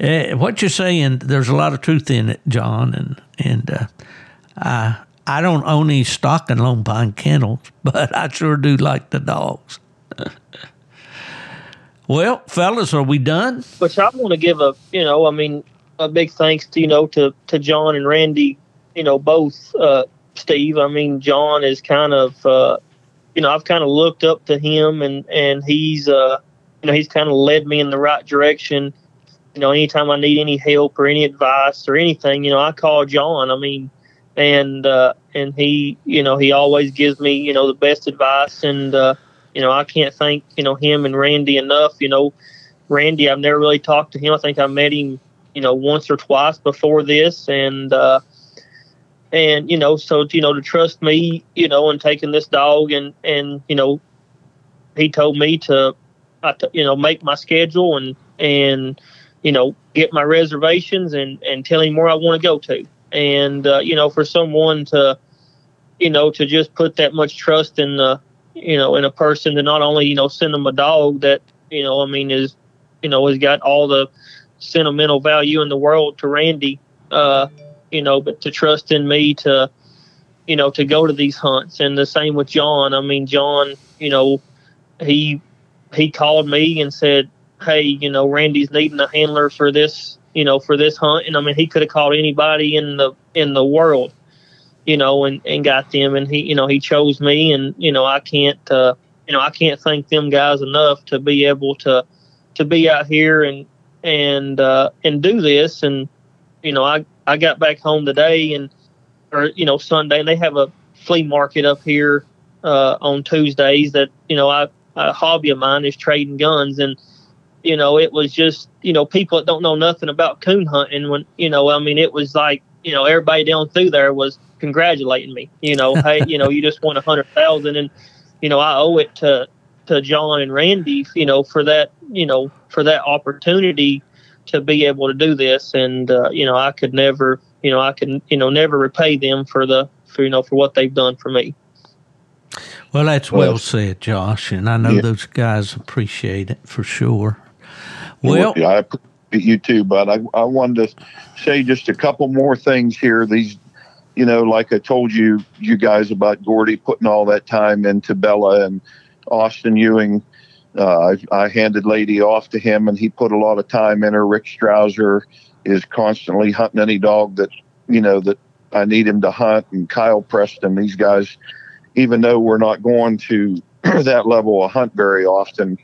uh, 0.00 0.36
what 0.36 0.62
you're 0.62 0.68
saying, 0.68 1.18
there's 1.18 1.48
a 1.48 1.56
lot 1.56 1.72
of 1.72 1.80
truth 1.80 2.10
in 2.10 2.28
it, 2.28 2.40
John. 2.46 2.94
And 2.94 3.22
and 3.38 3.70
uh, 3.70 3.86
I 4.56 4.98
I 5.26 5.40
don't 5.40 5.64
own 5.64 5.90
any 5.90 6.04
stock 6.04 6.50
in 6.50 6.58
Lone 6.58 6.84
Pine 6.84 7.12
Kennels, 7.12 7.60
but 7.84 8.14
I 8.14 8.28
sure 8.28 8.56
do 8.56 8.76
like 8.76 9.10
the 9.10 9.20
dogs. 9.20 9.80
well, 12.08 12.42
fellas, 12.46 12.94
are 12.94 13.02
we 13.02 13.18
done? 13.18 13.64
Which 13.78 13.98
I 13.98 14.08
want 14.10 14.30
to 14.30 14.36
give 14.36 14.60
a 14.60 14.74
you 14.92 15.02
know, 15.02 15.26
I 15.26 15.32
mean, 15.32 15.64
a 15.98 16.08
big 16.08 16.30
thanks 16.30 16.66
to 16.68 16.80
you 16.80 16.86
know 16.86 17.08
to 17.08 17.34
to 17.48 17.58
John 17.58 17.96
and 17.96 18.06
Randy, 18.06 18.56
you 18.94 19.02
know, 19.02 19.18
both. 19.18 19.74
Uh, 19.74 20.04
Steve, 20.38 20.78
I 20.78 20.88
mean, 20.88 21.20
John 21.20 21.64
is 21.64 21.80
kind 21.80 22.12
of. 22.12 22.44
Uh, 22.44 22.78
you 23.34 23.42
know, 23.42 23.50
I've 23.50 23.64
kind 23.64 23.84
of 23.84 23.90
looked 23.90 24.24
up 24.24 24.46
to 24.46 24.58
him, 24.58 25.02
and 25.02 25.28
and 25.28 25.62
he's 25.62 26.08
uh, 26.08 26.38
you 26.82 26.86
know, 26.86 26.92
he's 26.92 27.08
kind 27.08 27.28
of 27.28 27.34
led 27.34 27.66
me 27.66 27.80
in 27.80 27.90
the 27.90 27.98
right 27.98 28.24
direction. 28.24 28.94
You 29.54 29.60
know, 29.60 29.70
anytime 29.70 30.10
I 30.10 30.18
need 30.18 30.40
any 30.40 30.56
help 30.56 30.98
or 30.98 31.06
any 31.06 31.24
advice 31.24 31.86
or 31.88 31.96
anything, 31.96 32.44
you 32.44 32.50
know, 32.50 32.58
I 32.58 32.72
call 32.72 33.04
John. 33.04 33.50
I 33.50 33.56
mean, 33.56 33.90
and 34.36 34.86
uh, 34.86 35.14
and 35.34 35.54
he, 35.54 35.98
you 36.04 36.22
know, 36.22 36.38
he 36.38 36.52
always 36.52 36.90
gives 36.90 37.20
me, 37.20 37.34
you 37.34 37.52
know, 37.52 37.66
the 37.66 37.74
best 37.74 38.06
advice. 38.06 38.64
And 38.64 38.94
uh, 38.94 39.14
you 39.54 39.60
know, 39.60 39.70
I 39.70 39.84
can't 39.84 40.14
thank 40.14 40.44
you 40.56 40.64
know 40.64 40.74
him 40.74 41.04
and 41.04 41.16
Randy 41.16 41.56
enough. 41.56 41.94
You 41.98 42.08
know, 42.08 42.32
Randy, 42.88 43.28
I've 43.28 43.38
never 43.38 43.58
really 43.58 43.78
talked 43.78 44.12
to 44.12 44.18
him. 44.18 44.32
I 44.32 44.38
think 44.38 44.58
I 44.58 44.66
met 44.66 44.92
him, 44.92 45.20
you 45.54 45.60
know, 45.60 45.74
once 45.74 46.10
or 46.10 46.16
twice 46.16 46.58
before 46.58 47.02
this, 47.02 47.48
and 47.48 47.92
uh, 47.92 48.20
and 49.32 49.70
you 49.70 49.78
know, 49.78 49.96
so 49.96 50.26
you 50.30 50.40
know, 50.40 50.52
to 50.52 50.60
trust 50.60 51.02
me, 51.02 51.44
you 51.54 51.68
know, 51.68 51.90
and 51.90 52.00
taking 52.00 52.30
this 52.30 52.46
dog, 52.46 52.92
and 52.92 53.14
and 53.24 53.62
you 53.68 53.74
know, 53.74 54.00
he 54.96 55.08
told 55.08 55.36
me 55.36 55.58
to 55.58 55.94
I 56.42 56.52
t- 56.52 56.68
you 56.72 56.84
know 56.84 56.96
make 56.96 57.22
my 57.22 57.34
schedule 57.34 57.96
and 57.96 58.16
and 58.38 59.00
you 59.42 59.52
know 59.52 59.74
get 59.94 60.12
my 60.12 60.22
reservations 60.22 61.12
and 61.12 61.42
and 61.42 61.64
tell 61.64 61.80
him 61.80 61.96
where 61.96 62.08
I 62.08 62.14
want 62.14 62.40
to 62.40 62.46
go 62.46 62.58
to. 62.60 62.84
And 63.12 63.66
uh, 63.66 63.78
you 63.78 63.94
know 63.94 64.08
for 64.10 64.24
someone 64.24 64.84
to 64.86 65.18
you 65.98 66.10
know 66.10 66.30
to 66.32 66.46
just 66.46 66.74
put 66.74 66.96
that 66.96 67.14
much 67.14 67.36
trust 67.36 67.78
in 67.78 67.96
the 67.96 68.20
you 68.54 68.76
know 68.76 68.96
in 68.96 69.04
a 69.04 69.10
person 69.10 69.54
to 69.56 69.62
not 69.62 69.82
only 69.82 70.06
you 70.06 70.14
know 70.14 70.28
send 70.28 70.54
them 70.54 70.66
a 70.66 70.72
dog 70.72 71.20
that 71.20 71.42
you 71.70 71.82
know 71.82 72.00
I 72.02 72.06
mean 72.06 72.30
is 72.30 72.56
you 73.02 73.08
know 73.08 73.26
has 73.26 73.38
got 73.38 73.60
all 73.60 73.88
the 73.88 74.08
sentimental 74.58 75.20
value 75.20 75.60
in 75.62 75.68
the 75.68 75.76
world 75.76 76.18
to 76.18 76.28
Randy. 76.28 76.80
Uh, 77.10 77.48
you 77.90 78.02
know, 78.02 78.20
but 78.20 78.40
to 78.42 78.50
trust 78.50 78.92
in 78.92 79.08
me 79.08 79.34
to, 79.34 79.70
you 80.46 80.56
know, 80.56 80.70
to 80.70 80.84
go 80.84 81.06
to 81.06 81.12
these 81.12 81.36
hunts. 81.36 81.80
And 81.80 81.96
the 81.96 82.06
same 82.06 82.34
with 82.34 82.48
John. 82.48 82.94
I 82.94 83.00
mean, 83.00 83.26
John, 83.26 83.74
you 83.98 84.10
know, 84.10 84.40
he 85.00 85.40
he 85.94 86.10
called 86.10 86.48
me 86.48 86.80
and 86.80 86.92
said, 86.92 87.30
"Hey, 87.62 87.82
you 87.82 88.10
know, 88.10 88.28
Randy's 88.28 88.70
needing 88.70 89.00
a 89.00 89.08
handler 89.08 89.50
for 89.50 89.70
this, 89.70 90.18
you 90.34 90.44
know, 90.44 90.58
for 90.58 90.76
this 90.76 90.96
hunt." 90.96 91.26
And 91.26 91.36
I 91.36 91.40
mean, 91.40 91.54
he 91.54 91.66
could 91.66 91.82
have 91.82 91.90
called 91.90 92.14
anybody 92.14 92.76
in 92.76 92.96
the 92.96 93.12
in 93.34 93.54
the 93.54 93.64
world, 93.64 94.12
you 94.84 94.96
know, 94.96 95.24
and 95.24 95.40
and 95.46 95.64
got 95.64 95.90
them. 95.90 96.14
And 96.14 96.28
he, 96.28 96.40
you 96.40 96.54
know, 96.54 96.66
he 96.66 96.80
chose 96.80 97.20
me, 97.20 97.52
and 97.52 97.74
you 97.78 97.92
know, 97.92 98.04
I 98.04 98.20
can't, 98.20 98.70
uh, 98.70 98.94
you 99.26 99.32
know, 99.32 99.40
I 99.40 99.50
can't 99.50 99.80
thank 99.80 100.08
them 100.08 100.30
guys 100.30 100.60
enough 100.62 101.04
to 101.06 101.18
be 101.18 101.44
able 101.44 101.74
to 101.76 102.04
to 102.54 102.64
be 102.64 102.88
out 102.88 103.06
here 103.06 103.42
and 103.42 103.66
and 104.02 104.60
uh, 104.60 104.90
and 105.04 105.22
do 105.22 105.40
this. 105.40 105.82
And 105.82 106.08
you 106.62 106.72
know, 106.72 106.84
I 106.84 107.04
I 107.26 107.36
got 107.36 107.58
back 107.58 107.78
home 107.78 108.06
today 108.06 108.54
and 108.54 108.70
or 109.32 109.46
you 109.56 109.64
know 109.64 109.78
Sunday, 109.78 110.20
and 110.20 110.28
they 110.28 110.36
have 110.36 110.56
a 110.56 110.70
flea 110.94 111.22
market 111.22 111.64
up 111.64 111.82
here 111.82 112.24
uh, 112.64 112.96
on 113.00 113.22
Tuesdays 113.22 113.92
that 113.92 114.10
you 114.28 114.36
know 114.36 114.48
I 114.48 114.68
a 114.96 115.12
hobby 115.12 115.50
of 115.50 115.58
mine 115.58 115.84
is 115.84 115.96
trading 115.96 116.36
guns 116.36 116.78
and 116.78 116.96
you 117.62 117.76
know 117.76 117.98
it 117.98 118.12
was 118.12 118.32
just 118.32 118.68
you 118.82 118.92
know 118.92 119.04
people 119.04 119.38
that 119.38 119.46
don't 119.46 119.62
know 119.62 119.74
nothing 119.74 120.08
about 120.08 120.40
coon 120.40 120.66
hunting 120.66 121.10
when 121.10 121.24
you 121.36 121.50
know 121.50 121.68
i 121.68 121.78
mean 121.78 121.98
it 121.98 122.12
was 122.12 122.34
like 122.34 122.62
you 122.82 122.92
know 122.92 123.04
everybody 123.04 123.44
down 123.44 123.68
through 123.68 123.90
there 123.90 124.12
was 124.12 124.38
congratulating 124.58 125.34
me 125.34 125.50
you 125.60 125.76
know 125.76 125.94
hey 125.96 126.22
you 126.26 126.38
know 126.38 126.48
you 126.48 126.62
just 126.62 126.82
won 126.82 126.96
a 126.96 127.00
hundred 127.00 127.26
thousand 127.34 127.76
and 127.76 127.90
you 128.40 128.48
know 128.48 128.58
i 128.58 128.74
owe 128.76 128.96
it 128.98 129.14
to 129.14 129.46
to 129.86 130.00
john 130.00 130.40
and 130.40 130.52
randy 130.52 131.06
you 131.14 131.26
know 131.26 131.42
for 131.42 131.62
that 131.62 131.90
you 132.10 132.24
know 132.24 132.50
for 132.68 132.82
that 132.82 133.02
opportunity 133.04 134.02
to 134.46 134.60
be 134.60 134.84
able 134.84 135.08
to 135.08 135.14
do 135.14 135.34
this 135.34 135.74
and 135.74 136.10
uh, 136.10 136.30
you 136.30 136.44
know 136.44 136.56
i 136.56 136.72
could 136.72 136.94
never 136.94 137.40
you 137.62 137.70
know 137.70 137.80
i 137.80 137.92
could 137.92 138.20
you 138.28 138.36
know 138.36 138.50
never 138.50 138.78
repay 138.78 139.16
them 139.16 139.44
for 139.44 139.66
the 139.66 139.88
for 140.06 140.22
you 140.22 140.30
know 140.30 140.42
for 140.42 140.56
what 140.56 140.74
they've 140.74 140.94
done 140.94 141.16
for 141.16 141.30
me 141.30 141.54
well, 142.92 143.04
that's 143.04 143.30
well, 143.30 143.48
well 143.48 143.58
said, 143.58 144.00
Josh, 144.00 144.52
and 144.52 144.68
I 144.68 144.76
know 144.76 144.90
yeah. 144.90 145.02
those 145.02 145.26
guys 145.26 145.74
appreciate 145.74 146.50
it 146.50 146.58
for 146.64 146.82
sure. 146.82 147.38
Well, 148.22 148.54
yeah, 148.56 148.68
I 148.68 148.78
appreciate 148.78 149.44
you 149.44 149.58
too, 149.58 149.84
but 149.84 150.08
I, 150.08 150.20
I 150.32 150.44
wanted 150.44 150.88
to 150.88 151.04
say 151.36 151.62
just 151.62 151.88
a 151.88 151.94
couple 151.94 152.28
more 152.28 152.56
things 152.56 152.96
here. 152.96 153.26
These, 153.26 153.58
you 154.14 154.24
know, 154.24 154.42
like 154.42 154.72
I 154.72 154.78
told 154.78 155.12
you, 155.12 155.44
you 155.58 155.76
guys 155.76 156.10
about 156.10 156.42
Gordy 156.44 156.76
putting 156.76 157.06
all 157.06 157.24
that 157.26 157.46
time 157.46 157.84
into 157.84 158.14
Bella 158.14 158.64
and 158.64 158.80
Austin 159.30 159.76
Ewing. 159.76 160.22
Uh, 160.76 161.14
I, 161.32 161.44
I 161.44 161.48
handed 161.48 161.86
Lady 161.86 162.20
off 162.20 162.50
to 162.50 162.58
him, 162.58 162.88
and 162.88 162.98
he 162.98 163.08
put 163.08 163.32
a 163.32 163.38
lot 163.38 163.58
of 163.58 163.68
time 163.68 164.04
in 164.04 164.12
her. 164.14 164.26
Rick 164.26 164.44
Strouser 164.44 165.22
is 165.64 165.84
constantly 165.84 166.52
hunting 166.52 166.80
any 166.80 166.98
dog 166.98 167.36
that 167.36 167.50
you 167.88 168.00
know 168.00 168.20
that 168.20 168.38
I 168.72 168.84
need 168.84 169.06
him 169.06 169.20
to 169.22 169.30
hunt, 169.30 169.66
and 169.72 169.88
Kyle 169.88 170.22
Preston. 170.22 170.74
These 170.74 170.96
guys 170.96 171.36
even 171.96 172.20
though 172.20 172.38
we're 172.38 172.58
not 172.58 172.82
going 172.82 173.16
to 173.16 173.60
that 173.82 174.26
level 174.26 174.62
of 174.62 174.70
hunt 174.70 174.94
very 174.94 175.24
often, 175.24 175.78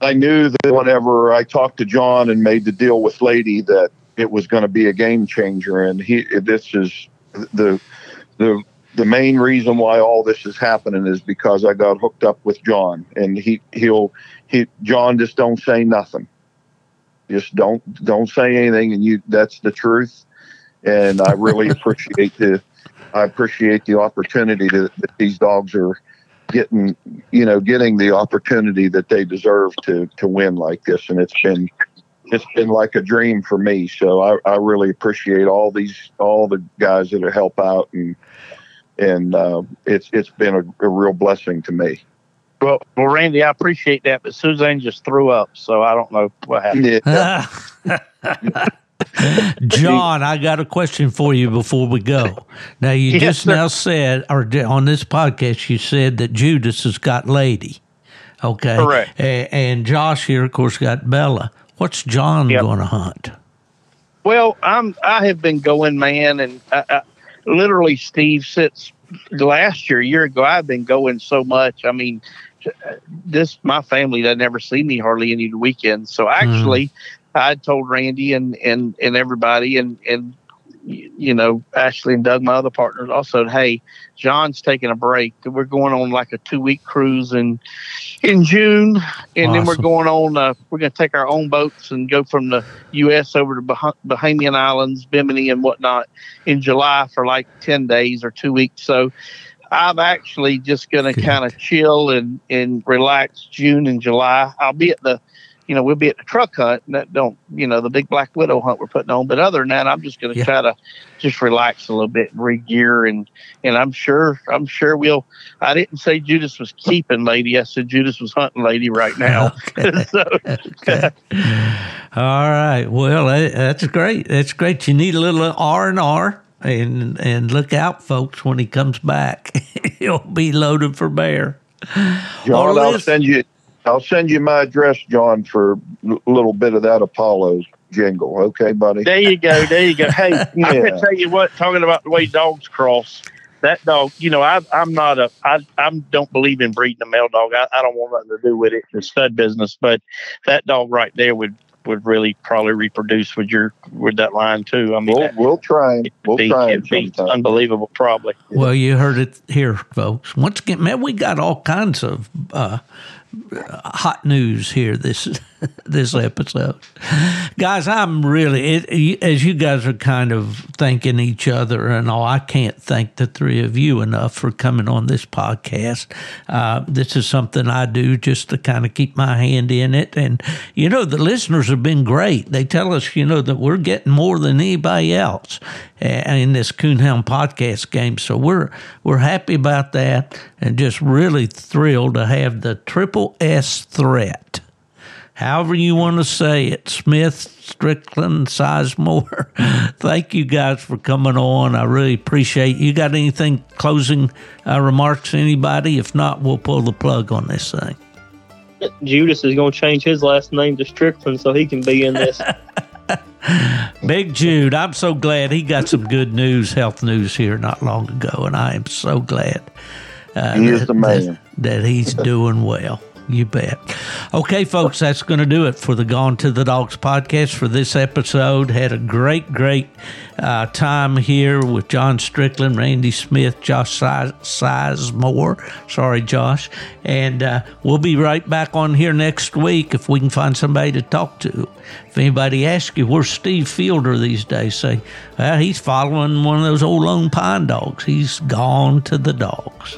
I 0.00 0.12
knew 0.12 0.48
that 0.48 0.74
whenever 0.74 1.32
I 1.32 1.44
talked 1.44 1.78
to 1.78 1.84
John 1.84 2.28
and 2.28 2.42
made 2.42 2.64
the 2.64 2.72
deal 2.72 3.00
with 3.00 3.22
Lady 3.22 3.62
that 3.62 3.90
it 4.16 4.30
was 4.30 4.46
going 4.46 4.62
to 4.62 4.68
be 4.68 4.86
a 4.86 4.92
game 4.92 5.26
changer. 5.26 5.82
And 5.82 6.02
he, 6.02 6.26
this 6.40 6.74
is 6.74 7.08
the, 7.32 7.80
the, 8.38 8.62
the 8.94 9.04
main 9.04 9.38
reason 9.38 9.78
why 9.78 9.98
all 9.98 10.22
this 10.22 10.44
is 10.44 10.56
happening 10.56 11.06
is 11.06 11.20
because 11.20 11.64
I 11.64 11.74
got 11.74 11.98
hooked 11.98 12.24
up 12.24 12.38
with 12.44 12.62
John 12.62 13.06
and 13.16 13.38
he, 13.38 13.60
he'll, 13.72 14.12
he, 14.46 14.66
John 14.82 15.18
just 15.18 15.36
don't 15.36 15.58
say 15.58 15.84
nothing. 15.84 16.26
Just 17.30 17.54
don't, 17.54 18.04
don't 18.04 18.28
say 18.28 18.56
anything. 18.56 18.92
And 18.92 19.04
you, 19.04 19.22
that's 19.28 19.60
the 19.60 19.72
truth. 19.72 20.24
And 20.84 21.20
I 21.20 21.32
really 21.32 21.68
appreciate 21.70 22.36
the, 22.36 22.62
I 23.14 23.22
appreciate 23.24 23.84
the 23.84 23.98
opportunity 23.98 24.68
to, 24.68 24.90
that 24.98 25.16
these 25.18 25.38
dogs 25.38 25.74
are 25.74 25.98
getting, 26.52 26.96
you 27.30 27.44
know, 27.44 27.58
getting 27.58 27.96
the 27.96 28.14
opportunity 28.14 28.88
that 28.88 29.08
they 29.08 29.24
deserve 29.24 29.74
to 29.82 30.08
to 30.18 30.28
win 30.28 30.54
like 30.54 30.84
this, 30.84 31.08
and 31.08 31.18
it's 31.18 31.40
been 31.42 31.68
it's 32.26 32.46
been 32.54 32.68
like 32.68 32.94
a 32.94 33.02
dream 33.02 33.42
for 33.42 33.58
me. 33.58 33.88
So 33.88 34.20
I, 34.20 34.38
I 34.44 34.56
really 34.56 34.90
appreciate 34.90 35.46
all 35.46 35.72
these 35.72 36.12
all 36.18 36.46
the 36.46 36.62
guys 36.78 37.10
that 37.10 37.24
are 37.24 37.30
help 37.30 37.58
out, 37.58 37.88
and 37.92 38.14
and 39.02 39.34
uh, 39.34 39.62
it's 39.86 40.08
it's 40.12 40.30
been 40.30 40.54
a, 40.54 40.84
a 40.84 40.88
real 40.88 41.12
blessing 41.12 41.62
to 41.62 41.72
me. 41.72 42.02
Well, 42.60 42.80
well, 42.96 43.08
Randy, 43.08 43.42
I 43.42 43.50
appreciate 43.50 44.04
that, 44.04 44.22
but 44.22 44.34
Suzanne 44.34 44.78
just 44.78 45.04
threw 45.04 45.30
up, 45.30 45.50
so 45.52 45.82
I 45.82 45.94
don't 45.94 46.10
know 46.12 46.30
what 46.46 46.62
happened. 46.62 47.02
Yeah. 47.04 47.46
John, 49.66 50.22
I 50.22 50.38
got 50.38 50.60
a 50.60 50.64
question 50.64 51.10
for 51.10 51.34
you 51.34 51.50
before 51.50 51.88
we 51.88 51.98
go. 51.98 52.46
Now, 52.80 52.92
you 52.92 53.10
yes, 53.12 53.20
just 53.20 53.42
sir. 53.42 53.54
now 53.54 53.66
said, 53.66 54.24
or 54.30 54.48
on 54.64 54.84
this 54.84 55.02
podcast, 55.02 55.68
you 55.68 55.78
said 55.78 56.18
that 56.18 56.32
Judas 56.32 56.84
has 56.84 56.98
got 56.98 57.28
Lady. 57.28 57.78
Okay. 58.44 58.76
Correct. 58.76 59.20
and 59.20 59.84
Josh 59.84 60.26
here, 60.26 60.44
of 60.44 60.52
course, 60.52 60.78
got 60.78 61.10
Bella. 61.10 61.50
What's 61.78 62.04
John 62.04 62.48
yep. 62.48 62.60
going 62.60 62.78
to 62.78 62.84
hunt? 62.84 63.30
Well, 64.22 64.56
I'm. 64.62 64.94
I 65.02 65.26
have 65.26 65.42
been 65.42 65.58
going, 65.58 65.98
man, 65.98 66.38
and 66.38 66.60
I, 66.70 66.84
I, 66.88 67.02
literally, 67.46 67.96
Steve 67.96 68.44
sits 68.44 68.92
last 69.30 69.90
year, 69.90 70.00
a 70.00 70.06
year 70.06 70.24
ago, 70.24 70.44
I've 70.44 70.66
been 70.66 70.84
going 70.84 71.18
so 71.18 71.44
much. 71.44 71.84
I 71.84 71.92
mean, 71.92 72.20
this 73.26 73.58
my 73.62 73.82
family 73.82 74.22
doesn't 74.22 74.60
see 74.60 74.82
me 74.82 74.98
hardly 74.98 75.32
any 75.32 75.52
weekends. 75.52 76.12
So 76.12 76.28
actually, 76.28 76.86
mm. 76.86 76.90
I 77.34 77.54
told 77.56 77.88
Randy 77.88 78.32
and 78.32 78.56
and 78.56 78.94
and 79.00 79.16
everybody 79.16 79.76
and 79.76 79.98
and 80.08 80.34
you 80.84 81.34
know 81.34 81.62
Ashley 81.74 82.14
and 82.14 82.24
Doug, 82.24 82.42
my 82.42 82.54
other 82.54 82.70
partners, 82.70 83.08
also, 83.08 83.48
hey, 83.48 83.80
John's 84.16 84.60
taking 84.60 84.90
a 84.90 84.96
break. 84.96 85.34
We're 85.44 85.64
going 85.64 85.92
on 85.92 86.10
like 86.10 86.32
a 86.32 86.38
two 86.38 86.60
week 86.60 86.82
cruise 86.84 87.32
in 87.32 87.60
in 88.22 88.44
June, 88.44 88.96
and 89.36 89.50
awesome. 89.50 89.52
then 89.52 89.64
we're 89.64 89.76
going 89.76 90.08
on. 90.08 90.36
Uh, 90.36 90.54
we're 90.70 90.78
going 90.78 90.90
to 90.90 90.96
take 90.96 91.14
our 91.14 91.28
own 91.28 91.48
boats 91.48 91.90
and 91.90 92.10
go 92.10 92.24
from 92.24 92.50
the 92.50 92.64
U.S. 92.92 93.36
over 93.36 93.56
to 93.56 93.62
bah- 93.62 93.92
Bahamian 94.06 94.54
Islands, 94.54 95.06
Bimini, 95.06 95.50
and 95.50 95.62
whatnot 95.62 96.08
in 96.46 96.60
July 96.60 97.08
for 97.14 97.26
like 97.26 97.46
ten 97.60 97.86
days 97.86 98.24
or 98.24 98.30
two 98.30 98.52
weeks. 98.52 98.82
So. 98.82 99.12
I'm 99.74 99.98
actually 99.98 100.58
just 100.58 100.90
going 100.90 101.14
to 101.14 101.18
kind 101.18 101.46
of 101.46 101.56
chill 101.56 102.10
and, 102.10 102.40
and 102.50 102.82
relax 102.86 103.48
June 103.50 103.86
and 103.86 104.02
July. 104.02 104.52
I'll 104.60 104.74
be 104.74 104.90
at 104.90 105.02
the 105.02 105.18
you 105.66 105.74
know, 105.74 105.82
we'll 105.82 105.96
be 105.96 106.08
at 106.08 106.16
the 106.16 106.24
truck 106.24 106.56
hunt 106.56 106.82
and 106.86 106.94
that 106.94 107.12
don't, 107.12 107.38
you 107.54 107.66
know, 107.66 107.80
the 107.80 107.90
big 107.90 108.08
black 108.08 108.34
widow 108.34 108.60
hunt 108.60 108.80
we're 108.80 108.86
putting 108.86 109.10
on. 109.10 109.26
But 109.26 109.38
other 109.38 109.60
than 109.60 109.68
that, 109.68 109.86
I'm 109.86 110.02
just 110.02 110.20
going 110.20 110.32
to 110.32 110.38
yeah. 110.38 110.44
try 110.44 110.62
to 110.62 110.74
just 111.18 111.40
relax 111.40 111.88
a 111.88 111.92
little 111.92 112.08
bit 112.08 112.32
and 112.32 112.42
re-gear 112.42 113.06
and, 113.06 113.30
and 113.62 113.76
I'm 113.76 113.92
sure, 113.92 114.40
I'm 114.48 114.66
sure 114.66 114.96
we'll, 114.96 115.24
I 115.60 115.74
didn't 115.74 115.98
say 115.98 116.20
Judas 116.20 116.58
was 116.58 116.72
keeping 116.72 117.24
lady. 117.24 117.58
I 117.58 117.62
said 117.62 117.88
Judas 117.88 118.20
was 118.20 118.32
hunting 118.32 118.62
lady 118.62 118.90
right 118.90 119.16
now. 119.18 119.52
So, 120.12 120.24
okay. 120.44 121.10
All 122.14 122.50
right. 122.50 122.86
Well, 122.86 123.26
that's 123.26 123.86
great. 123.86 124.28
That's 124.28 124.52
great. 124.52 124.86
You 124.86 124.94
need 124.94 125.14
a 125.14 125.20
little 125.20 125.54
R 125.56 125.88
and 125.88 125.98
R 125.98 126.42
and, 126.64 127.20
and 127.20 127.50
look 127.50 127.72
out 127.72 128.02
folks 128.02 128.44
when 128.44 128.58
he 128.58 128.66
comes 128.66 128.98
back, 128.98 129.56
he'll 129.98 130.18
be 130.18 130.52
loaded 130.52 130.96
for 130.96 131.08
bear. 131.08 131.58
John, 132.44 132.78
I'll 132.78 132.98
send 133.00 133.24
you 133.24 133.42
I'll 133.84 134.00
send 134.00 134.30
you 134.30 134.40
my 134.40 134.62
address, 134.62 134.98
John, 135.08 135.44
for 135.44 135.72
a 136.08 136.16
little 136.26 136.52
bit 136.52 136.74
of 136.74 136.82
that 136.82 137.02
Apollo 137.02 137.62
jingle. 137.90 138.38
Okay, 138.38 138.72
buddy. 138.72 139.04
There 139.04 139.20
you 139.20 139.36
go. 139.36 139.66
There 139.66 139.86
you 139.86 139.94
go. 139.94 140.10
Hey, 140.10 140.30
yeah. 140.30 140.50
I 140.66 140.72
can 140.72 141.00
tell 141.00 141.14
you 141.14 141.28
what. 141.28 141.54
Talking 141.56 141.82
about 141.82 142.04
the 142.04 142.10
way 142.10 142.26
dogs 142.26 142.68
cross, 142.68 143.22
that 143.60 143.84
dog. 143.84 144.12
You 144.18 144.30
know, 144.30 144.42
I, 144.42 144.60
I'm 144.72 144.92
not 144.92 145.18
a. 145.18 145.30
I 145.44 145.66
I 145.78 145.90
don't 145.90 146.32
believe 146.32 146.60
in 146.60 146.72
breeding 146.72 147.02
a 147.02 147.06
male 147.06 147.28
dog. 147.28 147.52
I, 147.54 147.66
I 147.72 147.82
don't 147.82 147.96
want 147.96 148.12
nothing 148.12 148.38
to 148.38 148.48
do 148.48 148.56
with 148.56 148.72
it. 148.72 148.84
The 148.92 149.02
stud 149.02 149.36
business, 149.36 149.76
but 149.80 150.00
that 150.46 150.66
dog 150.66 150.90
right 150.90 151.12
there 151.14 151.34
would 151.34 151.56
would 151.86 152.04
really 152.06 152.34
probably 152.42 152.72
reproduce 152.72 153.36
with 153.36 153.48
your 153.48 153.72
with 153.92 154.16
that 154.16 154.32
line 154.32 154.64
too. 154.64 154.94
I 154.94 155.00
mean, 155.00 155.16
we'll, 155.16 155.30
we'll 155.36 155.58
try. 155.58 156.02
We'll 156.24 156.36
be, 156.36 156.48
try. 156.48 156.70
It'd 156.70 156.88
be 156.88 157.12
unbelievable, 157.18 157.90
probably. 157.94 158.34
Well, 158.50 158.74
you 158.74 158.96
heard 158.96 159.18
it 159.18 159.40
here, 159.48 159.74
folks. 159.74 160.36
Once 160.36 160.60
again, 160.60 160.82
man, 160.82 161.00
we 161.00 161.12
got 161.12 161.38
all 161.38 161.62
kinds 161.62 162.02
of 162.02 162.30
uh, 162.52 162.78
hot 163.52 164.24
news 164.24 164.72
here 164.72 164.96
this 164.96 165.40
this 165.84 166.14
episode, 166.14 166.78
guys. 167.58 167.86
I'm 167.88 168.24
really 168.24 168.74
it, 168.74 169.22
as 169.22 169.44
you 169.44 169.54
guys 169.54 169.86
are 169.86 169.92
kind 169.92 170.32
of 170.32 170.56
thanking 170.76 171.20
each 171.20 171.48
other 171.48 171.88
and 171.88 172.10
all. 172.10 172.24
I 172.24 172.38
can't 172.40 172.80
thank 172.80 173.16
the 173.16 173.26
three 173.26 173.60
of 173.60 173.76
you 173.76 174.00
enough 174.00 174.34
for 174.34 174.50
coming 174.50 174.88
on 174.88 175.06
this 175.06 175.24
podcast. 175.24 176.06
Uh, 176.48 176.84
this 176.88 177.16
is 177.16 177.26
something 177.26 177.68
I 177.68 177.86
do 177.86 178.16
just 178.16 178.50
to 178.50 178.58
kind 178.58 178.84
of 178.84 178.94
keep 178.94 179.16
my 179.16 179.36
hand 179.36 179.70
in 179.70 179.94
it, 179.94 180.16
and 180.16 180.42
you 180.74 180.88
know 180.88 181.04
the 181.04 181.22
listeners 181.22 181.68
have 181.68 181.82
been 181.82 182.04
great. 182.04 182.50
They 182.50 182.64
tell 182.64 182.92
us 182.92 183.14
you 183.16 183.24
know 183.24 183.40
that 183.40 183.56
we're 183.56 183.76
getting 183.76 184.12
more 184.12 184.38
than 184.38 184.56
anybody 184.56 185.14
else 185.14 185.60
in 186.06 186.52
this 186.52 186.72
Coonhound 186.72 187.24
podcast 187.24 187.90
game, 187.90 188.18
so 188.18 188.36
we're 188.36 188.70
we're 189.04 189.18
happy 189.18 189.54
about 189.54 189.92
that, 189.92 190.38
and 190.60 190.78
just 190.78 191.00
really 191.00 191.46
thrilled 191.46 192.14
to 192.14 192.26
have 192.26 192.60
the 192.60 192.74
triple 192.74 193.36
S 193.40 193.84
threat 193.84 194.60
however 195.42 195.74
you 195.74 195.94
want 195.96 196.16
to 196.16 196.24
say 196.24 196.68
it, 196.68 196.88
Smith, 196.88 197.34
Strickland, 197.34 198.46
Sizemore. 198.46 199.48
Thank 199.98 200.34
you 200.34 200.44
guys 200.44 200.82
for 200.82 200.96
coming 200.96 201.36
on. 201.36 201.74
I 201.74 201.84
really 201.84 202.14
appreciate 202.14 202.76
you. 202.76 202.92
Got 202.92 203.14
anything 203.14 203.64
closing 203.76 204.30
uh, 204.66 204.80
remarks, 204.80 205.34
anybody? 205.34 205.98
If 205.98 206.14
not, 206.14 206.40
we'll 206.42 206.58
pull 206.58 206.82
the 206.82 206.92
plug 206.92 207.32
on 207.32 207.48
this 207.48 207.72
thing. 207.72 207.96
Judas 209.04 209.44
is 209.44 209.54
going 209.54 209.72
to 209.72 209.78
change 209.78 210.02
his 210.04 210.22
last 210.22 210.52
name 210.52 210.76
to 210.76 210.84
Strickland 210.84 211.40
so 211.40 211.52
he 211.52 211.66
can 211.66 211.82
be 211.82 212.04
in 212.04 212.14
this. 212.14 212.40
Big 214.06 214.34
Jude, 214.34 214.74
I'm 214.74 214.92
so 214.92 215.14
glad 215.14 215.52
he 215.52 215.62
got 215.62 215.88
some 215.88 216.06
good 216.06 216.32
news, 216.32 216.72
health 216.72 217.02
news 217.02 217.34
here 217.34 217.58
not 217.58 217.82
long 217.82 218.08
ago, 218.10 218.44
and 218.44 218.56
I 218.56 218.74
am 218.74 218.86
so 218.86 219.20
glad 219.20 219.62
uh, 220.34 220.54
he 220.54 220.70
that, 220.70 220.86
that, 220.86 221.38
that 221.58 221.84
he's 221.84 222.14
doing 222.14 222.62
well. 222.62 223.00
You 223.28 223.46
bet. 223.46 223.78
Okay, 224.34 224.64
folks, 224.64 224.98
that's 224.98 225.22
going 225.22 225.38
to 225.40 225.46
do 225.46 225.66
it 225.66 225.76
for 225.76 225.94
the 225.94 226.04
Gone 226.04 226.36
to 226.38 226.50
the 226.50 226.64
Dogs 226.64 226.96
podcast 226.96 227.54
for 227.54 227.68
this 227.68 227.94
episode. 227.94 228.70
Had 228.70 228.92
a 228.92 228.98
great, 228.98 229.52
great 229.52 229.88
uh, 230.38 230.66
time 230.66 231.16
here 231.16 231.64
with 231.64 231.88
John 231.88 232.18
Strickland, 232.18 232.76
Randy 232.76 233.12
Smith, 233.12 233.60
Josh 233.60 234.00
Sizemore. 234.00 235.90
Sorry, 235.90 236.20
Josh. 236.20 236.68
And 237.04 237.42
uh, 237.42 237.62
we'll 237.82 237.98
be 237.98 238.16
right 238.16 238.48
back 238.48 238.74
on 238.74 238.94
here 238.94 239.12
next 239.12 239.56
week 239.56 239.94
if 239.94 240.08
we 240.08 240.18
can 240.18 240.30
find 240.30 240.56
somebody 240.56 240.92
to 240.92 241.02
talk 241.02 241.38
to. 241.40 241.68
If 242.08 242.18
anybody 242.18 242.66
asks 242.66 242.96
you, 242.96 243.06
where's 243.06 243.30
Steve 243.30 243.68
Fielder 243.68 244.18
these 244.18 244.44
days? 244.44 244.74
Say, 244.74 245.00
well, 245.38 245.58
he's 245.58 245.78
following 245.78 246.42
one 246.42 246.58
of 246.58 246.64
those 246.64 246.82
old 246.82 247.04
lone 247.04 247.30
pine 247.30 247.66
dogs. 247.66 248.04
He's 248.04 248.40
gone 248.40 249.02
to 249.02 249.16
the 249.16 249.32
dogs. 249.32 249.96